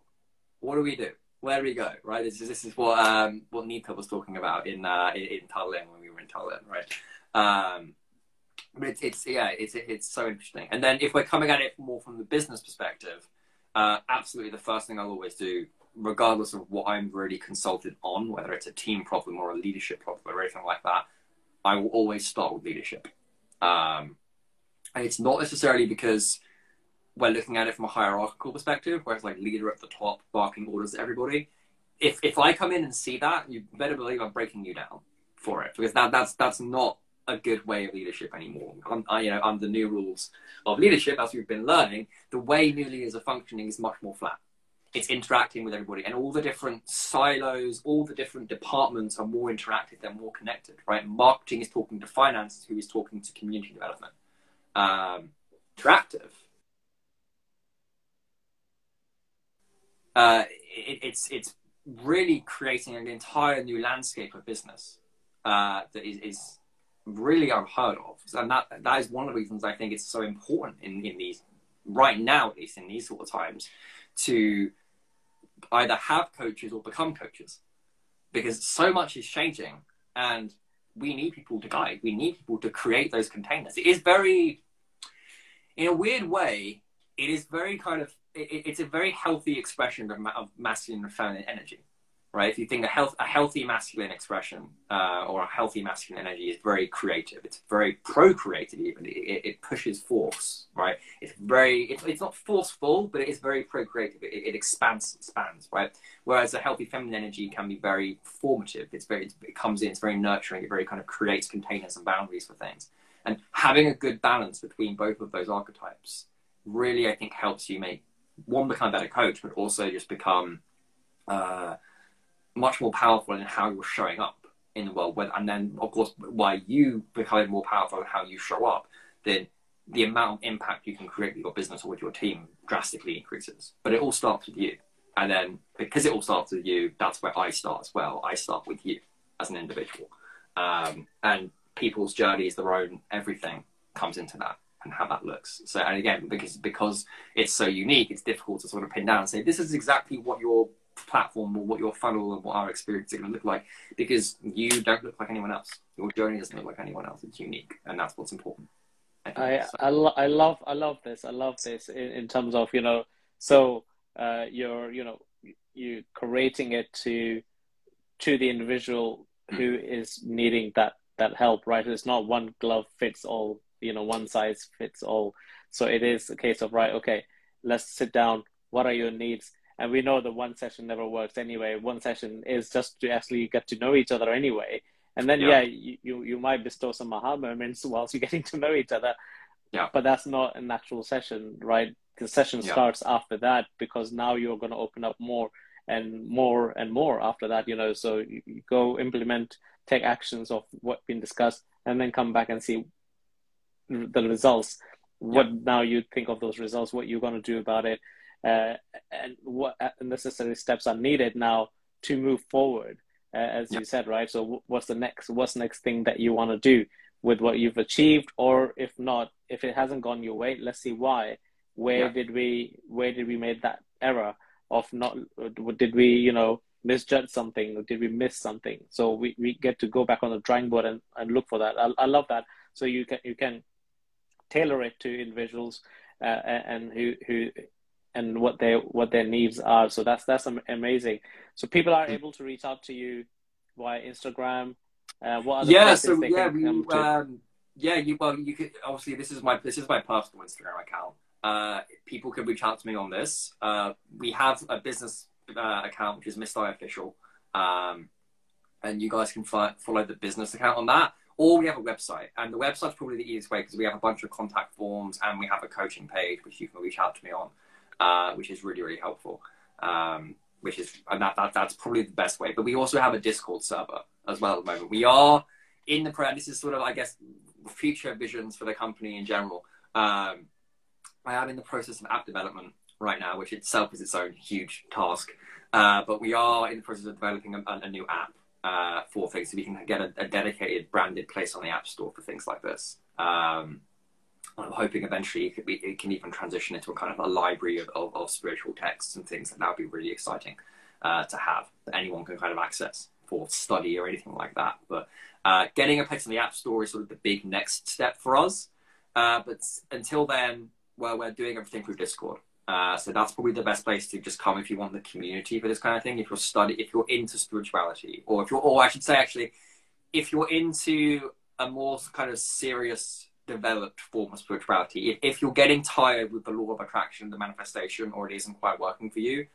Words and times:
What 0.62 0.76
do 0.76 0.82
we 0.82 0.96
do? 0.96 1.12
Where 1.42 1.60
do 1.60 1.64
we 1.64 1.74
go? 1.74 1.92
Right? 2.04 2.24
This 2.24 2.42
is 2.42 2.48
this 2.48 2.66
is 2.66 2.76
what 2.78 2.98
um 2.98 3.44
what 3.52 3.68
Nika 3.68 3.94
was 3.94 4.08
talking 4.08 4.38
about 4.38 4.68
in 4.68 4.86
uh 4.86 5.12
in, 5.14 5.22
in 5.22 5.40
Tallinn 5.54 5.92
when 5.92 6.02
we 6.02 6.10
were 6.10 6.20
in 6.20 6.28
Tallinn, 6.28 6.66
right? 6.68 6.90
Um, 7.36 7.96
but 8.78 8.90
it's, 8.90 9.02
it's 9.02 9.28
yeah, 9.28 9.50
it's 9.58 9.76
it's 9.76 10.08
so 10.08 10.28
interesting. 10.28 10.68
And 10.72 10.84
then 10.84 11.00
if 11.02 11.14
we're 11.14 11.24
coming 11.24 11.50
at 11.50 11.62
it 11.62 11.78
more 11.78 12.02
from 12.02 12.18
the 12.18 12.24
business 12.24 12.62
perspective, 12.62 13.28
uh, 13.74 14.00
absolutely 14.10 14.52
the 14.52 14.58
first 14.58 14.88
thing 14.88 15.00
I'll 15.00 15.10
always 15.10 15.36
do, 15.36 15.68
regardless 15.96 16.54
of 16.54 16.70
what 16.70 16.88
I'm 16.88 17.10
really 17.14 17.38
consulted 17.38 17.96
on, 18.02 18.30
whether 18.30 18.54
it's 18.54 18.68
a 18.68 18.72
team 18.72 19.04
problem 19.04 19.38
or 19.38 19.52
a 19.52 19.56
leadership 19.56 20.02
problem 20.02 20.36
or 20.36 20.42
anything 20.42 20.64
like 20.66 20.84
that, 20.84 21.06
I 21.64 21.76
will 21.76 21.88
always 21.88 22.28
start 22.28 22.54
with 22.54 22.64
leadership. 22.64 23.08
Um, 23.62 24.18
and 24.94 25.06
it's 25.06 25.20
not 25.20 25.40
necessarily 25.40 25.86
because 25.86 26.40
we're 27.18 27.30
looking 27.30 27.58
at 27.58 27.68
it 27.68 27.76
from 27.76 27.86
a 27.86 27.90
hierarchical 27.90 28.52
perspective, 28.52 29.02
where 29.04 29.16
it's 29.16 29.24
like 29.24 29.38
leader 29.38 29.70
at 29.70 29.80
the 29.80 29.88
top 29.88 30.22
barking 30.32 30.68
orders 30.68 30.94
at 30.94 31.02
everybody. 31.02 31.50
If 32.00 32.20
if 32.24 32.38
I 32.38 32.54
come 32.54 32.72
in 32.72 32.84
and 32.84 32.94
see 32.94 33.18
that, 33.20 33.50
you 33.50 33.64
better 33.74 33.96
believe 33.96 34.22
I'm 34.22 34.32
breaking 34.32 34.66
you 34.66 34.74
down 34.74 35.00
for 35.36 35.64
it 35.64 35.74
because 35.76 35.94
that 35.94 36.12
that's 36.12 36.34
that's 36.34 36.60
not 36.60 36.98
a 37.28 37.38
good 37.38 37.66
way 37.66 37.86
of 37.86 37.94
leadership 37.94 38.34
anymore. 38.36 38.76
I, 39.10 39.22
you 39.22 39.32
know, 39.32 39.42
under 39.42 39.66
the 39.66 39.72
new 39.72 39.88
rules 39.88 40.30
of 40.66 40.78
leadership, 40.78 41.20
as 41.20 41.34
we've 41.34 41.48
been 41.48 41.66
learning, 41.66 42.08
the 42.30 42.38
way 42.38 42.72
new 42.72 42.86
leaders 42.86 43.16
are 43.16 43.22
functioning 43.22 43.68
is 43.68 43.80
much 43.80 43.96
more 44.02 44.14
flat. 44.14 44.38
It's 44.96 45.10
interacting 45.10 45.64
with 45.64 45.74
everybody, 45.74 46.06
and 46.06 46.14
all 46.14 46.32
the 46.32 46.42
different 46.42 46.90
silos, 46.90 47.82
all 47.84 48.06
the 48.06 48.16
different 48.16 48.48
departments 48.48 49.20
are 49.20 49.28
more 49.28 49.50
interactive. 49.50 50.00
They're 50.02 50.14
more 50.14 50.32
connected, 50.32 50.76
right? 50.88 51.06
Marketing 51.06 51.62
is 51.62 51.70
talking 51.70 52.00
to 52.00 52.08
finance, 52.08 52.66
who 52.68 52.78
is 52.78 52.88
talking 52.88 53.22
to 53.22 53.32
community 53.34 53.74
development. 53.74 54.14
Um, 54.76 55.30
interactive 55.78 56.32
uh, 60.16 60.44
it, 60.50 61.00
it's 61.04 61.30
it's 61.32 61.56
really 62.04 62.42
creating 62.46 62.96
an 62.96 63.08
entire 63.08 63.64
new 63.64 63.82
landscape 63.82 64.34
of 64.34 64.46
business 64.46 64.98
uh, 65.44 65.82
that 65.94 66.08
is, 66.08 66.18
is 66.20 66.60
really 67.06 67.50
unheard 67.50 67.98
of, 67.98 68.18
and 68.34 68.50
that 68.50 68.68
that 68.82 69.00
is 69.00 69.10
one 69.10 69.28
of 69.28 69.34
the 69.34 69.40
reasons 69.40 69.64
I 69.64 69.74
think 69.74 69.94
it's 69.94 70.06
so 70.06 70.22
important 70.22 70.78
in 70.82 71.06
in 71.06 71.18
these 71.18 71.44
right 71.86 72.20
now, 72.20 72.50
at 72.50 72.58
least 72.58 72.78
in 72.78 72.88
these 72.88 73.08
sort 73.08 73.22
of 73.22 73.30
times, 73.30 73.70
to 74.16 74.72
either 75.72 75.96
have 75.96 76.30
coaches 76.38 76.72
or 76.72 76.82
become 76.82 77.14
coaches, 77.14 77.60
because 78.32 78.66
so 78.66 78.92
much 78.92 79.18
is 79.18 79.26
changing, 79.26 79.76
and 80.16 80.54
we 80.96 81.16
need 81.16 81.32
people 81.32 81.60
to 81.62 81.68
guide. 81.68 82.00
We 82.04 82.16
need 82.16 82.38
people 82.38 82.58
to 82.60 82.70
create 82.70 83.12
those 83.12 83.30
containers. 83.30 83.78
It 83.78 83.86
is 83.86 84.00
very, 84.00 84.62
in 85.76 85.88
a 85.88 85.94
weird 85.94 86.24
way, 86.24 86.82
it 87.18 87.30
is 87.30 87.46
very 87.46 87.78
kind 87.78 88.02
of 88.02 88.14
it, 88.34 88.64
it's 88.66 88.80
a 88.80 88.86
very 88.86 89.12
healthy 89.12 89.58
expression 89.58 90.12
of, 90.12 90.20
of, 90.36 90.50
masculine 90.58 91.04
and 91.04 91.14
feminine 91.14 91.44
energy, 91.48 91.85
right? 92.36 92.52
If 92.52 92.60
you 92.60 92.66
think 92.66 92.84
a, 92.84 92.88
health, 92.88 93.16
a 93.18 93.24
healthy 93.24 93.64
masculine 93.64 94.12
expression 94.12 94.68
uh, 94.92 95.26
or 95.26 95.44
a 95.44 95.48
healthy 95.48 95.82
masculine 95.82 96.28
energy 96.28 96.50
is 96.50 96.58
very 96.62 96.86
creative, 96.86 97.46
it's 97.46 97.62
very 97.70 97.94
procreative 97.94 98.82
even. 98.82 99.06
It, 99.06 99.42
it 99.46 99.62
pushes 99.62 100.02
force, 100.02 100.66
right? 100.76 100.98
It's 101.22 101.32
very, 101.40 101.84
it's, 101.84 102.04
it's 102.04 102.20
not 102.20 102.36
forceful, 102.36 103.08
but 103.08 103.22
it 103.22 103.30
is 103.30 103.40
very 103.40 103.64
procreative. 103.64 104.22
It, 104.22 104.48
it 104.50 104.54
expands, 104.54 105.16
expands, 105.16 105.70
right? 105.72 105.98
Whereas 106.26 106.54
a 106.54 106.60
healthy 106.60 106.84
feminine 106.84 107.16
energy 107.16 107.48
can 107.48 107.70
be 107.70 107.78
very 107.78 108.20
formative. 108.22 108.90
It's 108.92 109.06
very, 109.06 109.32
it 109.42 109.56
comes 109.56 109.82
in, 109.82 109.92
it's 109.92 110.02
very 110.02 110.18
nurturing. 110.18 110.66
It 110.66 110.70
very 110.70 110.84
kind 110.84 111.00
of 111.00 111.08
creates 111.08 111.48
containers 111.48 111.96
and 111.96 112.04
boundaries 112.04 112.46
for 112.46 112.56
things. 112.56 112.90
And 113.24 113.38
having 113.54 113.88
a 113.88 113.94
good 113.94 114.22
balance 114.22 114.60
between 114.60 114.98
both 114.98 115.22
of 115.22 115.32
those 115.32 115.48
archetypes 115.48 116.26
really, 116.66 117.08
I 117.08 117.16
think, 117.16 117.32
helps 117.34 117.70
you 117.70 117.80
make 117.80 118.04
one 118.44 118.68
become 118.68 118.90
a 118.90 118.92
better 118.92 119.08
coach, 119.08 119.42
but 119.42 119.54
also 119.54 119.90
just 119.90 120.10
become 120.10 120.60
uh, 121.30 121.76
much 122.56 122.82
more 122.82 122.92
powerful 122.92 123.36
in 123.36 123.42
how 123.42 123.70
you're 123.70 123.84
showing 123.84 124.20
up 124.20 124.46
in 124.76 124.86
the 124.86 124.92
world. 124.92 125.18
And 125.36 125.48
then, 125.48 125.78
of 125.80 125.92
course, 125.92 126.14
why 126.18 126.62
you 126.66 127.04
become 127.14 127.50
more 127.50 127.64
powerful 127.64 128.00
in 128.00 128.06
how 128.06 128.24
you 128.24 128.38
show 128.38 128.66
up, 128.66 128.88
then 129.24 129.48
the 129.88 130.04
amount 130.04 130.40
of 130.40 130.44
impact 130.44 130.88
you 130.88 130.98
can 130.98 131.08
create 131.08 131.36
with 131.36 131.44
your 131.44 131.54
business 131.54 131.84
or 131.84 131.90
with 131.90 132.02
your 132.02 132.12
team 132.12 132.48
drastically 132.68 133.18
increases. 133.18 133.74
But 133.84 133.94
it 133.94 134.02
all 134.02 134.12
starts 134.12 134.48
with 134.48 134.58
you. 134.58 134.78
And 135.18 135.32
then 135.32 135.60
because 135.78 136.06
it 136.06 136.12
all 136.12 136.22
starts 136.22 136.52
with 136.52 136.66
you, 136.66 136.92
that's 137.00 137.22
where 137.22 137.38
I 137.38 137.50
start 137.50 137.82
as 137.82 137.94
well. 137.94 138.22
I 138.24 138.36
start 138.36 138.68
with 138.68 138.86
you 138.86 139.00
as 139.40 139.50
an 139.50 139.56
individual. 139.56 140.10
Um, 140.58 141.08
and 141.24 141.52
people's 141.76 142.14
journeys, 142.14 142.56
their 142.56 142.74
own 142.74 143.02
everything 143.12 143.64
comes 143.94 144.18
into 144.18 144.38
that 144.38 144.58
and 144.84 144.94
how 144.94 145.08
that 145.08 145.26
looks. 145.26 145.62
So, 145.66 145.80
and 145.80 145.98
again, 145.98 146.28
because 146.28 146.58
because 146.58 147.06
it's 147.36 147.54
so 147.54 147.66
unique, 147.66 148.12
it's 148.12 148.22
difficult 148.22 148.62
to 148.62 148.68
sort 148.68 148.84
of 148.84 148.90
pin 148.90 149.06
down 149.06 149.20
and 149.20 149.30
say 149.30 149.42
this 149.42 149.60
is 149.60 149.74
exactly 149.74 150.18
what 150.18 150.40
your 150.40 150.70
platform 150.96 151.58
or 151.58 151.66
what 151.66 151.80
your 151.80 151.94
funnel 151.94 152.34
and 152.34 152.44
what 152.44 152.56
our 152.56 152.70
experience 152.70 153.14
is 153.14 153.20
going 153.20 153.32
to 153.32 153.34
look 153.34 153.46
like, 153.46 153.66
because 153.98 154.38
you 154.42 154.70
don't 154.82 155.04
look 155.04 155.16
like 155.20 155.30
anyone 155.30 155.52
else. 155.52 155.70
Your 155.98 156.12
journey 156.12 156.40
doesn't 156.40 156.56
look 156.56 156.66
like 156.66 156.80
anyone 156.80 157.06
else. 157.06 157.24
It's 157.24 157.40
unique, 157.40 157.74
and 157.86 158.00
that's 158.00 158.18
what's 158.18 158.32
important. 158.32 158.68
I 159.26 159.32
I, 159.36 159.62
so. 159.62 159.70
I, 159.80 159.90
lo- 159.90 160.14
I, 160.16 160.28
love 160.28 160.58
I 160.68 160.74
love 160.74 160.98
this. 161.04 161.26
I 161.26 161.32
love 161.32 161.56
this 161.64 161.90
in, 161.90 162.12
in 162.12 162.28
terms 162.28 162.54
of 162.54 162.70
you 162.74 162.82
know 162.82 163.06
so 163.40 163.84
uh, 164.18 164.46
you're 164.50 164.92
you 164.92 165.04
know 165.04 165.20
you 165.74 166.04
creating 166.14 166.72
it 166.72 166.92
to 166.94 167.42
to 168.20 168.38
the 168.38 168.50
individual 168.50 169.28
who 169.52 169.76
is 169.76 170.22
needing 170.26 170.72
that 170.76 170.94
that 171.18 171.36
help 171.36 171.68
right 171.68 171.88
it's 171.88 172.06
not 172.06 172.28
one 172.28 172.56
glove 172.60 172.86
fits 172.98 173.26
all 173.26 173.62
you 173.82 173.94
know 173.94 174.04
one 174.04 174.28
size 174.28 174.70
fits 174.78 175.04
all 175.04 175.34
so 175.70 175.86
it 175.86 176.02
is 176.02 176.30
a 176.30 176.36
case 176.36 176.62
of 176.62 176.74
right 176.74 176.94
okay 176.94 177.24
let's 177.64 177.92
sit 177.92 178.12
down 178.12 178.44
what 178.72 178.86
are 178.86 178.94
your 178.94 179.12
needs 179.12 179.52
and 179.78 179.92
we 179.92 180.02
know 180.02 180.22
that 180.22 180.32
one 180.32 180.56
session 180.56 180.88
never 180.88 181.06
works 181.06 181.38
anyway. 181.38 181.76
One 181.76 182.00
session 182.00 182.44
is 182.46 182.70
just 182.70 183.00
to 183.02 183.10
actually 183.10 183.48
get 183.48 183.68
to 183.68 183.78
know 183.78 183.96
each 183.96 184.12
other 184.12 184.32
anyway. 184.32 184.82
And 185.18 185.30
then, 185.30 185.42
yeah, 185.42 185.62
yeah 185.62 185.98
you, 186.04 186.24
you 186.24 186.40
might 186.40 186.64
bestow 186.64 186.92
some 186.92 187.12
aha 187.14 187.36
moments 187.36 187.86
whilst 187.86 188.14
you're 188.14 188.22
getting 188.22 188.44
to 188.44 188.58
know 188.58 188.74
each 188.74 188.92
other. 188.92 189.14
Yeah. 189.72 189.90
But 189.92 190.04
that's 190.04 190.26
not 190.26 190.56
a 190.56 190.62
natural 190.62 191.04
session, 191.04 191.58
right? 191.62 191.94
The 192.18 192.28
session 192.28 192.62
yeah. 192.62 192.72
starts 192.72 193.04
after 193.06 193.38
that 193.38 193.66
because 193.78 194.12
now 194.12 194.36
you're 194.36 194.58
going 194.58 194.72
to 194.72 194.78
open 194.78 195.04
up 195.04 195.18
more 195.20 195.50
and 195.88 196.28
more 196.30 196.72
and 196.72 196.92
more 196.92 197.22
after 197.22 197.50
that, 197.50 197.68
you 197.68 197.76
know. 197.76 197.92
So 197.94 198.18
you, 198.18 198.42
you 198.46 198.62
go 198.70 198.98
implement, 198.98 199.58
take 199.88 200.04
actions 200.04 200.52
of 200.52 200.64
what's 200.82 201.04
been 201.06 201.20
discussed, 201.20 201.64
and 201.86 202.00
then 202.00 202.14
come 202.14 202.32
back 202.32 202.50
and 202.50 202.64
see 202.64 202.86
the 203.90 204.24
results. 204.24 204.78
What 205.20 205.52
now 205.52 205.82
you 205.82 206.04
think 206.14 206.30
of 206.30 206.40
those 206.40 206.60
results, 206.60 206.94
what 206.94 207.08
you're 207.08 207.20
going 207.20 207.42
to 207.42 207.42
do 207.42 207.60
about 207.60 207.86
it, 207.86 208.00
uh, 208.46 208.76
and 209.12 209.38
what 209.44 209.76
necessary 210.02 210.56
steps 210.56 210.88
are 210.88 210.96
needed 210.96 211.36
now 211.36 211.70
to 212.04 212.18
move 212.18 212.42
forward, 212.50 213.00
uh, 213.34 213.38
as 213.38 213.72
you 213.72 213.84
said, 213.84 214.08
right? 214.08 214.30
So 214.30 214.64
what's 214.68 214.86
the 214.86 214.96
next? 214.96 215.30
What's 215.30 215.54
the 215.54 215.60
next 215.60 215.80
thing 215.80 216.04
that 216.04 216.20
you 216.20 216.34
want 216.34 216.52
to 216.52 216.58
do 216.58 216.86
with 217.22 217.42
what 217.42 217.58
you've 217.58 217.78
achieved, 217.78 218.30
or 218.38 218.74
if 218.78 218.92
not, 219.00 219.32
if 219.50 219.64
it 219.64 219.76
hasn't 219.76 220.02
gone 220.02 220.22
your 220.22 220.36
way, 220.36 220.58
let's 220.62 220.80
see 220.80 220.94
why. 220.94 221.38
Where 221.74 222.10
did 222.10 222.32
we? 222.32 222.78
Where 222.88 223.12
did 223.12 223.28
we 223.28 223.36
make 223.36 223.64
that 223.64 223.80
error? 224.02 224.36
of 224.72 224.92
not 224.92 225.18
did 225.78 225.96
we 225.96 226.08
you 226.08 226.32
know 226.32 226.62
misjudge 226.84 227.30
something 227.30 227.78
or 227.78 227.84
did 227.84 228.00
we 228.00 228.08
miss 228.08 228.38
something 228.38 228.80
so 228.90 229.14
we, 229.14 229.36
we 229.38 229.58
get 229.62 229.80
to 229.80 229.88
go 229.88 230.06
back 230.06 230.20
on 230.22 230.32
the 230.32 230.40
drawing 230.40 230.70
board 230.70 230.86
and, 230.86 231.02
and 231.18 231.32
look 231.32 231.48
for 231.48 231.60
that 231.60 231.76
I, 231.80 231.90
I 231.98 232.06
love 232.06 232.26
that 232.30 232.46
so 232.74 232.86
you 232.86 233.06
can 233.06 233.20
you 233.24 233.36
can 233.36 233.64
tailor 234.50 234.84
it 234.84 235.00
to 235.00 235.22
individuals 235.22 235.82
uh, 236.22 236.26
and 236.26 236.94
who 236.94 237.14
who 237.28 237.50
and 238.16 238.40
what 238.40 238.60
their 238.60 238.80
what 238.80 239.12
their 239.12 239.24
needs 239.24 239.60
are 239.60 239.90
so 239.90 240.04
that's 240.04 240.26
that's 240.26 240.48
amazing 240.68 241.20
so 241.54 241.68
people 241.68 241.94
are 241.94 242.08
able 242.08 242.32
to 242.32 242.44
reach 242.44 242.66
out 242.66 242.82
to 242.84 242.94
you 242.94 243.26
via 243.78 244.02
instagram 244.02 244.76
uh, 245.22 245.42
what 245.42 245.62
other 245.62 245.72
yeah 245.72 245.94
so 245.96 246.22
yeah 246.24 246.48
we, 246.48 246.66
um, 246.66 247.40
yeah 247.76 247.96
you 247.96 248.18
well 248.20 248.38
you 248.40 248.56
could 248.56 248.72
obviously 248.84 249.16
this 249.16 249.32
is 249.32 249.44
my 249.44 249.60
this 249.64 249.78
is 249.78 249.88
my 249.88 250.00
personal 250.00 250.44
instagram 250.46 250.82
account 250.82 251.14
uh, 251.46 251.82
people 252.08 252.32
can 252.32 252.44
reach 252.44 252.64
out 252.64 252.80
to 252.80 252.88
me 252.88 252.96
on 252.96 253.12
this. 253.12 253.54
Uh, 253.62 253.94
we 254.18 254.32
have 254.32 254.64
a 254.68 254.80
business 254.80 255.28
uh, 255.56 255.84
account, 255.86 256.18
which 256.18 256.26
is 256.26 256.38
Mr. 256.38 256.68
Official. 256.74 257.16
Um, 257.54 258.10
and 258.82 259.00
you 259.00 259.12
guys 259.12 259.32
can 259.32 259.44
follow 259.44 260.04
the 260.04 260.16
business 260.20 260.56
account 260.56 260.80
on 260.80 260.88
that. 260.88 261.14
Or 261.38 261.60
we 261.60 261.68
have 261.68 261.78
a 261.78 261.84
website. 261.84 262.30
And 262.36 262.52
the 262.52 262.58
website's 262.58 262.96
probably 262.96 263.18
the 263.18 263.24
easiest 263.24 263.52
way 263.52 263.62
because 263.62 263.78
we 263.78 263.84
have 263.86 263.94
a 263.94 264.00
bunch 264.00 264.24
of 264.24 264.32
contact 264.32 264.74
forms 264.74 265.20
and 265.22 265.40
we 265.40 265.46
have 265.46 265.64
a 265.64 265.68
coaching 265.68 266.08
page, 266.08 266.40
which 266.44 266.60
you 266.60 266.68
can 266.68 266.82
reach 266.82 266.98
out 266.98 267.14
to 267.14 267.24
me 267.24 267.30
on, 267.32 267.50
uh, 268.00 268.34
which 268.34 268.50
is 268.50 268.64
really, 268.64 268.82
really 268.82 269.00
helpful. 269.00 269.42
Um, 269.80 270.36
which 270.62 270.80
is, 270.80 270.92
and 271.12 271.22
that, 271.22 271.36
that, 271.36 271.54
that's 271.54 271.76
probably 271.76 272.02
the 272.02 272.12
best 272.12 272.40
way. 272.40 272.52
But 272.52 272.66
we 272.66 272.76
also 272.76 273.00
have 273.00 273.14
a 273.14 273.20
Discord 273.20 273.64
server 273.64 274.00
as 274.28 274.42
well 274.42 274.58
at 274.58 274.66
the 274.66 274.72
moment. 274.72 274.90
We 274.90 275.04
are 275.04 275.46
in 275.86 276.04
the, 276.04 276.32
this 276.34 276.48
is 276.48 276.60
sort 276.60 276.74
of, 276.74 276.82
I 276.82 276.92
guess, 276.92 277.18
future 277.70 278.16
visions 278.16 278.56
for 278.56 278.66
the 278.66 278.74
company 278.74 279.18
in 279.18 279.26
general. 279.26 279.64
Um, 279.94 280.48
I 281.26 281.36
am 281.36 281.50
in 281.50 281.56
the 281.56 281.62
process 281.62 282.02
of 282.02 282.08
app 282.10 282.26
development 282.26 282.74
right 283.00 283.20
now, 283.20 283.38
which 283.38 283.54
itself 283.54 283.94
is 283.94 284.02
its 284.02 284.16
own 284.16 284.34
huge 284.34 284.86
task. 284.92 285.30
Uh, 285.74 286.02
but 286.08 286.22
we 286.22 286.34
are 286.34 286.72
in 286.72 286.78
the 286.78 286.84
process 286.84 287.06
of 287.06 287.16
developing 287.16 287.56
a, 287.56 287.64
a 287.68 287.90
new 287.90 288.06
app 288.08 288.34
uh, 288.64 289.02
for 289.12 289.30
things, 289.30 289.52
so 289.52 289.58
we 289.58 289.64
can 289.64 289.78
get 289.86 290.02
a, 290.02 290.14
a, 290.18 290.28
dedicated 290.28 290.90
branded 290.90 291.28
place 291.28 291.54
on 291.54 291.62
the 291.62 291.70
App 291.70 291.86
Store 291.88 292.12
for 292.16 292.22
things 292.22 292.48
like 292.48 292.64
this. 292.64 292.98
Um, 293.20 293.82
I'm 294.58 294.72
hoping 294.72 295.04
eventually 295.04 295.54
it, 295.56 295.66
be, 295.66 295.74
it, 295.76 296.00
can 296.00 296.12
even 296.12 296.32
transition 296.32 296.76
into 296.76 296.92
a 296.92 296.96
kind 296.96 297.12
of 297.12 297.20
a 297.20 297.28
library 297.28 297.80
of, 297.80 297.90
of, 297.94 298.16
of 298.16 298.30
spiritual 298.30 298.74
texts 298.74 299.16
and 299.16 299.28
things, 299.28 299.52
and 299.52 299.62
that 299.62 299.68
would 299.68 299.78
be 299.78 299.86
really 299.86 300.12
exciting 300.12 300.56
uh, 301.02 301.24
to 301.26 301.38
have 301.38 301.66
that 301.86 301.96
anyone 301.96 302.24
can 302.24 302.38
kind 302.38 302.52
of 302.52 302.58
access 302.58 303.10
for 303.26 303.48
study 303.50 303.98
or 304.00 304.08
anything 304.08 304.34
like 304.34 304.56
that. 304.56 304.76
But 304.88 305.10
uh, 305.44 305.66
getting 305.76 306.00
a 306.00 306.06
place 306.06 306.26
on 306.26 306.32
the 306.32 306.40
App 306.40 306.54
Store 306.54 306.84
is 306.84 306.92
sort 306.92 307.04
of 307.04 307.10
the 307.10 307.16
big 307.16 307.44
next 307.44 307.90
step 307.90 308.18
for 308.18 308.38
us. 308.38 308.70
Uh, 309.16 309.42
but 309.46 309.60
until 309.92 310.26
then, 310.26 310.70
well, 310.98 311.18
we're 311.18 311.32
doing 311.32 311.58
everything 311.58 311.84
through 311.84 311.96
Discord. 311.96 312.40
Uh, 312.68 312.98
so 312.98 313.12
that's 313.12 313.32
probably 313.32 313.52
the 313.52 313.62
best 313.62 313.84
place 313.86 314.08
to 314.08 314.20
just 314.20 314.40
come 314.40 314.58
if 314.58 314.72
you 314.72 314.78
want 314.78 314.92
the 314.92 315.00
community 315.02 315.60
for 315.60 315.68
this 315.68 315.80
kind 315.80 315.96
of 315.96 316.02
thing. 316.02 316.18
If 316.18 316.30
you're 316.30 316.38
study, 316.38 316.74
if 316.76 316.94
you're 316.94 317.06
into 317.08 317.38
spirituality, 317.38 318.24
or 318.26 318.42
if 318.44 318.50
you're, 318.50 318.60
or 318.60 318.84
I 318.84 318.90
should 318.90 319.04
say, 319.04 319.16
actually, 319.16 319.52
if 320.14 320.32
you're 320.32 320.50
into 320.50 321.30
a 321.60 321.70
more 321.70 322.00
kind 322.12 322.32
of 322.32 322.40
serious, 322.40 323.28
developed 323.48 324.02
form 324.02 324.34
of 324.34 324.40
spirituality, 324.40 325.12
if, 325.12 325.20
if 325.22 325.42
you're 325.42 325.52
getting 325.52 325.84
tired 325.84 326.32
with 326.32 326.46
the 326.46 326.52
law 326.52 326.74
of 326.74 326.80
attraction, 326.80 327.30
the 327.30 327.38
manifestation, 327.38 328.12
or 328.12 328.30
it 328.30 328.36
isn't 328.36 328.60
quite 328.60 328.80
working 328.80 329.10
for 329.10 329.20
you, 329.20 329.48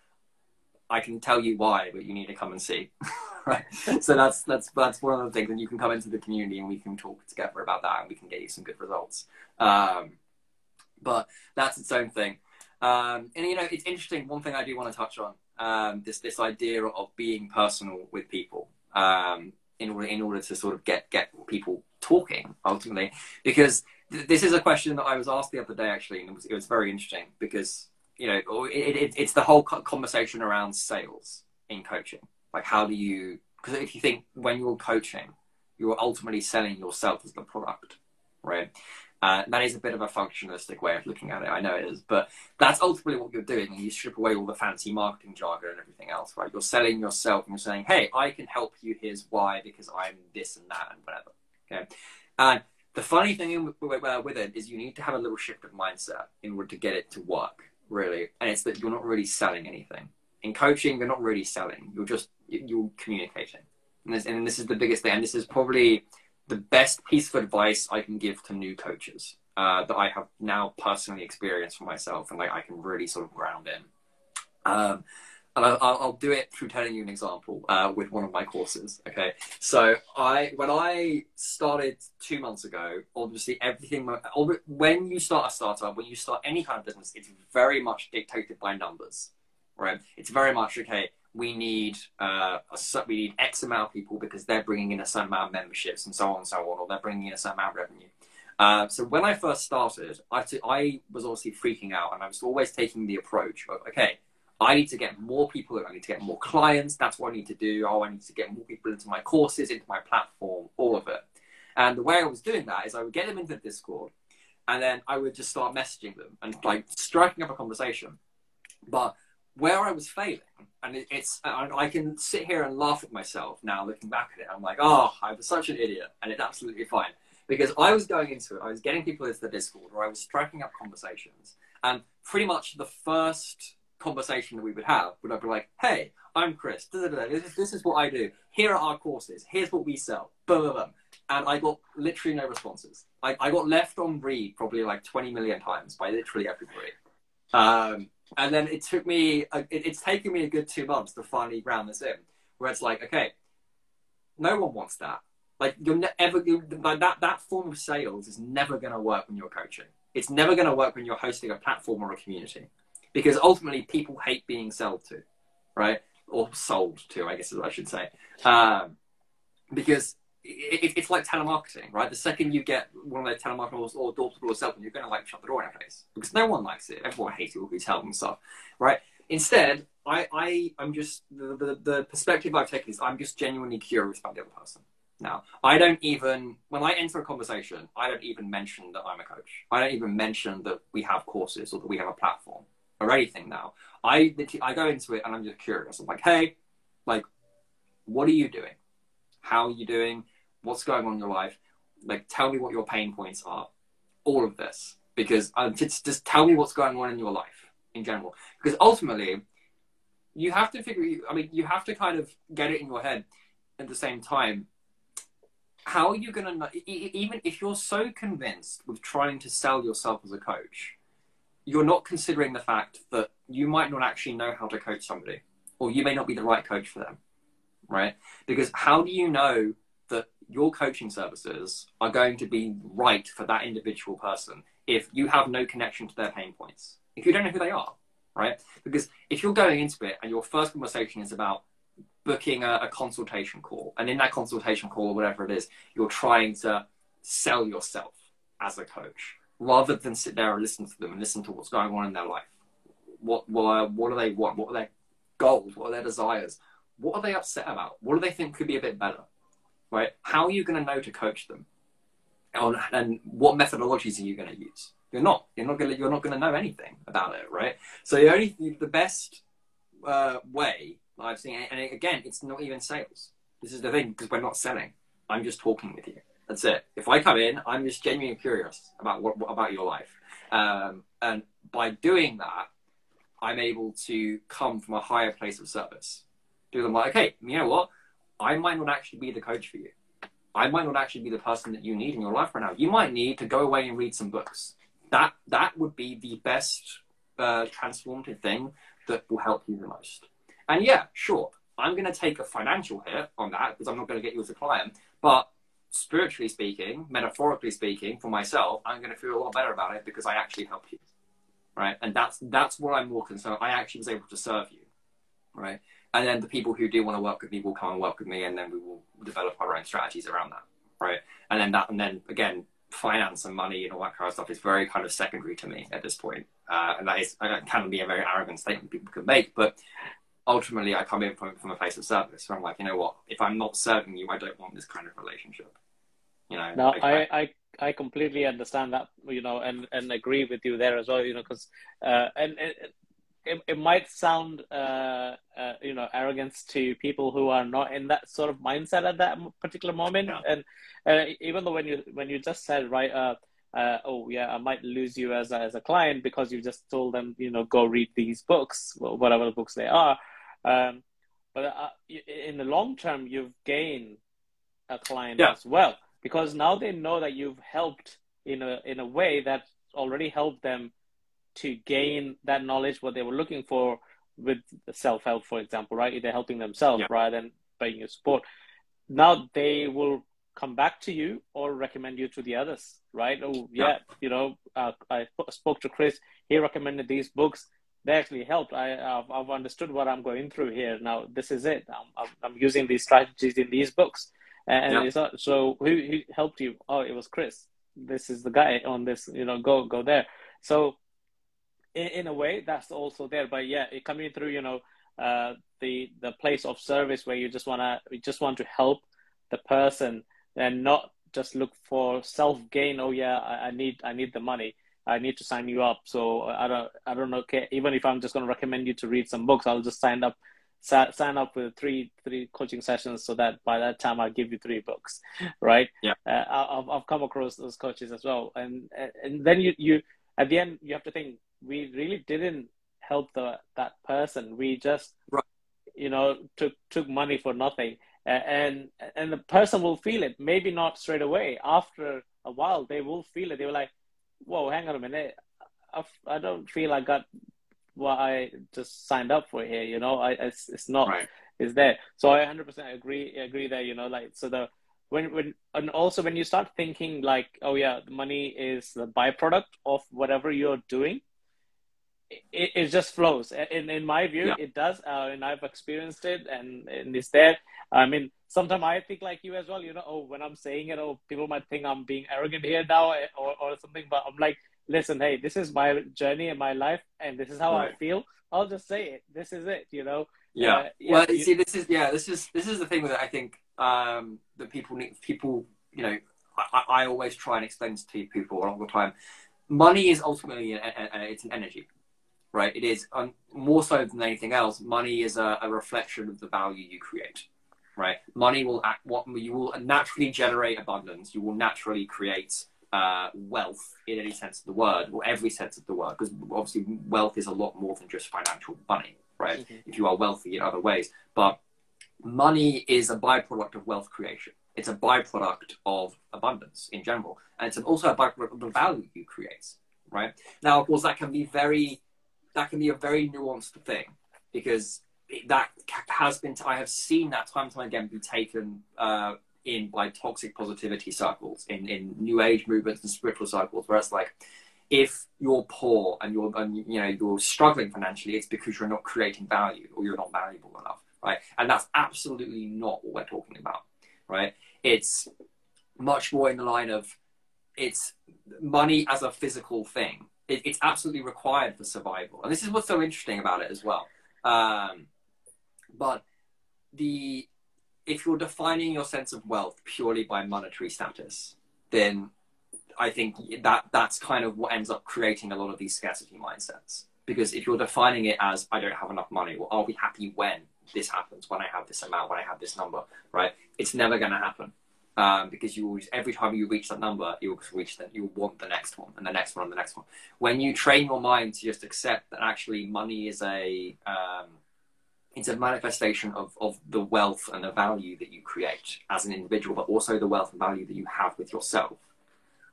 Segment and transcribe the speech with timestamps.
[0.89, 2.91] I can tell you why, but you need to come and see.
[3.47, 3.65] right.
[4.01, 6.59] So that's that's that's one of the things, and you can come into the community
[6.59, 9.27] and we can talk together about that, and we can get you some good results.
[9.59, 10.13] Um,
[11.01, 12.39] but that's its own thing.
[12.83, 14.27] Um, and you know, it's interesting.
[14.27, 18.09] One thing I do want to touch on um, this this idea of being personal
[18.11, 23.13] with people um, in order in order to sort of get get people talking ultimately,
[23.45, 26.31] because th- this is a question that I was asked the other day actually, and
[26.31, 30.43] it was, it was very interesting because you know it, it, it's the whole conversation
[30.43, 32.25] around sales in coaching.
[32.53, 33.39] Like, how do you?
[33.57, 35.29] Because if you think when you're coaching,
[35.79, 37.99] you're ultimately selling yourself as the product,
[38.43, 38.71] right?
[39.23, 41.49] Uh, that is a bit of a functionalistic way of looking at it.
[41.49, 43.69] I know it is, but that's ultimately what you're doing.
[43.69, 46.51] And you strip away all the fancy marketing jargon and everything else, right?
[46.51, 48.97] You're selling yourself and you're saying, "Hey, I can help you.
[49.01, 49.61] Here's why.
[49.63, 51.33] Because I'm this and that and whatever."
[51.71, 51.87] Okay.
[52.39, 52.63] And
[52.95, 56.27] the funny thing with it is you need to have a little shift of mindset
[56.43, 58.29] in order to get it to work, really.
[58.41, 60.09] And it's that you're not really selling anything.
[60.43, 61.93] In coaching, you're not really selling.
[61.95, 63.61] You're just you're communicating.
[64.07, 65.13] And this, and this is the biggest thing.
[65.13, 66.05] And this is probably
[66.49, 70.27] the best piece of advice I can give to new coaches uh, that I have
[70.41, 73.83] now personally experienced for myself and like I can really sort of ground in.
[74.71, 75.05] Um,
[75.57, 78.45] and I'll, I'll, do it through telling you an example uh, with one of my
[78.45, 79.03] courses.
[79.09, 84.09] Okay, so I when I started two months ago, obviously everything
[84.67, 88.11] when you start a startup, when you start any kind of business, it's very much
[88.13, 89.31] dictated by numbers,
[89.77, 90.01] right?
[90.17, 94.45] It's very much okay we need uh, a, we need X amount of people because
[94.45, 96.87] they're bringing in a certain amount of memberships and so on and so on, or
[96.89, 98.09] they're bringing in a certain amount of revenue.
[98.59, 102.27] Uh, so when I first started, I, t- I was obviously freaking out, and I
[102.27, 104.19] was always taking the approach of, okay,
[104.61, 106.97] I need to get more people, I need to get more clients.
[106.97, 107.87] That's what I need to do.
[107.89, 111.09] Oh, I need to get more people into my courses, into my platform, all of
[111.09, 111.21] it.
[111.77, 114.13] And the way I was doing that is I would get them into the Discord,
[114.69, 118.19] and then I would just start messaging them and like striking up a conversation.
[118.87, 119.15] But
[119.57, 120.41] where I was failing,
[120.83, 124.43] and it, it's I can sit here and laugh at myself now looking back at
[124.43, 124.47] it.
[124.55, 127.13] I'm like, oh, I was such an idiot, and it's absolutely fine
[127.49, 128.63] because I was going into it.
[128.63, 132.47] I was getting people into the Discord, or I was striking up conversations, and pretty
[132.47, 136.87] much the first conversation that we would have would I be like, hey, I'm Chris.
[136.87, 138.31] This, is what I do.
[138.51, 139.45] Here are our courses.
[139.49, 140.33] Here's what we sell.
[140.47, 140.91] Boom, boom, boom.
[141.29, 143.07] And I got literally no responses.
[143.23, 146.93] I, I got left on read probably like 20 million times by literally everybody.
[147.53, 151.23] Um, and then it took me, it, it's taken me a good two months to
[151.23, 152.15] finally ground this in,
[152.59, 153.33] where it's like, okay,
[154.39, 155.21] no one wants that.
[155.59, 158.99] Like you're ne- ever you, like that that form of sales is never going to
[158.99, 159.85] work when you're coaching.
[160.15, 162.69] It's never going to work when you're hosting a platform or a community,
[163.13, 165.23] because ultimately people hate being sold to,
[165.75, 166.01] right?
[166.29, 168.09] Or sold to, I guess is what I should say,
[168.45, 168.97] um,
[169.73, 172.09] because it, it's like telemarketing, right?
[172.09, 175.27] The second you get one of those telemarketers or door-to-door salesmen, you're going to like
[175.27, 177.03] shut the door in their face because no one likes it.
[177.05, 178.39] Everyone hates it tell them stuff,
[178.79, 178.99] right?
[179.29, 183.79] Instead, I, I, I'm just the, the, the perspective I've taken is I'm just genuinely
[183.79, 184.83] curious about the other person.
[185.21, 189.21] Now, I don't even when I enter a conversation, I don't even mention that I'm
[189.21, 189.67] a coach.
[189.71, 192.65] I don't even mention that we have courses or that we have a platform
[193.01, 193.49] or anything.
[193.49, 193.73] Now,
[194.05, 195.99] I I go into it and I'm just curious.
[195.99, 196.57] I'm like, hey,
[197.07, 197.25] like,
[198.05, 198.75] what are you doing?
[199.41, 200.25] How are you doing?
[200.63, 201.59] What's going on in your life?
[202.05, 203.69] Like, tell me what your pain points are.
[204.25, 207.67] All of this, because um, just just tell me what's going on in your life
[207.95, 208.35] in general.
[208.63, 209.41] Because ultimately,
[210.35, 211.21] you have to figure.
[211.29, 213.25] I mean, you have to kind of get it in your head
[213.79, 214.67] at the same time.
[215.85, 216.91] How are you going to?
[216.91, 220.99] Even if you're so convinced with trying to sell yourself as a coach,
[221.65, 225.43] you're not considering the fact that you might not actually know how to coach somebody,
[225.79, 227.19] or you may not be the right coach for them,
[227.89, 228.17] right?
[228.47, 229.75] Because how do you know
[230.09, 235.29] that your coaching services are going to be right for that individual person if you
[235.29, 237.95] have no connection to their pain points, if you don't know who they are,
[238.35, 238.61] right?
[238.83, 241.63] Because if you're going into it and your first conversation is about
[242.25, 246.09] booking a, a consultation call, and in that consultation call or whatever it is, you're
[246.09, 246.87] trying to
[247.23, 248.15] sell yourself
[248.61, 251.69] as a coach rather than sit there and listen to them and listen to what's
[251.69, 252.51] going on in their life.
[253.21, 254.59] What what, what do they want?
[254.59, 254.91] What are their
[255.39, 255.77] goals?
[255.77, 256.59] What are their desires?
[256.99, 257.97] What are they upset about?
[258.01, 259.25] What do they think could be a bit better?
[259.91, 260.11] right?
[260.23, 261.67] How are you going to know to coach them?
[262.55, 264.93] On, and what methodologies are you going to use?
[265.13, 265.47] You're not.
[265.57, 265.99] You're not going to.
[265.99, 267.77] You're not going to know anything about it, right?
[268.05, 269.43] So the only the best
[270.07, 273.31] uh, way I've seen, and again, it's not even sales.
[273.63, 274.95] This is the thing because we're not selling.
[275.29, 276.21] I'm just talking with you.
[276.51, 276.85] That's it.
[276.97, 280.11] If I come in, I'm just genuinely curious about what, what about your life,
[280.51, 282.67] um, and by doing that,
[283.41, 286.25] I'm able to come from a higher place of service.
[286.73, 287.91] Do them like, okay, you know what?
[288.41, 289.91] I might not actually be the coach for you.
[290.53, 292.75] I might not actually be the person that you need in your life right now.
[292.77, 294.75] You might need to go away and read some books.
[295.13, 296.83] That that would be the best
[297.39, 298.73] uh, transformative thing
[299.07, 300.27] that will help you the most.
[300.69, 304.09] And yeah, sure, I'm going to take a financial hit on that because I'm not
[304.09, 304.95] going to get you as a client.
[305.23, 305.49] But
[305.91, 310.05] spiritually speaking, metaphorically speaking, for myself, I'm going to feel a lot better about it
[310.05, 310.99] because I actually helped you,
[311.77, 311.97] right?
[312.01, 313.59] And that's that's what I'm more concerned.
[313.61, 314.87] I actually was able to serve you,
[315.55, 315.81] right?
[316.13, 318.19] and then the people who do want to work with me will come and work
[318.19, 320.63] with me and then we will develop our own strategies around that
[321.01, 321.21] right
[321.51, 324.51] and then that and then again finance and money and all that kind of stuff
[324.51, 327.67] is very kind of secondary to me at this point uh, and that is that
[327.67, 329.79] can be a very arrogant statement people can make but
[330.47, 332.97] ultimately i come in from, from a place of service so i'm like you know
[332.97, 333.17] what?
[333.29, 335.73] If i'm not serving you i don't want this kind of relationship.
[336.49, 340.61] You know no I, I I completely understand that, you know, and, and agree with
[340.65, 341.69] you there as well, you know, because,
[342.03, 342.75] uh, and, and
[343.45, 348.09] it, it might sound uh, uh, you know arrogance to people who are not in
[348.09, 350.29] that sort of mindset at that particular moment.
[350.29, 350.41] Yeah.
[350.47, 350.65] and
[351.07, 353.11] uh, even though when you when you just said right
[353.75, 356.89] uh, oh yeah i might lose you as a, as a client because you just
[356.91, 360.19] told them you know go read these books whatever the books they are
[360.65, 361.03] um,
[361.55, 361.89] but uh,
[362.47, 364.17] in the long term you've gained
[364.89, 365.53] a client yeah.
[365.53, 369.63] as well because now they know that you've helped in a in a way that
[369.95, 370.93] already helped them
[371.57, 373.99] to gain that knowledge, what they were looking for
[374.37, 374.59] with
[374.93, 376.21] self help, for example, right?
[376.23, 377.07] They're helping themselves yeah.
[377.11, 378.43] rather than paying you support.
[379.09, 380.25] Now they will
[380.61, 383.41] come back to you or recommend you to the others, right?
[383.43, 383.97] Oh, yeah, yeah.
[384.21, 386.19] you know, uh, I spoke to Chris.
[386.49, 387.67] He recommended these books.
[388.05, 388.73] They actually helped.
[388.73, 390.99] I, I've, I've understood what I'm going through here.
[391.01, 391.87] Now this is it.
[391.89, 394.31] I'm, I'm, using these strategies in these books.
[394.67, 395.11] And yeah.
[395.15, 396.75] not, so who, who helped you?
[396.89, 397.67] Oh, it was Chris.
[397.97, 399.29] This is the guy on this.
[399.33, 400.27] You know, go go there.
[400.63, 400.97] So
[401.95, 404.81] in, in a way that's also there but yeah it coming through you know
[405.19, 409.01] uh, the the place of service where you just wanna you just want to help
[409.51, 410.23] the person
[410.57, 414.41] and not just look for self gain oh yeah I, I, need i need the
[414.41, 414.75] money.
[415.07, 416.01] I need to sign you up.
[416.05, 419.09] So i don't i don't know even if i'm just going to recommend you to
[419.09, 420.37] read some books i'll just sign up
[420.81, 424.59] sign up with three three coaching sessions so that by that time i'll give you
[424.59, 425.21] three books
[425.61, 425.89] right?
[426.03, 426.15] Yeah.
[426.27, 428.53] Uh, I've, I've come across those coaches as well.
[428.55, 428.91] And
[429.23, 430.03] and then you you
[430.39, 432.69] at the end you have to think we really didn't
[433.01, 434.57] help the that person.
[434.57, 435.45] We just right.
[435.95, 437.97] you know took took money for nothing,
[438.33, 440.37] and and the person will feel it.
[440.39, 441.59] Maybe not straight away.
[441.65, 443.59] After a while, they will feel it.
[443.59, 443.91] They were like,
[444.45, 445.37] "Whoa, hang on a minute."
[445.93, 447.25] I, I don't feel I got
[447.95, 449.83] what I just signed up for here.
[449.83, 451.29] You know, I it's, it's not Right.
[451.59, 451.99] is there.
[452.17, 453.83] So I 100% agree agree there.
[453.83, 454.69] You know, like so the
[455.09, 459.07] when when and also when you start thinking like, oh yeah, the money is the
[459.07, 461.21] byproduct of whatever you're doing.
[462.31, 463.53] It, it just flows.
[463.53, 464.55] In in my view, Yeah.
[464.59, 467.59] it does, uh, and I've experienced it, and and it's there.
[467.91, 469.83] I mean, sometimes I think like you as well.
[469.83, 472.85] You know, oh, when I'm saying it, oh, people might think I'm being arrogant here
[472.89, 474.05] now, eh, or or something.
[474.09, 474.59] But I'm like,
[474.89, 478.23] listen, hey, this is my journey in my life, and this is how I feel.
[478.53, 479.23] I'll just say it.
[479.35, 479.87] This is it.
[479.91, 480.29] You know.
[480.55, 480.77] Yeah.
[480.77, 483.03] Uh, yeah, well, you you- see, this is yeah, this is this is the thing
[483.09, 485.21] that I think um, that people need.
[485.21, 486.17] People, you know,
[486.57, 489.15] I, I I always try and explain this to people all the time.
[489.69, 491.87] Money is ultimately an, a, a, it's an energy,
[492.53, 492.75] right?
[492.75, 494.81] It is um, more so than anything else.
[494.81, 497.45] Money is a, a reflection of the value you create,
[497.97, 498.17] right?
[498.35, 501.35] Money will act what you will naturally generate abundance.
[501.35, 505.79] You will naturally create uh, wealth in any sense of the word, or every sense
[505.79, 509.61] of the word, because obviously wealth is a lot more than just financial money, right?
[509.61, 509.83] Mhm.
[509.87, 511.61] If you are wealthy in other ways, but
[512.23, 514.55] money is a byproduct of wealth creation.
[514.75, 519.09] It's a byproduct of abundance in general, and it's also a byproduct of the value
[519.15, 519.67] you create,
[520.11, 520.35] right?
[520.63, 522.01] Now, of course, that can be very,
[522.55, 524.05] that can be a very nuanced thing
[524.53, 525.03] because
[525.47, 525.71] that
[526.09, 526.55] has been.
[526.67, 529.35] I have seen that time and time again be taken uh,
[529.65, 534.13] in by toxic positivity circles, in in New Age movements and spiritual circles, where it's
[534.13, 534.35] like,
[534.89, 539.03] if you're poor and you're and, you know you're struggling financially, it's because you're not
[539.03, 541.39] creating value or you're not valuable enough, right?
[541.59, 543.83] And that's absolutely not what we're talking about,
[544.29, 544.55] right?
[544.83, 545.29] It's
[545.99, 547.17] much more in the line of
[547.77, 548.15] it's
[548.61, 550.27] money as a physical thing.
[550.51, 553.85] It, it's absolutely required for survival, and this is what's so interesting about it as
[553.85, 554.07] well.
[554.45, 555.07] Um,
[555.97, 556.25] but
[556.93, 557.49] the
[558.07, 561.55] if you're defining your sense of wealth purely by monetary status,
[561.91, 562.31] then
[562.99, 566.37] I think that that's kind of what ends up creating a lot of these scarcity
[566.37, 567.05] mindsets.
[567.27, 570.33] Because if you're defining it as I don't have enough money, or I'll be happy
[570.35, 570.63] when
[570.95, 573.53] this happens, when I have this amount, when I have this number, right?
[573.79, 574.73] It's never going to happen.
[575.17, 578.59] Um, because you always, every time you reach that number, you'll reach that you want
[578.59, 580.07] the next one and the next one and the next one.
[580.39, 584.47] When you train your mind to just accept that actually money is a um,
[585.35, 589.33] it's a manifestation of, of the wealth and the value that you create as an
[589.33, 591.99] individual, but also the wealth and value that you have with yourself.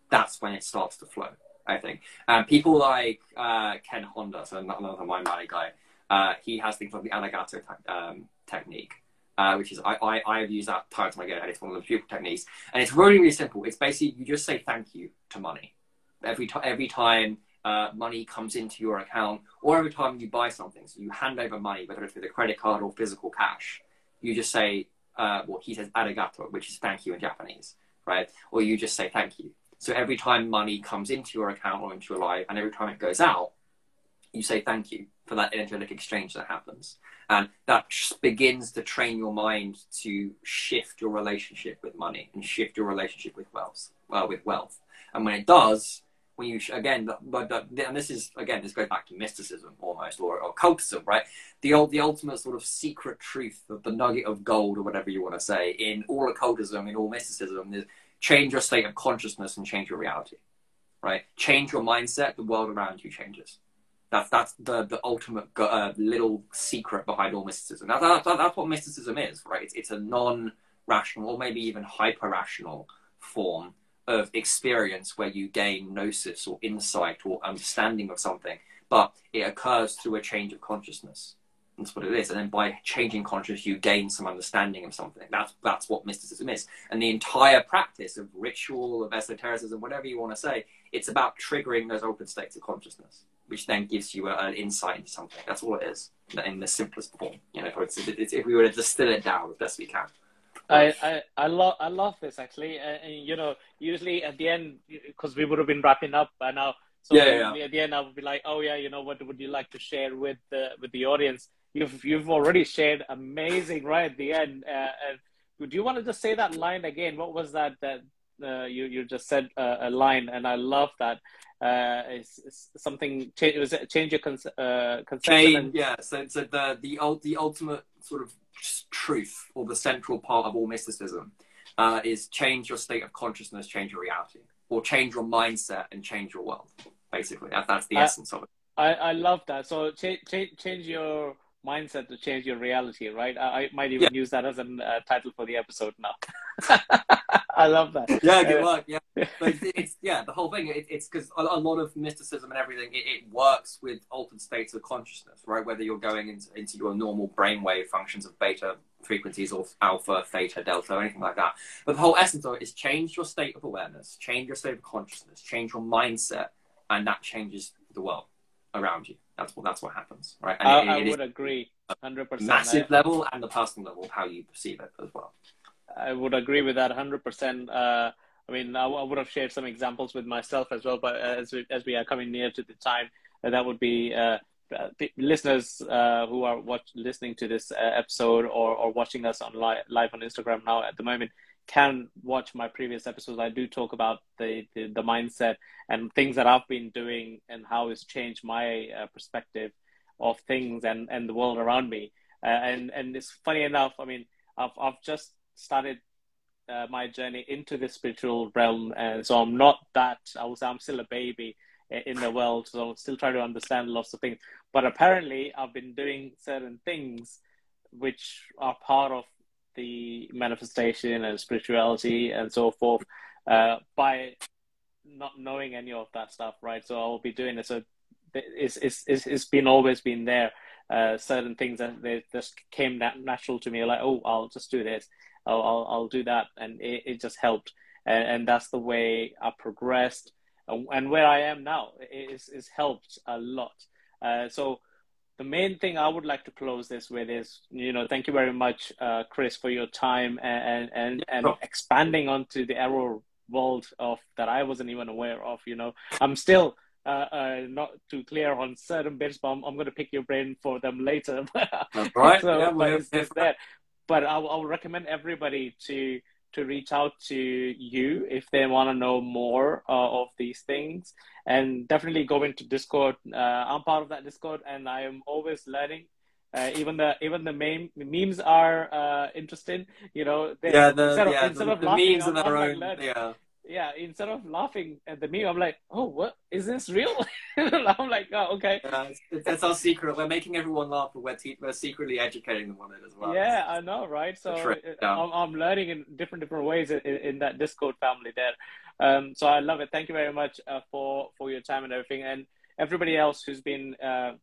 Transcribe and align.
That's 0.10 0.42
when 0.42 0.54
it 0.54 0.64
starts 0.64 0.98
to 0.98 1.06
flow, 1.06 1.30
I 1.66 1.78
think. 1.78 2.02
Um, 2.28 2.46
people 2.46 2.78
like 2.78 3.20
uh, 3.36 3.76
Ken 3.88 4.04
Honda, 4.04 4.46
so 4.46 4.58
another 4.58 5.06
My 5.06 5.22
Money 5.22 5.48
guy, 5.48 5.72
uh, 6.10 6.34
he 6.44 6.58
has 6.60 6.78
things 6.78 6.94
like 6.94 7.04
the 7.04 7.10
Arigato 7.10 7.62
te- 7.62 7.92
um, 7.92 8.26
technique, 8.48 8.94
uh, 9.38 9.56
which 9.56 9.72
is, 9.72 9.80
I, 9.84 9.98
I, 10.02 10.22
I 10.26 10.40
have 10.40 10.52
used 10.52 10.68
that 10.68 10.90
time 10.90 11.06
and 11.06 11.16
time 11.16 11.26
again, 11.26 11.40
and 11.42 11.50
it's 11.50 11.62
one 11.62 11.72
of 11.72 11.76
the 11.76 11.88
beautiful 11.88 12.10
techniques. 12.10 12.46
And 12.74 12.82
it's 12.82 12.94
really, 12.94 13.20
really 13.20 13.32
simple. 13.32 13.64
It's 13.64 13.78
basically, 13.78 14.16
you 14.18 14.26
just 14.26 14.46
say 14.46 14.64
thank 14.66 14.96
you 14.96 15.10
to 15.32 15.40
money. 15.40 15.74
Every, 16.24 16.48
t- 16.48 16.60
every 16.64 16.88
time 16.88 17.38
uh, 17.64 17.90
money 17.96 18.26
comes 18.26 18.56
into 18.56 18.84
your 18.84 18.98
account, 19.00 19.42
or 19.62 19.78
every 19.78 19.92
time 19.92 20.20
you 20.20 20.30
buy 20.30 20.50
something, 20.50 20.88
so 20.88 21.00
you 21.00 21.12
hand 21.12 21.40
over 21.40 21.60
money, 21.60 21.86
whether 21.86 22.04
it's 22.04 22.16
with 22.16 22.24
a 22.24 22.30
credit 22.30 22.60
card 22.60 22.82
or 22.82 22.92
physical 22.92 23.30
cash, 23.30 23.82
you 24.22 24.34
just 24.34 24.52
say, 24.52 24.88
uh, 25.18 25.44
well, 25.46 25.60
he 25.62 25.74
says 25.74 25.90
arigato, 25.90 26.52
which 26.52 26.70
is 26.70 26.78
thank 26.78 27.06
you 27.06 27.14
in 27.14 27.20
Japanese, 27.20 27.76
right? 28.06 28.30
Or 28.52 28.62
you 28.62 28.78
just 28.78 28.96
say 28.96 29.10
thank 29.10 29.38
you. 29.38 29.52
So 29.78 29.94
every 29.94 30.18
time 30.18 30.50
money 30.50 30.80
comes 30.80 31.12
into 31.12 31.38
your 31.38 31.50
account 31.50 31.84
or 31.84 31.94
into 31.94 32.14
your 32.14 32.24
life, 32.24 32.48
and 32.50 32.58
every 32.58 32.72
time 32.72 32.90
it 32.90 32.98
goes 32.98 33.20
out, 33.20 33.52
you 34.34 34.42
say 34.42 34.62
thank 34.62 34.92
you 34.92 35.06
for 35.28 35.36
that 35.36 35.54
energetic 35.54 35.92
exchange 35.92 36.34
that 36.34 36.48
happens. 36.48 36.98
And 37.30 37.50
that 37.66 37.88
begins 38.22 38.72
to 38.74 38.82
train 38.82 39.18
your 39.18 39.34
mind 39.34 39.78
to 40.02 40.32
shift 40.44 41.02
your 41.02 41.10
relationship 41.10 41.80
with 41.84 41.96
money 41.96 42.30
and 42.34 42.44
shift 42.44 42.78
your 42.78 42.88
relationship 42.88 43.36
with 43.36 43.54
wealth. 43.54 43.90
Uh, 44.10 44.26
with 44.26 44.46
wealth, 44.46 44.80
and 45.14 45.26
when 45.26 45.34
it 45.34 45.46
does, 45.46 46.02
when 46.38 46.48
you 46.48 46.62
again, 46.72 47.10
but 47.22 47.52
and 47.52 47.98
this 47.98 48.10
is 48.10 48.32
again, 48.38 48.64
this 48.64 48.72
goes 48.72 48.88
back 48.88 49.06
to 49.08 49.18
mysticism 49.18 49.74
almost 49.82 50.22
or, 50.22 50.40
or 50.40 50.54
cultism, 50.56 51.06
right? 51.06 51.24
The 51.60 51.74
old, 51.74 51.92
the 51.92 52.00
ultimate 52.00 52.40
sort 52.40 52.56
of 52.56 52.64
secret 52.64 53.20
truth 53.20 53.64
of 53.70 53.84
the 53.84 53.92
nugget 53.92 54.26
of 54.26 54.46
gold 54.46 54.78
or 54.78 54.84
whatever 54.84 55.10
you 55.10 55.22
want 55.22 55.34
to 55.34 55.42
say 55.42 55.72
in 55.72 56.06
all 56.08 56.30
occultism, 56.30 56.88
in 56.88 56.96
all 56.96 57.10
mysticism, 57.10 57.74
is 57.74 57.84
change 58.22 58.54
your 58.54 58.62
state 58.62 58.86
of 58.86 58.96
consciousness 58.96 59.58
and 59.58 59.66
change 59.66 59.90
your 59.90 60.00
reality, 60.00 60.38
right? 61.04 61.24
Change 61.36 61.74
your 61.74 61.82
mindset, 61.82 62.38
the 62.38 62.44
world 62.44 62.70
around 62.70 63.04
you 63.04 63.12
changes. 63.12 63.60
That's 64.10 64.30
that's 64.30 64.54
the 64.54 64.84
the 64.84 65.00
ultimate 65.04 65.48
uh, 65.58 65.94
little 65.98 66.44
secret 66.54 67.06
behind 67.06 67.36
all 67.36 67.44
mysticism. 67.44 67.88
That, 67.90 68.02
that, 68.02 68.24
that, 68.24 68.38
that's 68.38 68.56
what 68.56 68.70
mysticism 68.70 69.18
is, 69.18 69.44
right? 69.46 69.64
It's, 69.64 69.74
it's 69.74 69.92
a 69.92 70.00
non-rational 70.00 71.30
or 71.30 71.38
maybe 71.38 71.62
even 71.62 71.84
hyper-rational 71.84 72.88
form 73.20 73.74
of 74.08 74.30
experience 74.34 75.18
where 75.18 75.28
you 75.28 75.50
gain 75.50 75.94
gnosis 75.94 76.48
or 76.48 76.58
insight 76.62 77.26
or 77.26 77.46
understanding 77.46 78.10
of 78.10 78.20
something, 78.20 78.60
but 78.90 79.12
it 79.34 79.42
occurs 79.42 79.96
through 79.96 80.16
a 80.16 80.22
change 80.22 80.54
of 80.54 80.62
consciousness. 80.62 81.36
That's 81.78 81.96
what 81.96 82.06
it 82.06 82.14
is. 82.14 82.30
And 82.32 82.40
then 82.40 82.50
by 82.50 82.80
changing 82.84 83.24
consciousness, 83.24 83.66
you 83.66 83.78
gain 83.78 84.10
some 84.10 84.26
understanding 84.26 84.86
of 84.86 84.94
something. 84.96 85.28
That's 85.30 85.54
that's 85.64 85.90
what 85.90 86.06
mysticism 86.06 86.50
is. 86.50 86.66
And 86.90 87.02
the 87.02 87.10
entire 87.10 87.62
practice 87.62 88.18
of 88.18 88.30
ritual, 88.34 89.04
of 89.04 89.14
esotericism, 89.14 89.80
whatever 89.80 90.08
you 90.08 90.20
want 90.20 90.32
to 90.32 90.38
say, 90.38 90.66
it's 90.92 91.10
about 91.10 91.38
triggering 91.38 91.88
those 91.90 92.02
open 92.02 92.26
states 92.26 92.56
of 92.56 92.64
consciousness, 92.64 93.26
which 93.48 93.66
then 93.68 93.86
gives 93.86 94.14
you 94.14 94.28
a, 94.28 94.36
an 94.36 94.54
insight 94.54 94.98
into 94.98 95.12
something. 95.12 95.40
That's 95.48 95.64
all 95.64 95.76
it 95.76 95.88
is 95.88 96.12
in 96.46 96.60
the 96.60 96.68
simplest 96.68 97.18
form. 97.18 97.36
You 97.54 97.64
know, 97.64 97.72
it's, 97.80 97.98
it's, 98.08 98.34
if 98.34 98.46
we 98.46 98.56
were 98.56 98.68
to 98.68 98.72
distill 98.72 99.10
it 99.10 99.24
down 99.24 99.50
as 99.50 99.56
best 99.58 99.80
we 99.80 99.86
can. 99.86 100.06
I, 100.70 100.94
I, 101.02 101.22
I 101.38 101.48
love 101.48 101.76
I 101.80 101.88
love 101.88 102.16
this 102.20 102.40
actually, 102.40 102.78
uh, 102.78 102.84
and 103.04 103.26
you 103.26 103.36
know, 103.38 103.56
usually 103.80 104.24
at 104.24 104.38
the 104.38 104.50
end, 104.50 104.80
because 105.08 105.36
we 105.36 105.46
would 105.46 105.60
have 105.60 105.68
been 105.68 105.82
wrapping 105.82 106.14
up 106.14 106.32
by 106.40 106.52
now. 106.52 106.76
So 107.04 107.16
Yeah, 107.16 107.26
yeah, 107.26 107.54
yeah. 107.56 107.66
at 107.66 107.72
the 107.72 107.80
end, 107.80 107.96
I 107.96 108.02
would 108.02 108.16
be 108.16 108.22
like, 108.22 108.42
"Oh 108.44 108.60
yeah, 108.60 108.76
you 108.76 108.90
know, 108.90 109.02
what 109.02 109.26
would 109.26 109.40
you 109.40 109.48
like 109.48 109.70
to 109.72 109.80
share 109.80 110.14
with 110.16 110.38
the 110.50 110.72
with 110.82 110.92
the 110.92 111.06
audience?" 111.06 111.48
You've 111.74 112.04
you've 112.04 112.30
already 112.30 112.66
shared 112.66 113.06
amazing 113.08 113.86
right 113.86 114.12
at 114.12 114.18
the 114.18 114.34
end. 114.34 114.66
Uh, 114.68 114.90
and 115.08 115.70
do 115.70 115.76
you 115.78 115.84
want 115.84 116.00
to 116.00 116.04
just 116.04 116.20
say 116.20 116.36
that 116.36 116.56
line 116.56 116.84
again? 116.84 117.16
What 117.16 117.34
was 117.34 117.54
that 117.54 117.74
that 117.82 118.02
uh, 118.44 118.66
you 118.66 118.86
you 118.86 119.06
just 119.06 119.28
said 119.30 119.50
uh, 119.56 119.78
a 119.82 119.90
line, 119.90 120.28
and 120.28 120.46
I 120.46 120.56
love 120.56 120.90
that. 121.00 121.20
Uh, 121.60 122.04
it's, 122.10 122.40
it's 122.46 122.70
something 122.78 123.32
change 123.36 123.58
was 123.58 123.74
it 123.74 123.90
change 123.90 124.12
your 124.12 124.20
con- 124.20 124.38
uh, 124.58 124.98
conception. 125.08 125.34
Change, 125.34 125.56
and- 125.56 125.74
yeah. 125.74 125.96
So, 126.02 126.26
so 126.28 126.42
the 126.42 126.78
the 126.82 127.00
the 127.24 127.38
ultimate 127.38 127.84
sort 128.00 128.22
of 128.22 128.34
truth 128.92 129.46
or 129.56 129.66
the 129.66 129.76
central 129.76 130.20
part 130.20 130.46
of 130.46 130.56
all 130.56 130.68
mysticism 130.68 131.32
uh, 131.78 132.02
is 132.04 132.28
change 132.28 132.70
your 132.70 132.78
state 132.78 133.04
of 133.04 133.12
consciousness, 133.14 133.68
change 133.68 133.92
your 133.92 134.02
reality, 134.02 134.40
or 134.70 134.82
change 134.82 135.16
your 135.16 135.24
mindset 135.24 135.86
and 135.92 136.04
change 136.04 136.34
your 136.34 136.44
world. 136.44 136.68
Basically, 137.12 137.50
that, 137.50 137.68
that's 137.68 137.88
the 137.88 137.98
I- 137.98 138.04
essence 138.04 138.34
of 138.34 138.44
it. 138.44 138.50
I, 138.78 138.94
I 138.94 139.12
love 139.14 139.42
that. 139.48 139.66
So 139.66 139.90
change 139.92 140.20
change 140.30 140.58
change 140.58 140.86
your 140.86 141.36
mindset 141.66 142.08
to 142.10 142.18
change 142.18 142.46
your 142.46 142.58
reality, 142.58 143.08
right? 143.10 143.36
I, 143.36 143.64
I 143.64 143.70
might 143.74 143.92
even 143.92 144.14
use 144.14 144.30
that 144.30 144.46
as 144.46 144.60
a 144.60 144.62
uh, 144.62 145.00
title 145.08 145.32
for 145.36 145.48
the 145.48 145.58
episode 145.58 145.96
now. 145.98 146.14
I 147.58 147.68
love 147.68 147.94
that. 147.94 148.08
Yeah, 148.24 148.44
good 148.44 148.62
Uh, 148.62 148.66
work. 148.66 148.84
Yeah, 148.88 149.00
but 149.16 149.50
it's, 149.50 149.64
it's, 149.76 149.96
yeah, 150.02 150.24
the 150.24 150.32
whole 150.32 150.52
thing. 150.52 150.68
It, 150.68 150.86
it's 150.90 151.08
because 151.08 151.32
a, 151.36 151.42
a, 151.42 151.60
lot 151.60 151.80
of 151.80 151.96
mysticism 151.96 152.52
and 152.52 152.60
everything 152.60 152.94
it, 152.94 153.06
it, 153.06 153.32
works 153.32 153.80
with 153.82 154.02
altered 154.12 154.40
states 154.40 154.76
of 154.76 154.84
consciousness, 154.84 155.42
right? 155.48 155.66
Whether 155.66 155.84
you're 155.84 155.98
going 155.98 156.30
into, 156.30 156.48
into 156.56 156.78
your 156.78 156.94
normal 156.94 157.30
brainwave 157.36 157.88
functions 157.88 158.26
of 158.28 158.38
beta 158.40 158.76
frequencies 159.02 159.52
or 159.52 159.66
alpha, 159.82 160.24
theta, 160.28 160.64
delta, 160.64 160.94
or 160.94 161.02
anything 161.02 161.22
like 161.22 161.36
that. 161.36 161.56
But 161.86 161.96
the 161.96 162.02
whole 162.02 162.16
essence 162.16 162.46
of 162.46 162.56
it 162.56 162.62
is 162.62 162.74
change 162.74 163.18
your 163.18 163.26
state 163.26 163.56
of 163.56 163.64
awareness, 163.64 164.18
change 164.20 164.48
your 164.48 164.56
state 164.56 164.74
of 164.74 164.84
consciousness, 164.84 165.42
change 165.42 165.74
your 165.74 165.82
mindset, 165.82 166.50
and 166.90 167.08
that 167.08 167.24
changes 167.24 167.72
the 167.94 168.02
world 168.02 168.26
around 168.76 169.10
you. 169.10 169.16
That's 169.38 169.56
what 169.56 169.66
that's 169.66 169.82
what 169.82 169.94
happens, 169.94 170.36
right? 170.42 170.58
And 170.60 170.68
I, 170.68 170.82
it, 170.82 170.88
it 170.88 171.08
I 171.08 171.10
would 171.12 171.22
agree, 171.22 171.72
hundred 172.04 172.30
percent. 172.30 172.48
Massive 172.48 172.90
level 172.90 173.26
and 173.32 173.42
the 173.42 173.48
personal 173.48 173.88
level 173.88 174.04
of 174.04 174.10
how 174.10 174.26
you 174.26 174.44
perceive 174.44 174.80
it 174.80 174.92
as 175.02 175.10
well. 175.14 175.34
I 175.98 176.14
would 176.14 176.34
agree 176.34 176.62
with 176.62 176.76
that 176.76 176.92
hundred 176.92 177.22
uh, 177.22 177.24
percent. 177.24 177.70
I 177.70 178.14
mean, 178.52 178.76
I, 178.76 178.86
I, 178.86 179.04
would 179.04 179.18
have 179.18 179.30
shared 179.30 179.52
some 179.52 179.66
examples 179.66 180.14
with 180.14 180.26
myself 180.26 180.72
as 180.72 180.86
well, 180.86 180.98
but 180.98 181.18
as 181.18 181.52
we, 181.52 181.66
as 181.70 181.84
we 181.86 181.96
are 181.96 182.06
coming 182.06 182.32
near 182.32 182.50
to 182.52 182.64
the 182.64 182.76
time, 182.76 183.10
uh, 183.44 183.50
that 183.50 183.66
would 183.66 183.80
be 183.80 184.14
uh, 184.14 184.38
uh, 184.76 184.90
listeners 185.18 185.82
uh, 185.82 186.28
who 186.28 186.44
are 186.44 186.60
watch, 186.60 186.90
listening 186.96 187.36
to 187.36 187.48
this 187.48 187.72
uh, 187.72 187.76
episode 187.78 188.46
or, 188.46 188.76
or 188.76 188.92
watching 188.92 189.26
us 189.26 189.42
on 189.42 189.54
li- 189.54 189.84
live 189.90 190.10
on 190.14 190.22
Instagram 190.22 190.66
now 190.66 190.84
at 190.84 190.96
the 190.98 191.04
moment 191.04 191.32
can 191.68 192.08
watch 192.24 192.56
my 192.56 192.68
previous 192.68 193.08
episodes. 193.08 193.40
I 193.40 193.50
do 193.50 193.68
talk 193.68 193.94
about 193.94 194.20
the, 194.40 194.66
the, 194.74 194.88
the 194.88 195.04
mindset 195.04 195.56
and 195.90 196.12
things 196.14 196.38
that 196.38 196.48
I've 196.48 196.68
been 196.70 196.90
doing 196.92 197.42
and 197.50 197.66
how 197.70 197.90
it's 197.90 198.06
changed 198.06 198.44
my 198.44 198.88
uh, 198.88 199.08
perspective 199.08 199.72
of 200.20 200.40
things 200.48 200.86
and, 200.86 201.10
and 201.12 201.28
the 201.28 201.34
world 201.34 201.58
around 201.58 201.90
me. 201.90 202.14
Uh, 202.44 202.48
and 202.50 202.92
and 202.92 203.16
it's 203.16 203.32
funny 203.44 203.64
enough. 203.64 203.94
I 204.00 204.06
mean, 204.06 204.26
I've 204.58 204.72
I've 204.80 205.02
just 205.04 205.34
started 205.58 206.00
uh, 206.70 206.88
my 206.90 207.08
journey 207.08 207.46
into 207.48 207.78
the 207.78 207.90
spiritual 207.90 208.52
realm, 208.56 208.94
and 208.96 209.26
so 209.26 209.42
I'm 209.42 209.58
not 209.58 209.80
that. 209.94 210.20
I 210.40 210.46
was 210.46 210.62
I'm 210.62 210.80
still 210.80 211.00
a 211.00 211.08
baby 211.10 211.56
in 211.90 212.20
the 212.20 212.32
world, 212.32 212.68
so 212.68 212.90
I'm 212.90 212.98
still 212.98 213.18
trying 213.18 213.34
to 213.34 213.42
understand 213.42 213.90
lots 213.90 214.14
of 214.14 214.20
things. 214.20 214.38
But 214.74 214.86
apparently, 214.86 215.54
I've 215.58 215.74
been 215.74 215.94
doing 215.94 216.32
certain 216.40 216.80
things 216.84 217.40
which 217.92 218.44
are 218.58 218.76
part 218.86 219.12
of 219.12 219.24
the 219.76 220.30
manifestation 220.34 221.24
and 221.24 221.40
spirituality 221.40 222.32
and 222.32 222.52
so 222.52 222.72
forth 222.72 223.04
uh, 223.46 223.78
by 223.96 224.34
not 225.06 225.40
knowing 225.40 225.76
any 225.76 225.94
of 225.94 226.08
that 226.14 226.34
stuff, 226.34 226.56
right? 226.62 226.86
So 226.86 227.00
I'll 227.00 227.20
be 227.20 227.32
doing 227.32 227.58
it. 227.58 227.66
So 227.66 227.84
it's 228.34 228.78
it's 228.78 229.04
it's, 229.08 229.26
it's 229.26 229.46
been 229.46 229.68
always 229.68 230.02
been 230.02 230.26
there. 230.26 230.52
Uh, 230.90 231.18
certain 231.18 231.56
things 231.56 231.80
that 231.80 232.02
they 232.02 232.24
just 232.32 232.54
came 232.72 233.00
that 233.00 233.20
natural 233.20 233.60
to 233.60 233.70
me, 233.70 233.84
like 233.84 234.00
oh, 234.02 234.22
I'll 234.26 234.48
just 234.48 234.72
do 234.72 234.84
this, 234.84 235.08
I'll 235.48 235.62
I'll, 235.62 235.88
I'll 235.90 236.08
do 236.08 236.24
that, 236.26 236.48
and 236.58 236.82
it, 236.82 237.04
it 237.06 237.22
just 237.22 237.38
helped, 237.42 237.74
and, 238.06 238.24
and 238.24 238.48
that's 238.48 238.70
the 238.70 238.80
way 238.80 239.34
I 239.42 239.52
progressed, 239.58 240.32
and 240.68 241.10
where 241.10 241.26
I 241.26 241.42
am 241.42 241.64
now 241.64 241.92
is 242.12 242.50
is 242.50 242.68
helped 242.68 243.20
a 243.26 243.38
lot. 243.38 243.74
Uh, 244.22 244.50
so 244.50 244.80
the 245.38 245.44
main 245.44 245.78
thing 245.78 245.98
I 245.98 246.08
would 246.08 246.26
like 246.26 246.44
to 246.46 246.52
close 246.52 246.88
this 246.88 247.10
with 247.10 247.30
is, 247.30 247.62
you 247.70 247.94
know, 247.94 248.08
thank 248.08 248.26
you 248.26 248.34
very 248.34 248.54
much, 248.54 248.92
uh, 249.00 249.24
Chris, 249.30 249.56
for 249.56 249.70
your 249.70 249.88
time 249.88 250.40
and 250.42 250.90
and 250.94 251.26
and 251.28 251.48
expanding 251.62 252.28
onto 252.28 252.66
the 252.66 252.76
error 252.76 253.20
world 253.50 253.88
of 254.00 254.20
that 254.36 254.50
I 254.50 254.64
wasn't 254.64 254.90
even 254.90 255.10
aware 255.10 255.44
of. 255.44 255.60
You 255.66 255.76
know, 255.76 255.94
I'm 256.20 256.36
still 256.36 256.76
uh, 257.06 257.26
uh, 257.32 257.62
not 257.70 257.92
too 258.10 258.24
clear 258.26 258.52
on 258.54 258.76
certain 258.76 259.18
bits, 259.18 259.38
but 259.38 259.50
I'm, 259.50 259.64
I'm 259.64 259.76
going 259.76 259.86
to 259.86 259.92
pick 259.92 260.12
your 260.12 260.24
brain 260.24 260.58
for 260.62 260.80
them 260.80 261.00
later. 261.00 261.46
Right. 262.16 262.42
so, 262.42 262.60
yeah, 262.60 262.72
but 262.72 262.92
it's, 262.92 263.10
it's 263.14 263.30
there. 263.34 263.56
But 264.08 264.24
I 264.24 264.38
will 264.38 264.66
recommend 264.66 265.08
everybody 265.08 265.76
to 265.88 266.22
to 266.54 266.66
reach 266.66 266.92
out 266.92 267.14
to 267.28 267.36
you 267.36 268.26
if 268.30 268.50
they 268.52 268.66
want 268.66 268.90
to 268.90 268.94
know 268.94 269.22
more 269.22 269.84
uh, 269.88 270.22
of 270.22 270.30
these 270.38 270.62
things. 270.62 271.14
And 271.46 271.88
definitely 271.88 272.24
go 272.24 272.44
into 272.44 272.64
discord. 272.64 273.16
Uh, 273.32 273.38
i'm 273.38 273.84
part 273.84 274.04
of 274.04 274.10
that 274.10 274.24
discord 274.24 274.62
and 274.68 274.90
i 274.90 275.02
am 275.02 275.24
always 275.26 275.68
learning. 275.68 276.06
Uh, 276.54 276.72
even 276.76 276.96
the 276.98 277.16
even 277.22 277.44
the 277.44 277.52
meme, 277.52 277.92
memes 277.96 278.40
are 278.40 278.88
uh, 278.94 279.28
interesting 279.36 279.86
you 280.14 280.24
know? 280.26 280.56
They, 280.62 280.72
yeah 280.74 280.92
the, 280.92 281.10
instead 281.10 281.28
of, 281.28 281.34
yeah, 281.34 281.48
instead 281.48 281.68
the, 281.68 281.72
of 281.74 281.82
the 281.82 281.96
memes 281.96 282.24
are 282.28 282.34
their 282.34 282.58
own 282.58 282.80
yeah 283.02 283.34
yeah, 283.70 283.92
instead 283.98 284.30
of 284.30 284.46
laughing 284.46 285.00
at 285.08 285.20
the 285.20 285.28
meme, 285.28 285.46
I'm 285.46 285.58
like, 285.58 285.78
oh, 285.92 286.06
what 286.06 286.38
is 286.52 286.66
this 286.66 286.90
real? 286.90 287.26
I'm 287.58 288.10
like, 288.10 288.28
oh, 288.34 288.56
okay. 288.56 288.82
That's 289.32 289.64
our 289.64 289.76
secret. 289.76 290.16
We're 290.16 290.28
making 290.28 290.56
everyone 290.56 290.90
laugh, 290.90 291.12
but 291.14 291.24
we're, 291.24 291.36
te- 291.36 291.58
we're 291.62 291.74
secretly 291.74 292.20
educating 292.20 292.70
them 292.70 292.78
on 292.82 292.92
it 292.92 293.02
as 293.06 293.16
well. 293.16 293.34
Yeah, 293.34 293.66
I 293.68 293.82
know, 293.82 294.06
right? 294.08 294.38
So 294.38 294.56
yeah. 294.56 294.94
I'm, 295.02 295.32
I'm, 295.32 295.56
learning 295.56 295.90
in 295.90 296.06
different 296.16 296.42
different 296.42 296.66
ways 296.66 296.92
in, 296.92 297.00
in 297.00 297.40
that 297.40 297.58
Discord 297.58 297.96
family 298.00 298.32
there. 298.36 298.54
Um, 299.00 299.34
so 299.36 299.48
I 299.48 299.60
love 299.60 299.80
it. 299.82 299.90
Thank 299.92 300.10
you 300.10 300.14
very 300.16 300.34
much 300.34 300.60
uh, 300.68 300.82
for 300.92 301.30
for 301.38 301.52
your 301.52 301.62
time 301.62 301.84
and 301.84 301.94
everything, 301.94 302.24
and 302.24 302.46
everybody 302.80 303.18
else 303.18 303.44
who's 303.44 303.62
been 303.62 303.96
uh, 303.96 304.34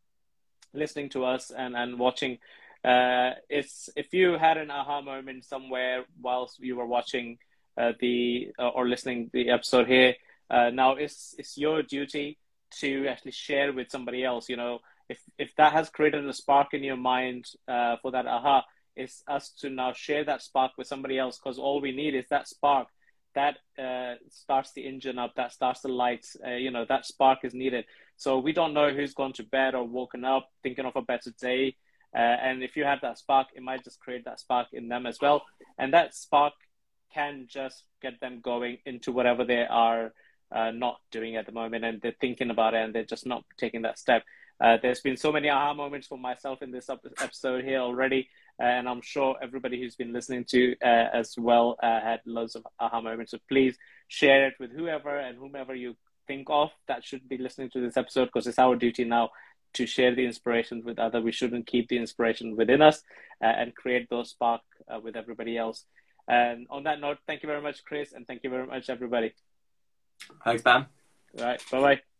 listening 0.72 1.08
to 1.10 1.24
us 1.24 1.50
and 1.50 1.76
and 1.76 1.98
watching. 1.98 2.38
Uh, 2.84 3.30
it's 3.48 3.88
if 3.96 4.12
you 4.12 4.36
had 4.36 4.58
an 4.58 4.70
aha 4.70 5.00
moment 5.00 5.44
somewhere 5.44 6.04
whilst 6.20 6.60
you 6.60 6.76
were 6.76 6.86
watching 6.86 7.38
the 7.76 8.52
uh, 8.58 8.68
or 8.68 8.88
listening 8.88 9.30
the 9.32 9.50
episode 9.50 9.86
here. 9.86 10.14
Uh, 10.50 10.70
now 10.70 10.92
it's 10.92 11.34
it's 11.38 11.56
your 11.56 11.82
duty 11.82 12.38
to 12.80 13.06
actually 13.08 13.32
share 13.32 13.72
with 13.72 13.90
somebody 13.90 14.24
else. 14.24 14.48
You 14.48 14.56
know, 14.56 14.80
if 15.08 15.20
if 15.38 15.54
that 15.56 15.72
has 15.72 15.90
created 15.90 16.26
a 16.28 16.32
spark 16.32 16.74
in 16.74 16.82
your 16.82 16.96
mind 16.96 17.46
uh, 17.68 17.96
for 18.02 18.10
that 18.12 18.26
aha, 18.26 18.64
it's 18.96 19.22
us 19.26 19.50
to 19.60 19.70
now 19.70 19.92
share 19.92 20.24
that 20.24 20.42
spark 20.42 20.72
with 20.78 20.86
somebody 20.86 21.18
else 21.18 21.38
because 21.38 21.58
all 21.58 21.80
we 21.80 21.92
need 21.92 22.14
is 22.14 22.26
that 22.30 22.48
spark 22.48 22.88
that 23.34 23.58
uh, 23.78 24.14
starts 24.30 24.72
the 24.72 24.86
engine 24.86 25.18
up, 25.18 25.34
that 25.36 25.52
starts 25.52 25.80
the 25.80 25.88
lights. 25.88 26.36
Uh, 26.44 26.50
you 26.52 26.70
know, 26.70 26.84
that 26.88 27.04
spark 27.04 27.40
is 27.44 27.52
needed. 27.52 27.84
So 28.16 28.38
we 28.38 28.52
don't 28.52 28.74
know 28.74 28.92
who's 28.92 29.14
gone 29.14 29.32
to 29.34 29.42
bed 29.42 29.74
or 29.74 29.84
woken 29.84 30.24
up 30.24 30.50
thinking 30.62 30.86
of 30.86 30.96
a 30.96 31.02
better 31.02 31.32
day. 31.40 31.76
Uh, 32.14 32.18
and 32.18 32.62
if 32.62 32.76
you 32.76 32.84
have 32.84 33.00
that 33.02 33.18
spark, 33.18 33.48
it 33.54 33.62
might 33.62 33.82
just 33.82 33.98
create 33.98 34.24
that 34.24 34.38
spark 34.38 34.68
in 34.72 34.88
them 34.88 35.04
as 35.04 35.18
well. 35.20 35.44
And 35.78 35.92
that 35.94 36.14
spark 36.14 36.52
can 37.14 37.46
just 37.48 37.84
get 38.02 38.20
them 38.20 38.40
going 38.42 38.78
into 38.84 39.12
whatever 39.12 39.44
they 39.44 39.64
are 39.64 40.12
uh, 40.52 40.70
not 40.70 41.00
doing 41.10 41.36
at 41.36 41.46
the 41.46 41.52
moment 41.52 41.84
and 41.84 42.00
they're 42.00 42.14
thinking 42.20 42.50
about 42.50 42.74
it 42.74 42.84
and 42.84 42.94
they're 42.94 43.04
just 43.04 43.26
not 43.26 43.44
taking 43.56 43.82
that 43.82 43.98
step. 43.98 44.22
Uh, 44.60 44.78
there's 44.80 45.00
been 45.00 45.16
so 45.16 45.32
many 45.32 45.48
aha 45.48 45.74
moments 45.74 46.06
for 46.06 46.18
myself 46.18 46.62
in 46.62 46.70
this 46.70 46.88
episode 46.88 47.64
here 47.64 47.80
already, 47.80 48.28
and 48.60 48.88
I'm 48.88 49.02
sure 49.02 49.36
everybody 49.42 49.80
who's 49.80 49.96
been 49.96 50.12
listening 50.12 50.44
to 50.50 50.76
uh, 50.80 51.08
as 51.12 51.34
well 51.36 51.76
uh, 51.82 52.00
had 52.00 52.20
loads 52.24 52.54
of 52.54 52.64
aha 52.78 53.00
moments. 53.00 53.32
So 53.32 53.38
please 53.48 53.76
share 54.06 54.46
it 54.46 54.54
with 54.60 54.70
whoever 54.70 55.16
and 55.18 55.36
whomever 55.36 55.74
you 55.74 55.96
think 56.28 56.46
of 56.50 56.70
that 56.86 57.04
should 57.04 57.28
be 57.28 57.36
listening 57.36 57.70
to 57.70 57.80
this 57.80 57.96
episode 57.96 58.26
because 58.26 58.46
it's 58.46 58.58
our 58.58 58.76
duty 58.76 59.04
now 59.04 59.30
to 59.74 59.86
share 59.86 60.14
the 60.14 60.24
inspiration 60.24 60.82
with 60.84 61.00
others. 61.00 61.24
We 61.24 61.32
shouldn't 61.32 61.66
keep 61.66 61.88
the 61.88 61.98
inspiration 61.98 62.56
within 62.56 62.80
us 62.80 63.02
uh, 63.42 63.46
and 63.46 63.74
create 63.74 64.08
those 64.08 64.30
spark 64.30 64.62
uh, 64.88 65.00
with 65.00 65.16
everybody 65.16 65.58
else. 65.58 65.84
And 66.26 66.66
on 66.70 66.84
that 66.84 67.00
note, 67.00 67.18
thank 67.26 67.42
you 67.42 67.46
very 67.46 67.60
much, 67.60 67.84
Chris, 67.84 68.12
and 68.12 68.26
thank 68.26 68.44
you 68.44 68.50
very 68.50 68.66
much, 68.66 68.88
everybody. 68.88 69.34
Thanks, 70.44 70.62
Ben. 70.62 70.86
All 71.38 71.44
right. 71.44 71.62
Bye 71.70 71.80
bye. 71.80 72.13